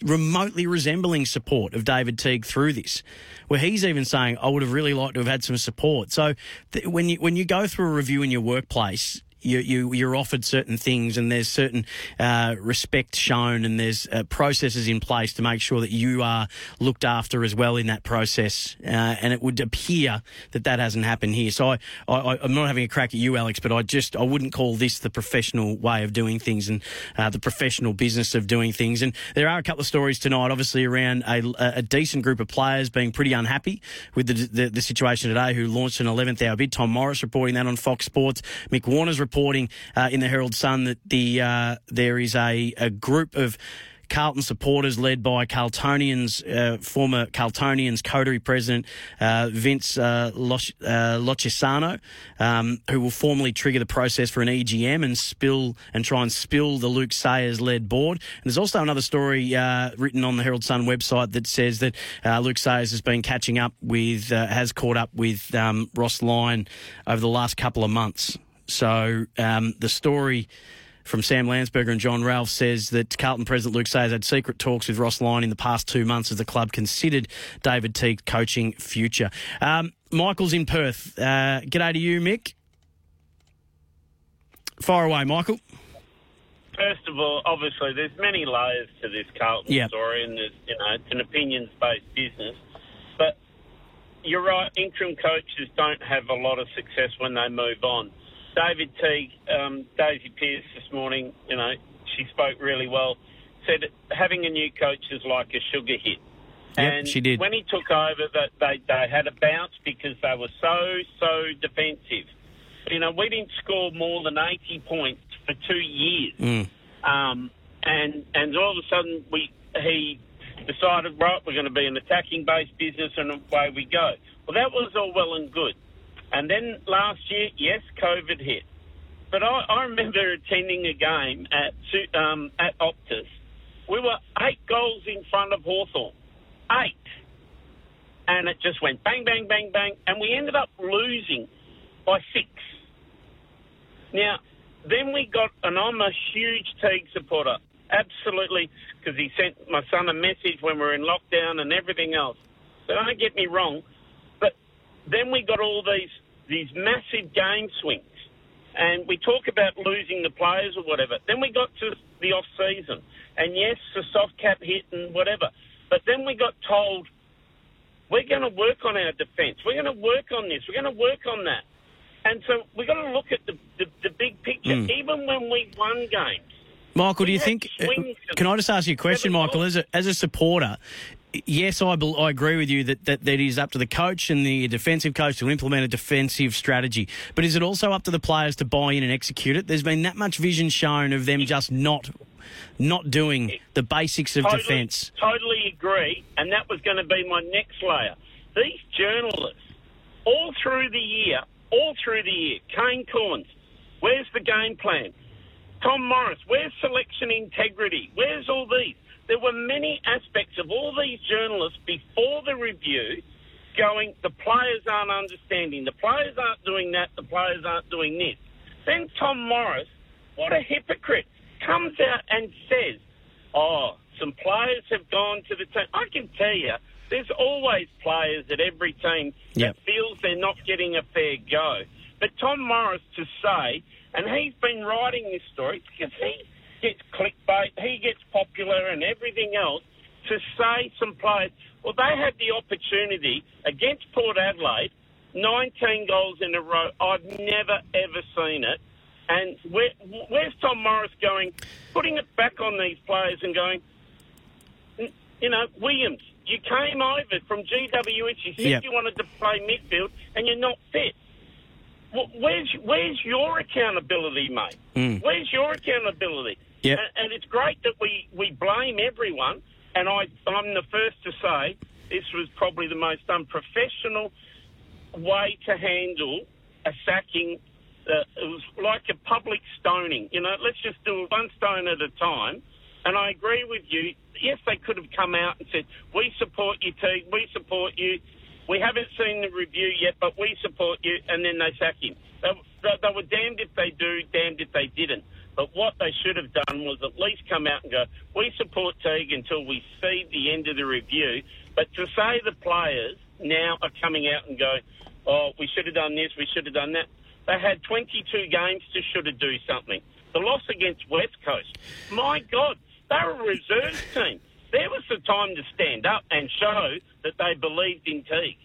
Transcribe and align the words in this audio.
remotely 0.03 0.67
resembling 0.67 1.27
support 1.27 1.75
of 1.75 1.85
David 1.85 2.19
Teague 2.19 2.45
through 2.45 2.73
this, 2.75 3.03
where 3.49 3.61
he's 3.61 3.85
even 3.85 4.05
saying, 4.05 4.39
"I 4.41 4.49
would 4.49 4.63
have 4.63 4.73
really 4.73 4.95
liked 4.95 5.15
to 5.15 5.21
have 5.21 5.27
had 5.27 5.45
some 5.45 5.57
support." 5.57 6.13
So 6.13 6.35
th- 6.73 6.87
when 6.87 7.09
you 7.09 7.17
when 7.17 7.37
you 7.37 7.45
go 7.45 7.67
through 7.67 7.87
a 7.87 7.93
review 7.93 8.23
in 8.23 8.31
your 8.31 8.41
workplace, 8.41 9.23
you, 9.43 9.59
you 9.59 9.93
you're 9.93 10.17
offered 10.17 10.45
certain 10.45 10.77
things, 10.77 11.17
and 11.17 11.31
there's 11.31 11.49
certain 11.49 11.87
uh, 12.19 12.57
respect 12.61 13.17
shown, 13.17 13.65
and 13.65 13.79
there's 13.79 14.07
uh, 14.13 14.25
processes 14.25 14.89
in 14.89 15.01
place 15.01 15.33
to 15.35 15.43
make 15.43 15.61
sure 15.61 15.81
that 15.81 15.91
you 15.91 16.23
are 16.23 16.49
looked 16.79 17.05
after 17.05 17.45
as 17.45 17.55
well 17.55 17.77
in 17.77 17.87
that 17.87 18.03
process. 18.03 18.77
Uh, 18.85 19.17
and 19.21 19.33
it 19.33 19.43
would 19.43 19.61
appear 19.61 20.23
that 20.53 20.65
that 20.65 20.79
hasn't 20.79 21.05
happened 21.05 21.35
here. 21.35 21.51
So 21.51 21.71
I, 21.71 21.79
I, 22.09 22.39
I'm 22.43 22.55
not 22.55 22.67
having 22.67 22.85
a 22.85 22.89
crack 22.89 23.11
at 23.11 23.15
you, 23.15 23.37
Alex, 23.37 23.61
but 23.61 23.73
I 23.73 23.83
just 23.83 24.17
I 24.17 24.23
wouldn't 24.23 24.53
call 24.53 24.77
this 24.77 24.99
the 24.99 25.11
professional 25.11 25.77
way 25.77 26.05
of 26.05 26.13
doing 26.13 26.39
things 26.39 26.69
and 26.69 26.83
uh, 27.17 27.31
the 27.31 27.39
professional 27.39 27.93
business 27.93 28.35
of 28.35 28.47
doing 28.47 28.73
things. 28.73 29.03
And 29.03 29.15
there 29.35 29.49
are 29.49 29.59
a 29.59 29.63
couple 29.63 29.81
of 29.81 29.87
stories 29.87 30.19
tonight, 30.19 30.51
obviously 30.51 30.85
around 30.85 31.23
a, 31.27 31.43
a 31.79 31.83
decent 31.83 32.25
group 32.25 32.41
of 32.41 32.49
players 32.49 32.91
being 32.91 33.13
pretty 33.13 33.33
unhappy 33.33 33.83
with 34.15 34.27
the, 34.27 34.35
the, 34.35 34.69
the 34.71 34.83
situation 34.83 35.29
today, 35.29 35.55
who 35.55 35.67
launched 35.67 36.01
an 36.01 36.07
11th 36.07 36.43
hour 36.47 36.57
bid. 36.57 36.73
Tom 36.73 36.91
Morris 36.91 37.23
reporting 37.23 37.55
that 37.55 37.67
on 37.67 37.77
Fox 37.77 38.05
Sports. 38.05 38.43
Mick 38.71 38.87
Warner's 38.87 39.21
reporting 39.31 39.69
uh, 39.95 40.09
in 40.11 40.19
the 40.19 40.29
Herald 40.29 40.55
Sun 40.55 40.85
that 40.85 40.99
the 41.07 41.41
uh, 41.41 41.77
there 41.87 42.19
is 42.19 42.35
a, 42.35 42.75
a 42.77 42.91
group 42.91 43.37
of 43.37 43.57
Carlton 44.11 44.43
supporters 44.43 44.99
led 44.99 45.23
by 45.23 45.47
Carltonians, 45.47 46.43
uh, 46.43 46.79
former 46.79 47.27
Carltonians 47.27 48.03
coterie 48.03 48.41
president 48.41 48.85
uh, 49.21 49.49
Vince 49.51 49.97
uh, 49.97 50.33
Lochisano, 50.35 51.99
um, 52.39 52.81
who 52.91 53.01
will 53.01 53.11
formally 53.11 53.53
trigger 53.53 53.79
the 53.79 53.87
process 53.87 54.29
for 54.29 54.43
an 54.43 54.49
EGM 54.49 55.05
and 55.05 55.17
spill 55.17 55.77
and 55.95 56.05
try 56.05 56.23
and 56.23 56.33
spill 56.33 56.79
the 56.79 56.89
Luke 56.89 57.13
Sayers 57.13 57.61
led 57.61 57.89
board. 57.89 58.21
And 58.43 58.45
there's 58.45 58.59
also 58.59 58.83
another 58.83 59.01
story 59.01 59.55
uh, 59.55 59.93
written 59.97 60.25
on 60.25 60.37
the 60.37 60.43
Herald 60.43 60.65
Sun 60.65 60.85
website 60.87 61.33
that 61.33 61.47
says 61.47 61.79
that 61.79 61.95
uh, 62.25 62.41
Luke 62.41 62.59
Sayers 62.59 62.91
has 62.91 63.01
been 63.01 63.23
catching 63.23 63.59
up 63.59 63.73
with, 63.81 64.33
uh, 64.33 64.47
has 64.49 64.73
caught 64.73 64.97
up 64.97 65.11
with 65.15 65.55
um, 65.55 65.89
Ross 65.95 66.21
Lyon 66.21 66.67
over 67.07 67.21
the 67.21 67.29
last 67.29 67.57
couple 67.57 67.85
of 67.85 67.91
months. 67.91 68.37
So 68.71 69.27
um, 69.39 69.75
the 69.79 69.89
story 69.89 70.49
from 71.05 71.23
Sam 71.23 71.47
Landsberger 71.47 71.91
and 71.91 72.01
John 72.01 72.23
Ralph 72.23 72.49
says 72.51 72.91
that 72.91 73.17
Carlton 73.19 73.45
President 73.45 73.75
Luke 73.75 73.87
Sayers 73.87 74.13
had 74.13 74.25
secret 74.25 74.59
talks 74.59 74.87
with 74.89 74.99
Ross 74.99 75.21
Lyon 75.21 75.43
in 75.43 75.51
the 75.51 75.57
past 75.57 75.89
two 75.89 76.05
months 76.05 76.31
as 76.31 76.39
the 76.39 76.45
club 76.45 76.73
considered 76.73 77.27
David 77.63 77.95
Teague 77.95 78.25
coaching 78.27 78.73
future. 78.75 79.31
Um, 79.61 79.93
Michael's 80.13 80.53
in 80.53 80.67
Perth. 80.67 81.19
Uh, 81.19 81.61
g'day 81.63 81.93
to 81.93 81.99
you, 81.99 82.21
Mick. 82.21 82.55
Far 84.81 85.05
away, 85.05 85.25
Michael. 85.25 85.59
First 86.77 87.07
of 87.09 87.19
all, 87.19 87.43
obviously, 87.45 87.93
there's 87.93 88.17
many 88.19 88.47
layers 88.47 88.89
to 89.03 89.09
this 89.09 89.27
Carlton 89.39 89.73
Yep. 89.73 89.89
story, 89.91 90.25
and 90.25 90.37
there's, 90.37 90.53
you 90.67 90.79
know, 90.79 90.95
it's 90.95 91.11
an 91.11 91.21
opinions-based 91.21 92.15
business. 92.15 92.57
But 93.19 93.37
you're 94.25 94.43
right, 94.43 94.71
interim 94.77 95.17
coaches 95.17 95.69
don't 95.77 96.03
have 96.03 96.29
a 96.31 96.35
lot 96.35 96.59
of 96.59 96.67
success 96.75 97.11
when 97.19 97.35
they 97.35 97.49
move 97.49 97.83
on. 97.83 98.11
David 98.55 98.91
Teague, 99.01 99.31
um, 99.49 99.87
Daisy 99.97 100.31
Pearce 100.39 100.65
this 100.75 100.93
morning, 100.93 101.33
you 101.49 101.57
know, 101.57 101.73
she 102.17 102.25
spoke 102.31 102.61
really 102.61 102.89
well. 102.89 103.17
Said 103.67 103.85
having 104.11 104.47
a 104.47 104.51
new 104.51 104.71
coach 104.73 105.05
is 105.11 105.23
like 105.25 105.49
a 105.55 105.61
sugar 105.73 105.97
hit. 106.03 106.19
Yep, 106.79 106.93
and 106.93 107.09
she 107.09 107.21
did. 107.21 107.39
when 107.41 107.53
he 107.53 107.63
took 107.69 107.91
over, 107.91 108.23
that 108.35 108.51
they 108.59 108.81
they 108.89 109.07
had 109.11 109.27
a 109.27 109.33
bounce 109.33 109.73
because 109.85 110.17
they 110.23 110.35
were 110.39 110.49
so 110.61 110.99
so 111.19 111.43
defensive. 111.61 112.27
You 112.91 112.99
know, 112.99 113.11
we 113.11 113.29
didn't 113.29 113.51
score 113.63 113.91
more 113.93 114.23
than 114.23 114.37
eighty 114.39 114.81
points 114.81 115.23
for 115.47 115.55
two 115.69 115.79
years, 115.81 116.35
Mm. 116.39 116.69
um, 117.05 117.51
and 117.83 118.25
and 118.35 118.57
all 118.57 118.79
of 118.79 118.85
a 118.85 118.89
sudden 118.89 119.25
we 119.31 119.51
he 119.83 120.19
decided 120.67 121.19
right 121.21 121.41
we're 121.47 121.53
going 121.55 121.65
to 121.65 121.71
be 121.71 121.87
an 121.87 121.97
attacking 121.97 122.45
based 122.45 122.77
business 122.79 123.13
and 123.17 123.31
away 123.31 123.73
we 123.75 123.85
go. 123.85 124.13
Well, 124.47 124.55
that 124.55 124.73
was 124.73 124.93
all 124.97 125.13
well 125.15 125.35
and 125.35 125.51
good. 125.53 125.75
And 126.33 126.49
then 126.49 126.81
last 126.87 127.21
year, 127.31 127.49
yes, 127.57 127.81
COVID 128.03 128.41
hit. 128.41 128.63
But 129.31 129.43
I, 129.43 129.65
I 129.69 129.83
remember 129.85 130.33
attending 130.33 130.87
a 130.87 130.95
game 130.95 131.47
at 131.53 131.75
um, 132.19 132.51
at 132.59 132.79
Optus. 132.79 133.27
We 133.89 134.01
were 134.01 134.19
eight 134.41 134.59
goals 134.69 135.03
in 135.07 135.25
front 135.31 135.53
of 135.53 135.63
Hawthorn. 135.63 136.15
Eight. 136.71 136.95
And 138.29 138.49
it 138.49 138.59
just 138.63 138.81
went 138.83 139.03
bang, 139.03 139.25
bang, 139.25 139.47
bang, 139.49 139.71
bang. 139.73 139.95
And 140.07 140.21
we 140.21 140.35
ended 140.37 140.55
up 140.55 140.69
losing 140.79 141.49
by 142.07 142.19
six. 142.33 142.47
Now, 144.13 144.39
then 144.89 145.13
we 145.13 145.29
got, 145.33 145.51
and 145.63 145.79
I'm 145.79 146.01
a 146.01 146.11
huge 146.33 146.67
Teague 146.81 147.07
supporter, 147.13 147.59
absolutely, 147.91 148.71
because 148.99 149.19
he 149.19 149.31
sent 149.37 149.71
my 149.71 149.83
son 149.91 150.09
a 150.09 150.15
message 150.15 150.59
when 150.61 150.77
we 150.77 150.81
were 150.81 150.95
in 150.95 151.03
lockdown 151.03 151.61
and 151.61 151.73
everything 151.73 152.15
else. 152.15 152.39
So 152.87 152.95
don't 152.95 153.19
get 153.19 153.35
me 153.35 153.47
wrong, 153.47 153.83
but 154.41 154.55
then 155.11 155.31
we 155.31 155.43
got 155.43 155.61
all 155.61 155.83
these 155.83 156.11
these 156.51 156.69
massive 156.75 157.33
game 157.33 157.69
swings, 157.81 158.03
and 158.77 159.07
we 159.07 159.17
talk 159.17 159.49
about 159.49 159.79
losing 159.79 160.23
the 160.23 160.31
players 160.31 160.77
or 160.77 160.83
whatever. 160.83 161.19
Then 161.27 161.41
we 161.41 161.51
got 161.53 161.71
to 161.81 161.95
the 162.21 162.33
off 162.33 162.45
season, 162.59 163.01
and 163.39 163.57
yes, 163.57 163.77
the 163.95 164.03
soft 164.13 164.37
cap 164.37 164.59
hit 164.61 164.85
and 164.93 165.15
whatever. 165.15 165.49
But 165.89 166.03
then 166.07 166.27
we 166.27 166.35
got 166.35 166.55
told 166.69 167.09
we're 168.11 168.29
going 168.29 168.43
to 168.43 168.49
work 168.49 168.85
on 168.85 168.97
our 168.97 169.13
defence. 169.13 169.59
We're 169.65 169.81
going 169.81 169.95
to 169.97 170.01
work 170.01 170.27
on 170.37 170.49
this. 170.49 170.63
We're 170.69 170.83
going 170.83 170.93
to 170.93 171.01
work 171.01 171.25
on 171.27 171.45
that. 171.45 171.63
And 172.25 172.43
so 172.47 172.67
we've 172.77 172.87
got 172.87 173.01
to 173.01 173.13
look 173.13 173.33
at 173.33 173.39
the, 173.47 173.57
the, 173.79 173.87
the 174.03 174.11
big 174.11 174.43
picture. 174.43 174.75
Mm. 174.75 174.91
Even 174.91 175.27
when 175.27 175.49
we 175.49 175.73
won 175.79 175.97
games, 176.11 176.51
Michael, 176.95 177.27
do 177.27 177.33
you 177.33 177.39
think? 177.39 177.69
uh, 177.81 177.87
Can 178.37 178.47
I 178.47 178.57
just 178.57 178.69
ask 178.69 178.89
you 178.89 178.95
a 178.95 178.97
question, 178.97 179.33
Michael? 179.33 179.63
As 179.63 179.77
a, 179.77 179.85
as 179.97 180.07
a 180.07 180.15
supporter, 180.15 180.77
yes, 181.47 181.83
I, 181.83 181.97
bel- 181.97 182.19
I 182.19 182.31
agree 182.31 182.57
with 182.57 182.69
you 182.69 182.85
that, 182.85 183.05
that, 183.05 183.25
that 183.25 183.35
it 183.35 183.41
is 183.41 183.59
up 183.59 183.71
to 183.73 183.79
the 183.79 183.87
coach 183.87 184.31
and 184.31 184.45
the 184.45 184.69
defensive 184.69 185.15
coach 185.15 185.39
to 185.39 185.51
implement 185.51 185.85
a 185.85 185.89
defensive 185.89 186.55
strategy. 186.55 187.09
But 187.35 187.45
is 187.45 187.57
it 187.57 187.63
also 187.63 187.93
up 187.93 188.05
to 188.05 188.11
the 188.11 188.21
players 188.21 188.57
to 188.57 188.65
buy 188.65 188.93
in 188.93 189.03
and 189.03 189.13
execute 189.13 189.57
it? 189.57 189.67
There's 189.67 189.83
been 189.83 190.03
that 190.03 190.17
much 190.17 190.39
vision 190.39 190.69
shown 190.69 191.13
of 191.13 191.27
them 191.27 191.41
just 191.41 191.71
not 191.71 192.11
not 192.79 193.11
doing 193.11 193.59
the 193.75 193.83
basics 193.83 194.37
of 194.37 194.45
totally, 194.45 194.63
defence. 194.63 195.13
Totally 195.21 195.73
agree, 195.73 196.25
and 196.37 196.51
that 196.53 196.69
was 196.69 196.81
going 196.81 196.97
to 196.97 197.05
be 197.05 197.29
my 197.29 197.41
next 197.53 197.83
layer. 197.83 198.15
These 198.57 198.81
journalists, 198.97 199.63
all 200.25 200.53
through 200.63 200.91
the 200.91 200.99
year, 200.99 201.41
all 201.71 201.95
through 202.03 202.25
the 202.25 202.31
year, 202.31 202.59
Kane 202.75 203.07
Cornes, 203.07 203.47
where's 204.01 204.27
the 204.35 204.41
game 204.41 204.77
plan? 204.77 205.13
Tom 205.83 206.07
Morris, 206.07 206.39
where's 206.47 206.73
selection 206.81 207.31
integrity? 207.31 208.11
Where's 208.15 208.49
all 208.49 208.67
these? 208.67 208.97
There 209.31 209.39
were 209.39 209.53
many 209.53 210.03
aspects 210.05 210.59
of 210.59 210.73
all 210.73 210.93
these 210.93 211.21
journalists 211.31 211.79
before 211.87 212.43
the 212.45 212.57
review 212.57 213.23
going, 213.79 214.13
the 214.25 214.31
players 214.31 214.83
aren't 214.91 215.13
understanding, 215.13 215.85
the 215.85 215.93
players 215.93 216.35
aren't 216.37 216.65
doing 216.65 216.91
that, 216.99 217.11
the 217.15 217.23
players 217.23 217.65
aren't 217.65 217.89
doing 217.91 218.19
this. 218.19 218.35
Then 218.87 219.07
Tom 219.21 219.39
Morris, 219.47 219.87
what 220.35 220.53
a 220.53 220.59
hypocrite, 220.59 221.27
comes 221.65 221.95
out 222.01 222.25
and 222.29 222.51
says, 222.69 222.99
oh, 223.55 223.99
some 224.19 224.33
players 224.33 224.83
have 224.91 225.09
gone 225.13 225.43
to 225.49 225.55
the 225.55 225.67
team. 225.67 225.87
I 225.95 226.07
can 226.13 226.29
tell 226.37 226.57
you, 226.57 226.75
there's 227.09 227.31
always 227.39 227.87
players 228.03 228.47
at 228.51 228.59
every 228.59 228.95
team 228.95 229.33
Yep. 229.55 229.77
that 229.77 229.83
feels 229.85 230.19
they're 230.23 230.35
not 230.35 230.57
getting 230.67 230.97
a 230.97 231.03
fair 231.15 231.37
go. 231.49 231.83
But 232.19 232.31
Tom 232.41 232.67
Morris 232.67 233.03
to 233.15 233.25
say, 233.45 233.85
and 234.13 234.27
he's 234.27 234.55
been 234.61 234.83
writing 234.85 235.31
this 235.31 235.43
story 235.53 235.85
because 235.87 236.13
he 236.19 236.43
gets 236.81 237.01
clickbait, 237.13 237.71
he 237.79 237.99
gets 237.99 238.21
popular 238.33 238.89
and 238.89 239.03
everything 239.03 239.55
else, 239.55 239.83
to 240.29 240.39
say 240.59 240.93
some 240.99 241.15
players, 241.15 241.51
well, 241.83 241.95
they 241.97 242.17
had 242.17 242.35
the 242.39 242.53
opportunity 242.53 243.43
against 243.65 244.11
Port 244.13 244.37
Adelaide, 244.37 244.91
19 245.35 246.07
goals 246.07 246.39
in 246.41 246.55
a 246.55 246.61
row. 246.61 246.91
I've 247.01 247.25
never, 247.25 247.81
ever 247.95 248.23
seen 248.37 248.65
it. 248.65 248.81
And 249.29 249.57
where, 249.73 249.91
where's 250.29 250.53
Tom 250.61 250.83
Morris 250.83 251.13
going, 251.23 251.53
putting 251.95 252.17
it 252.19 252.27
back 252.37 252.61
on 252.61 252.79
these 252.79 252.99
players 253.07 253.39
and 253.43 253.55
going, 253.55 253.81
you 254.99 255.49
know, 255.49 255.67
Williams, 255.81 256.21
you 256.47 256.59
came 256.59 257.01
over 257.01 257.41
from 257.47 257.61
GWS, 257.63 258.37
you 258.45 258.53
said 258.57 258.67
Yep. 258.67 258.85
you 258.85 258.93
wanted 258.93 259.17
to 259.17 259.25
play 259.39 259.61
midfield, 259.61 260.11
and 260.35 260.47
you're 260.47 260.57
not 260.57 260.77
fit. 260.93 261.15
Wh- 262.13 262.35
Where's 262.41 262.75
where's 262.83 263.25
your 263.25 263.61
accountability, 263.61 264.49
mate? 264.49 264.77
Mm. 264.97 265.23
Where's 265.23 265.51
your 265.53 265.73
accountability? 265.73 266.59
Yep. 266.83 266.99
And, 266.99 267.25
and 267.25 267.33
it's 267.33 267.45
great 267.47 267.83
that 267.83 267.95
we, 268.01 268.29
we 268.37 268.57
blame 268.59 268.99
everyone, 269.01 269.63
and 269.95 270.09
I 270.09 270.25
I'm 270.47 270.75
the 270.75 270.83
first 270.91 271.17
to 271.25 271.33
say 271.43 271.77
this 272.09 272.25
was 272.35 272.49
probably 272.57 272.89
the 272.89 272.99
most 272.99 273.23
unprofessional 273.29 274.33
way 275.17 275.59
to 275.67 275.77
handle 275.77 276.41
a 276.87 276.93
sacking. 277.05 277.59
Uh, 278.09 278.25
it 278.43 278.49
was 278.49 278.63
like 278.83 279.03
a 279.11 279.17
public 279.29 279.61
stoning. 279.79 280.29
You 280.33 280.41
know, 280.41 280.57
let's 280.65 280.81
just 280.83 281.03
do 281.05 281.27
one 281.31 281.49
stone 281.57 281.87
at 281.87 282.01
a 282.01 282.11
time. 282.19 282.63
And 283.05 283.17
I 283.17 283.31
agree 283.31 283.65
with 283.65 283.83
you. 283.89 284.15
Yes, 284.43 284.59
they 284.67 284.77
could 284.77 284.97
have 284.97 285.09
come 285.17 285.35
out 285.35 285.57
and 285.59 285.69
said, 285.73 285.85
"We 286.15 286.33
support 286.39 286.79
you, 286.83 286.93
Teague. 286.93 287.33
We 287.33 287.49
support 287.53 287.95
you. 287.97 288.21
We 288.69 288.79
haven't 288.79 289.09
seen 289.17 289.41
the 289.41 289.49
review 289.49 289.89
yet, 290.01 290.15
but 290.21 290.39
we 290.39 290.57
support 290.61 290.99
you." 291.03 291.17
And 291.29 291.45
then 291.45 291.59
they 291.59 291.73
sack 291.79 291.97
him. 292.01 292.17
They, 292.43 292.53
they, 292.83 292.97
they 293.01 293.13
were 293.15 293.23
damned 293.23 293.61
if 293.61 293.73
they 293.75 293.91
do, 293.97 294.21
damned 294.33 294.61
if 294.61 294.73
they 294.73 294.89
didn't. 294.97 295.25
But 295.57 295.75
what 295.75 295.95
they 295.99 296.13
should 296.23 296.37
have 296.37 296.53
done 296.53 296.85
was 296.85 296.99
at 297.03 297.19
least 297.19 297.43
come 297.49 297.67
out 297.67 297.83
and 297.83 297.93
go, 297.93 298.05
"We 298.35 298.53
support 298.57 298.95
Teague 299.03 299.33
until 299.33 299.65
we 299.65 299.85
see 300.01 300.25
the 300.31 300.53
end 300.53 300.69
of 300.69 300.77
the 300.77 300.87
review." 300.87 301.43
But 301.75 301.93
to 301.95 302.07
say 302.09 302.41
the 302.45 302.53
players 302.53 303.17
now 303.39 303.77
are 303.83 303.91
coming 304.01 304.29
out 304.29 304.47
and 304.47 304.59
going, 304.59 304.83
"Oh, 305.27 305.53
we 305.59 305.67
should 305.67 305.87
have 305.87 305.95
done 305.95 306.15
this, 306.15 306.35
we 306.37 306.47
should 306.47 306.67
have 306.67 306.75
done 306.75 306.93
that." 306.93 307.07
They 307.47 307.59
had 307.59 307.83
22 307.83 308.47
games 308.47 308.83
to 308.93 309.03
should 309.03 309.27
have 309.27 309.39
do 309.39 309.59
something. 309.67 310.01
The 310.33 310.39
loss 310.39 310.63
against 310.69 311.09
West 311.09 311.37
Coast, 311.45 311.79
my 312.11 312.39
God, 312.39 312.79
they're 313.09 313.31
a 313.31 313.43
reserve 313.43 314.05
team. 314.15 314.41
There 314.71 314.89
was 314.89 315.03
the 315.09 315.19
time 315.19 315.57
to 315.57 315.65
stand 315.75 316.07
up 316.07 316.25
and 316.31 316.49
show 316.51 316.99
that 317.23 317.37
they 317.39 317.55
believed 317.55 318.07
in 318.07 318.23
Teague. 318.23 318.59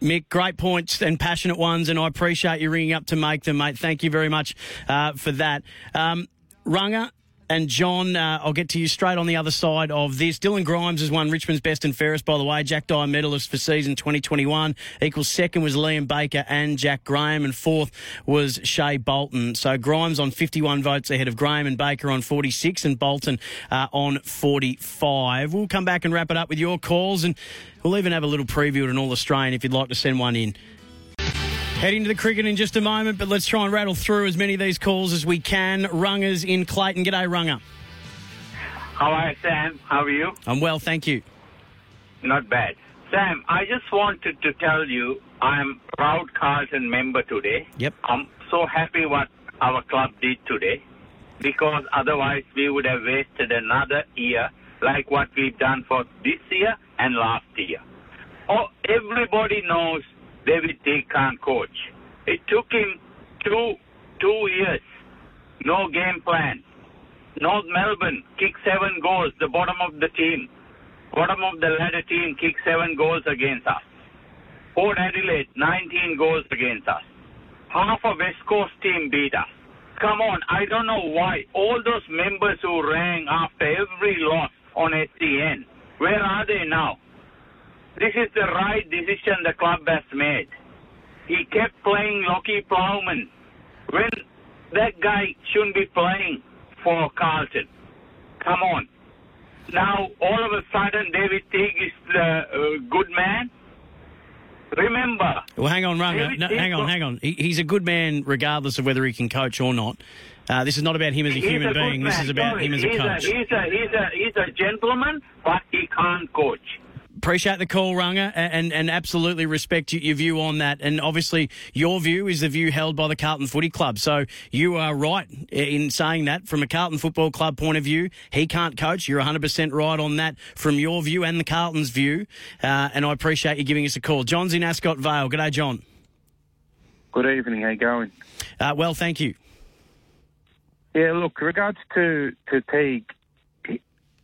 Mick, 0.00 0.28
great 0.28 0.56
points 0.56 1.02
and 1.02 1.18
passionate 1.18 1.58
ones, 1.58 1.88
and 1.88 1.98
I 1.98 2.06
appreciate 2.06 2.60
you 2.60 2.70
ringing 2.70 2.92
up 2.92 3.06
to 3.06 3.16
make 3.16 3.44
them, 3.44 3.56
mate. 3.58 3.78
Thank 3.78 4.02
you 4.02 4.10
very 4.10 4.28
much 4.28 4.54
uh, 4.88 5.12
for 5.14 5.32
that. 5.32 5.62
Um, 5.94 6.28
Runga, 6.64 7.10
and 7.50 7.68
John, 7.68 8.14
uh, 8.14 8.40
I'll 8.42 8.52
get 8.52 8.68
to 8.70 8.78
you 8.78 8.88
straight 8.88 9.16
on 9.16 9.26
the 9.26 9.36
other 9.36 9.50
side 9.50 9.90
of 9.90 10.18
this. 10.18 10.38
Dylan 10.38 10.64
Grimes 10.64 11.00
has 11.00 11.10
won 11.10 11.30
Richmond's 11.30 11.60
best 11.60 11.84
and 11.84 11.96
fairest, 11.96 12.24
by 12.24 12.36
the 12.36 12.44
way. 12.44 12.62
Jack 12.62 12.86
Dyer 12.86 13.06
medalist 13.06 13.50
for 13.50 13.56
season 13.56 13.96
2021. 13.96 14.76
Equals 15.00 15.28
second 15.28 15.62
was 15.62 15.74
Liam 15.74 16.06
Baker 16.06 16.44
and 16.48 16.76
Jack 16.78 17.04
Graham, 17.04 17.44
and 17.44 17.54
fourth 17.54 17.90
was 18.26 18.60
Shai 18.64 18.98
Bolton. 18.98 19.54
So 19.54 19.78
Grimes 19.78 20.20
on 20.20 20.30
51 20.30 20.82
votes 20.82 21.10
ahead 21.10 21.28
of 21.28 21.36
Graham 21.36 21.66
and 21.66 21.78
Baker 21.78 22.10
on 22.10 22.20
46, 22.20 22.84
and 22.84 22.98
Bolton 22.98 23.38
uh, 23.70 23.88
on 23.92 24.18
45. 24.20 25.54
We'll 25.54 25.68
come 25.68 25.84
back 25.84 26.04
and 26.04 26.12
wrap 26.12 26.30
it 26.30 26.36
up 26.36 26.48
with 26.48 26.58
your 26.58 26.78
calls, 26.78 27.24
and 27.24 27.34
we'll 27.82 27.96
even 27.96 28.12
have 28.12 28.22
a 28.22 28.26
little 28.26 28.46
preview 28.46 28.84
at 28.84 28.90
an 28.90 28.98
All 28.98 29.10
Australian 29.12 29.54
if 29.54 29.64
you'd 29.64 29.72
like 29.72 29.88
to 29.88 29.94
send 29.94 30.18
one 30.18 30.36
in. 30.36 30.54
Heading 31.78 32.02
to 32.02 32.08
the 32.08 32.16
cricket 32.16 32.44
in 32.44 32.56
just 32.56 32.74
a 32.74 32.80
moment, 32.80 33.18
but 33.18 33.28
let's 33.28 33.46
try 33.46 33.62
and 33.62 33.72
rattle 33.72 33.94
through 33.94 34.26
as 34.26 34.36
many 34.36 34.52
of 34.54 34.58
these 34.58 34.78
calls 34.78 35.12
as 35.12 35.24
we 35.24 35.38
can. 35.38 35.84
Runger's 35.84 36.42
in 36.42 36.64
Clayton. 36.64 37.04
G'day, 37.04 37.28
Runger. 37.28 37.60
Hi, 38.94 39.36
Sam. 39.40 39.78
How 39.84 40.02
are 40.02 40.10
you? 40.10 40.32
I'm 40.44 40.58
well, 40.58 40.80
thank 40.80 41.06
you. 41.06 41.22
Not 42.24 42.50
bad. 42.50 42.74
Sam, 43.12 43.44
I 43.48 43.60
just 43.60 43.92
wanted 43.92 44.42
to 44.42 44.52
tell 44.54 44.88
you 44.88 45.22
I'm 45.40 45.80
a 45.92 45.96
proud 45.96 46.34
Carlton 46.34 46.90
member 46.90 47.22
today. 47.22 47.68
Yep. 47.76 47.94
I'm 48.02 48.26
so 48.50 48.66
happy 48.66 49.06
what 49.06 49.28
our 49.60 49.80
club 49.84 50.10
did 50.20 50.38
today 50.48 50.82
because 51.38 51.84
otherwise 51.96 52.42
we 52.56 52.70
would 52.70 52.86
have 52.86 53.02
wasted 53.04 53.52
another 53.52 54.02
year 54.16 54.50
like 54.82 55.12
what 55.12 55.28
we've 55.36 55.56
done 55.60 55.84
for 55.86 56.02
this 56.24 56.40
year 56.50 56.74
and 56.98 57.14
last 57.14 57.46
year. 57.56 57.78
Oh, 58.48 58.66
everybody 58.88 59.62
knows 59.68 60.02
David 60.48 60.80
Teague 60.82 61.08
can't 61.12 61.40
coach. 61.42 61.76
It 62.26 62.40
took 62.48 62.72
him 62.72 62.96
two 63.44 63.74
two 64.20 64.40
years, 64.56 64.80
no 65.64 65.88
game 65.92 66.24
plan. 66.24 66.64
North 67.40 67.66
Melbourne 67.68 68.24
kicked 68.40 68.58
seven 68.64 68.96
goals, 69.02 69.32
the 69.38 69.48
bottom 69.48 69.76
of 69.84 70.00
the 70.00 70.08
team, 70.16 70.48
bottom 71.12 71.44
of 71.44 71.60
the 71.60 71.76
ladder 71.78 72.02
team 72.08 72.34
kicked 72.40 72.64
seven 72.64 72.96
goals 72.96 73.22
against 73.28 73.66
us. 73.66 73.84
Port 74.74 74.96
Adelaide, 74.96 75.48
19 75.56 76.16
goals 76.16 76.44
against 76.50 76.88
us. 76.88 77.02
Half 77.68 78.00
a 78.04 78.16
West 78.16 78.40
Coast 78.48 78.72
team 78.82 79.10
beat 79.10 79.34
us. 79.34 79.50
Come 80.00 80.20
on, 80.22 80.40
I 80.48 80.64
don't 80.64 80.86
know 80.86 81.12
why. 81.12 81.44
All 81.52 81.82
those 81.84 82.06
members 82.08 82.58
who 82.62 82.88
rang 82.88 83.26
after 83.28 83.66
every 83.66 84.16
loss 84.20 84.50
on 84.76 84.92
SEN, 84.94 85.66
where 85.98 86.22
are 86.22 86.46
they 86.46 86.64
now? 86.66 86.96
This 87.98 88.14
is 88.14 88.28
the 88.34 88.46
right 88.54 88.88
decision 88.90 89.34
the 89.44 89.52
club 89.54 89.80
has 89.88 90.04
made. 90.14 90.48
He 91.26 91.44
kept 91.46 91.82
playing 91.82 92.24
Lockie 92.28 92.62
Plowman 92.68 93.28
when 93.90 94.10
that 94.72 95.00
guy 95.00 95.34
shouldn't 95.52 95.74
be 95.74 95.86
playing 95.86 96.42
for 96.84 97.10
Carlton. 97.16 97.66
Come 98.40 98.62
on. 98.62 98.88
Now, 99.72 100.08
all 100.22 100.44
of 100.44 100.52
a 100.52 100.62
sudden, 100.72 101.12
David 101.12 101.42
Teague 101.50 101.82
is 101.82 101.92
the 102.12 102.20
uh, 102.20 102.88
good 102.88 103.10
man. 103.10 103.50
Remember. 104.76 105.42
Well, 105.56 105.68
hang 105.68 105.84
on. 105.84 105.98
David 105.98 106.38
No, 106.40 106.48
hang 106.48 106.72
on, 106.72 106.88
hang 106.88 107.02
on. 107.02 107.18
He, 107.20 107.32
he's 107.32 107.58
a 107.58 107.64
good 107.64 107.84
man 107.84 108.22
regardless 108.24 108.78
of 108.78 108.86
whether 108.86 109.04
he 109.04 109.12
can 109.12 109.28
coach 109.28 109.60
or 109.60 109.74
not. 109.74 110.00
Uh, 110.48 110.64
this 110.64 110.76
is 110.76 110.82
not 110.82 110.96
about 110.96 111.12
him 111.12 111.26
as 111.26 111.32
a 111.32 111.40
He's 111.40 111.44
human 111.44 111.68
a 111.68 111.74
being. 111.74 112.02
This 112.04 112.20
is 112.20 112.30
about 112.30 112.52
Sorry, 112.54 112.66
him 112.66 112.74
as 112.74 112.84
a 112.84 112.96
coach. 112.96 113.24
he's, 113.24 113.50
a, 113.50 113.62
he's, 113.64 113.92
a, 113.92 114.08
he's 114.14 114.36
a 114.36 114.50
gentleman, 114.52 115.20
but 115.44 115.62
he 115.70 115.86
can't 115.88 116.32
coach. 116.32 116.80
Appreciate 117.18 117.58
the 117.58 117.66
call, 117.66 117.94
Runger, 117.94 118.32
and, 118.32 118.72
and, 118.72 118.88
absolutely 118.88 119.44
respect 119.44 119.92
your, 119.92 120.00
your 120.00 120.14
view 120.14 120.40
on 120.40 120.58
that. 120.58 120.78
And 120.80 121.00
obviously, 121.00 121.50
your 121.74 121.98
view 121.98 122.28
is 122.28 122.42
the 122.42 122.48
view 122.48 122.70
held 122.70 122.94
by 122.94 123.08
the 123.08 123.16
Carlton 123.16 123.48
Footy 123.48 123.70
Club. 123.70 123.98
So 123.98 124.24
you 124.52 124.76
are 124.76 124.94
right 124.94 125.26
in 125.50 125.90
saying 125.90 126.26
that 126.26 126.46
from 126.46 126.62
a 126.62 126.68
Carlton 126.68 126.98
Football 126.98 127.32
Club 127.32 127.56
point 127.56 127.76
of 127.76 127.82
view. 127.82 128.10
He 128.30 128.46
can't 128.46 128.76
coach. 128.76 129.08
You're 129.08 129.20
100% 129.20 129.72
right 129.72 129.98
on 129.98 130.14
that 130.16 130.36
from 130.54 130.76
your 130.76 131.02
view 131.02 131.24
and 131.24 131.40
the 131.40 131.44
Carlton's 131.44 131.90
view. 131.90 132.26
Uh, 132.62 132.90
and 132.94 133.04
I 133.04 133.12
appreciate 133.12 133.58
you 133.58 133.64
giving 133.64 133.84
us 133.84 133.96
a 133.96 134.00
call. 134.00 134.22
John's 134.22 134.54
in 134.54 134.62
Ascot 134.62 134.98
Vale. 134.98 135.28
G'day, 135.28 135.50
John. 135.50 135.82
Good 137.10 137.26
evening. 137.26 137.62
How 137.62 137.70
you 137.70 137.76
going? 137.76 138.12
Uh, 138.60 138.74
well, 138.76 138.94
thank 138.94 139.18
you. 139.18 139.34
Yeah, 140.94 141.14
look, 141.14 141.40
regards 141.40 141.78
to 141.94 142.32
to 142.50 142.60
Teague, 142.60 143.10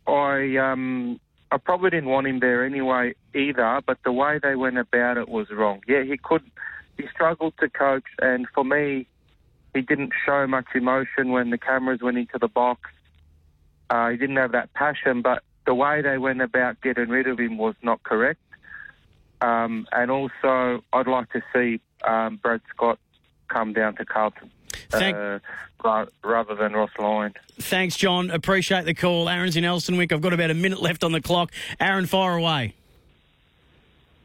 I 0.07 0.55
um 0.55 1.19
I 1.55 1.57
probably 1.57 1.89
didn't 1.89 2.09
want 2.09 2.27
him 2.27 2.41
there 2.41 2.65
anyway 2.65 3.15
either, 3.33 3.81
but 3.87 3.97
the 4.03 4.11
way 4.11 4.41
they 4.43 4.55
went 4.55 4.77
about 4.77 5.15
it 5.15 5.29
was 5.29 5.49
wrong. 5.49 5.79
Yeah, 5.87 6.03
he 6.03 6.17
could 6.17 6.43
he 6.97 7.07
struggled 7.13 7.53
to 7.61 7.69
coach, 7.69 8.03
and 8.21 8.45
for 8.53 8.65
me, 8.65 9.07
he 9.73 9.81
didn't 9.81 10.11
show 10.25 10.45
much 10.47 10.65
emotion 10.75 11.29
when 11.29 11.51
the 11.51 11.57
cameras 11.57 12.01
went 12.01 12.17
into 12.17 12.37
the 12.41 12.49
box. 12.49 12.81
Uh, 13.89 14.09
he 14.09 14.17
didn't 14.17 14.35
have 14.35 14.51
that 14.51 14.73
passion, 14.73 15.21
but 15.21 15.43
the 15.65 15.73
way 15.73 16.01
they 16.01 16.17
went 16.17 16.41
about 16.41 16.81
getting 16.81 17.07
rid 17.07 17.25
of 17.25 17.39
him 17.39 17.57
was 17.57 17.75
not 17.81 18.03
correct. 18.03 18.41
Um, 19.39 19.87
and 19.93 20.11
also, 20.11 20.83
I'd 20.91 21.07
like 21.07 21.31
to 21.31 21.41
see 21.53 21.79
um, 22.05 22.35
Brad 22.43 22.59
Scott 22.69 22.99
come 23.47 23.71
down 23.71 23.95
to 23.95 24.03
Carlton 24.03 24.51
Thank- 24.89 25.15
uh, 25.17 25.39
rather 26.23 26.55
than 26.55 26.73
Ross 26.73 26.89
Lyon. 26.97 27.33
Thanks, 27.59 27.95
John. 27.95 28.31
Appreciate 28.31 28.85
the 28.85 28.93
call. 28.95 29.29
Aaron's 29.29 29.55
in 29.55 29.63
Elsternwick. 29.63 30.11
I've 30.11 30.21
got 30.21 30.33
about 30.33 30.49
a 30.49 30.55
minute 30.55 30.81
left 30.81 31.03
on 31.03 31.11
the 31.11 31.21
clock. 31.21 31.51
Aaron, 31.79 32.05
fire 32.07 32.35
away. 32.35 32.73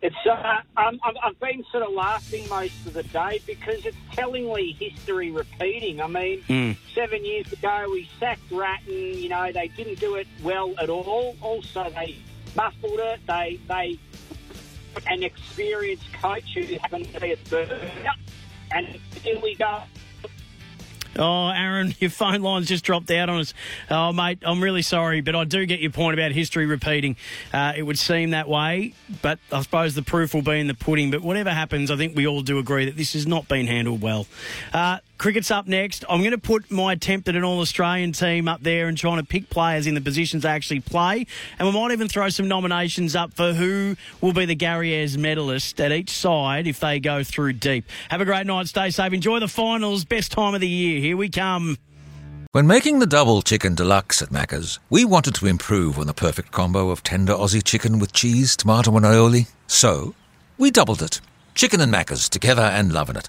It's 0.02 0.16
uh, 0.26 0.32
I'm, 0.78 0.98
I'm, 1.04 1.14
I've 1.22 1.38
been 1.40 1.62
sort 1.70 1.82
of 1.82 1.92
laughing 1.92 2.48
most 2.48 2.86
of 2.86 2.94
the 2.94 3.02
day 3.02 3.42
because 3.46 3.84
it's 3.84 3.96
tellingly 4.12 4.72
history 4.72 5.30
repeating. 5.30 6.00
I 6.00 6.06
mean, 6.06 6.40
Mm. 6.48 6.76
seven 6.94 7.22
years 7.26 7.52
ago 7.52 7.86
we 7.92 8.08
sacked 8.18 8.50
Ratten. 8.50 8.94
You 8.94 9.28
know, 9.28 9.52
they 9.52 9.68
didn't 9.68 10.00
do 10.00 10.14
it 10.14 10.26
well 10.42 10.72
at 10.80 10.88
all. 10.88 11.36
Also, 11.42 11.90
they 11.90 12.16
muffled 12.56 12.98
it. 12.98 13.20
They 13.26 13.60
they 13.68 13.98
an 15.06 15.22
experienced 15.22 16.10
coach 16.14 16.44
who 16.54 16.62
happened 16.78 17.12
to 17.12 17.20
be 17.20 17.32
a 17.32 17.36
burner, 17.50 17.78
and 18.72 18.86
here 19.22 19.38
we 19.40 19.54
go. 19.56 19.82
Oh, 21.18 21.48
Aaron, 21.48 21.94
your 22.00 22.10
phone 22.10 22.42
line's 22.42 22.68
just 22.68 22.84
dropped 22.84 23.10
out 23.10 23.28
on 23.28 23.40
us. 23.40 23.54
Oh, 23.90 24.12
mate, 24.12 24.38
I'm 24.42 24.62
really 24.62 24.82
sorry, 24.82 25.20
but 25.20 25.34
I 25.34 25.44
do 25.44 25.66
get 25.66 25.80
your 25.80 25.90
point 25.90 26.14
about 26.14 26.32
history 26.32 26.66
repeating. 26.66 27.16
Uh, 27.52 27.72
it 27.76 27.82
would 27.82 27.98
seem 27.98 28.30
that 28.30 28.48
way, 28.48 28.94
but 29.22 29.38
I 29.52 29.62
suppose 29.62 29.94
the 29.94 30.02
proof 30.02 30.34
will 30.34 30.42
be 30.42 30.60
in 30.60 30.66
the 30.66 30.74
pudding. 30.74 31.10
But 31.10 31.22
whatever 31.22 31.50
happens, 31.50 31.90
I 31.90 31.96
think 31.96 32.16
we 32.16 32.26
all 32.26 32.42
do 32.42 32.58
agree 32.58 32.84
that 32.86 32.96
this 32.96 33.12
has 33.14 33.26
not 33.26 33.48
been 33.48 33.66
handled 33.66 34.02
well. 34.02 34.26
Uh, 34.72 34.98
cricket's 35.20 35.50
up 35.50 35.66
next. 35.66 36.02
I'm 36.08 36.20
going 36.20 36.30
to 36.30 36.38
put 36.38 36.70
my 36.70 36.94
attempt 36.94 37.28
at 37.28 37.36
an 37.36 37.44
All 37.44 37.60
Australian 37.60 38.12
team 38.12 38.48
up 38.48 38.62
there 38.62 38.88
and 38.88 38.96
trying 38.96 39.18
to 39.18 39.22
pick 39.22 39.50
players 39.50 39.86
in 39.86 39.94
the 39.94 40.00
positions 40.00 40.44
they 40.44 40.48
actually 40.48 40.80
play. 40.80 41.26
And 41.58 41.68
we 41.68 41.74
might 41.74 41.92
even 41.92 42.08
throw 42.08 42.30
some 42.30 42.48
nominations 42.48 43.14
up 43.14 43.34
for 43.34 43.52
who 43.52 43.96
will 44.22 44.32
be 44.32 44.46
the 44.46 44.54
Gary 44.54 44.94
Ayres 44.94 45.18
medalist 45.18 45.78
at 45.78 45.92
each 45.92 46.10
side 46.10 46.66
if 46.66 46.80
they 46.80 46.98
go 47.00 47.22
through 47.22 47.52
deep. 47.52 47.84
Have 48.08 48.22
a 48.22 48.24
great 48.24 48.46
night. 48.46 48.68
Stay 48.68 48.88
safe. 48.88 49.12
Enjoy 49.12 49.38
the 49.38 49.46
finals. 49.46 50.06
Best 50.06 50.32
time 50.32 50.54
of 50.54 50.62
the 50.62 50.68
year. 50.68 51.00
Here 51.00 51.18
we 51.18 51.28
come. 51.28 51.76
When 52.52 52.66
making 52.66 52.98
the 52.98 53.06
double 53.06 53.42
chicken 53.42 53.74
deluxe 53.74 54.22
at 54.22 54.30
Macca's, 54.30 54.78
we 54.88 55.04
wanted 55.04 55.34
to 55.34 55.46
improve 55.46 55.98
on 55.98 56.06
the 56.06 56.14
perfect 56.14 56.50
combo 56.50 56.88
of 56.88 57.02
tender 57.02 57.34
Aussie 57.34 57.62
chicken 57.62 57.98
with 57.98 58.14
cheese, 58.14 58.56
tomato, 58.56 58.96
and 58.96 59.04
aioli. 59.04 59.48
So, 59.66 60.14
we 60.56 60.70
doubled 60.70 61.02
it. 61.02 61.20
Chicken 61.54 61.82
and 61.82 61.92
Macca's 61.92 62.30
together 62.30 62.62
and 62.62 62.90
loving 62.90 63.16
it. 63.16 63.28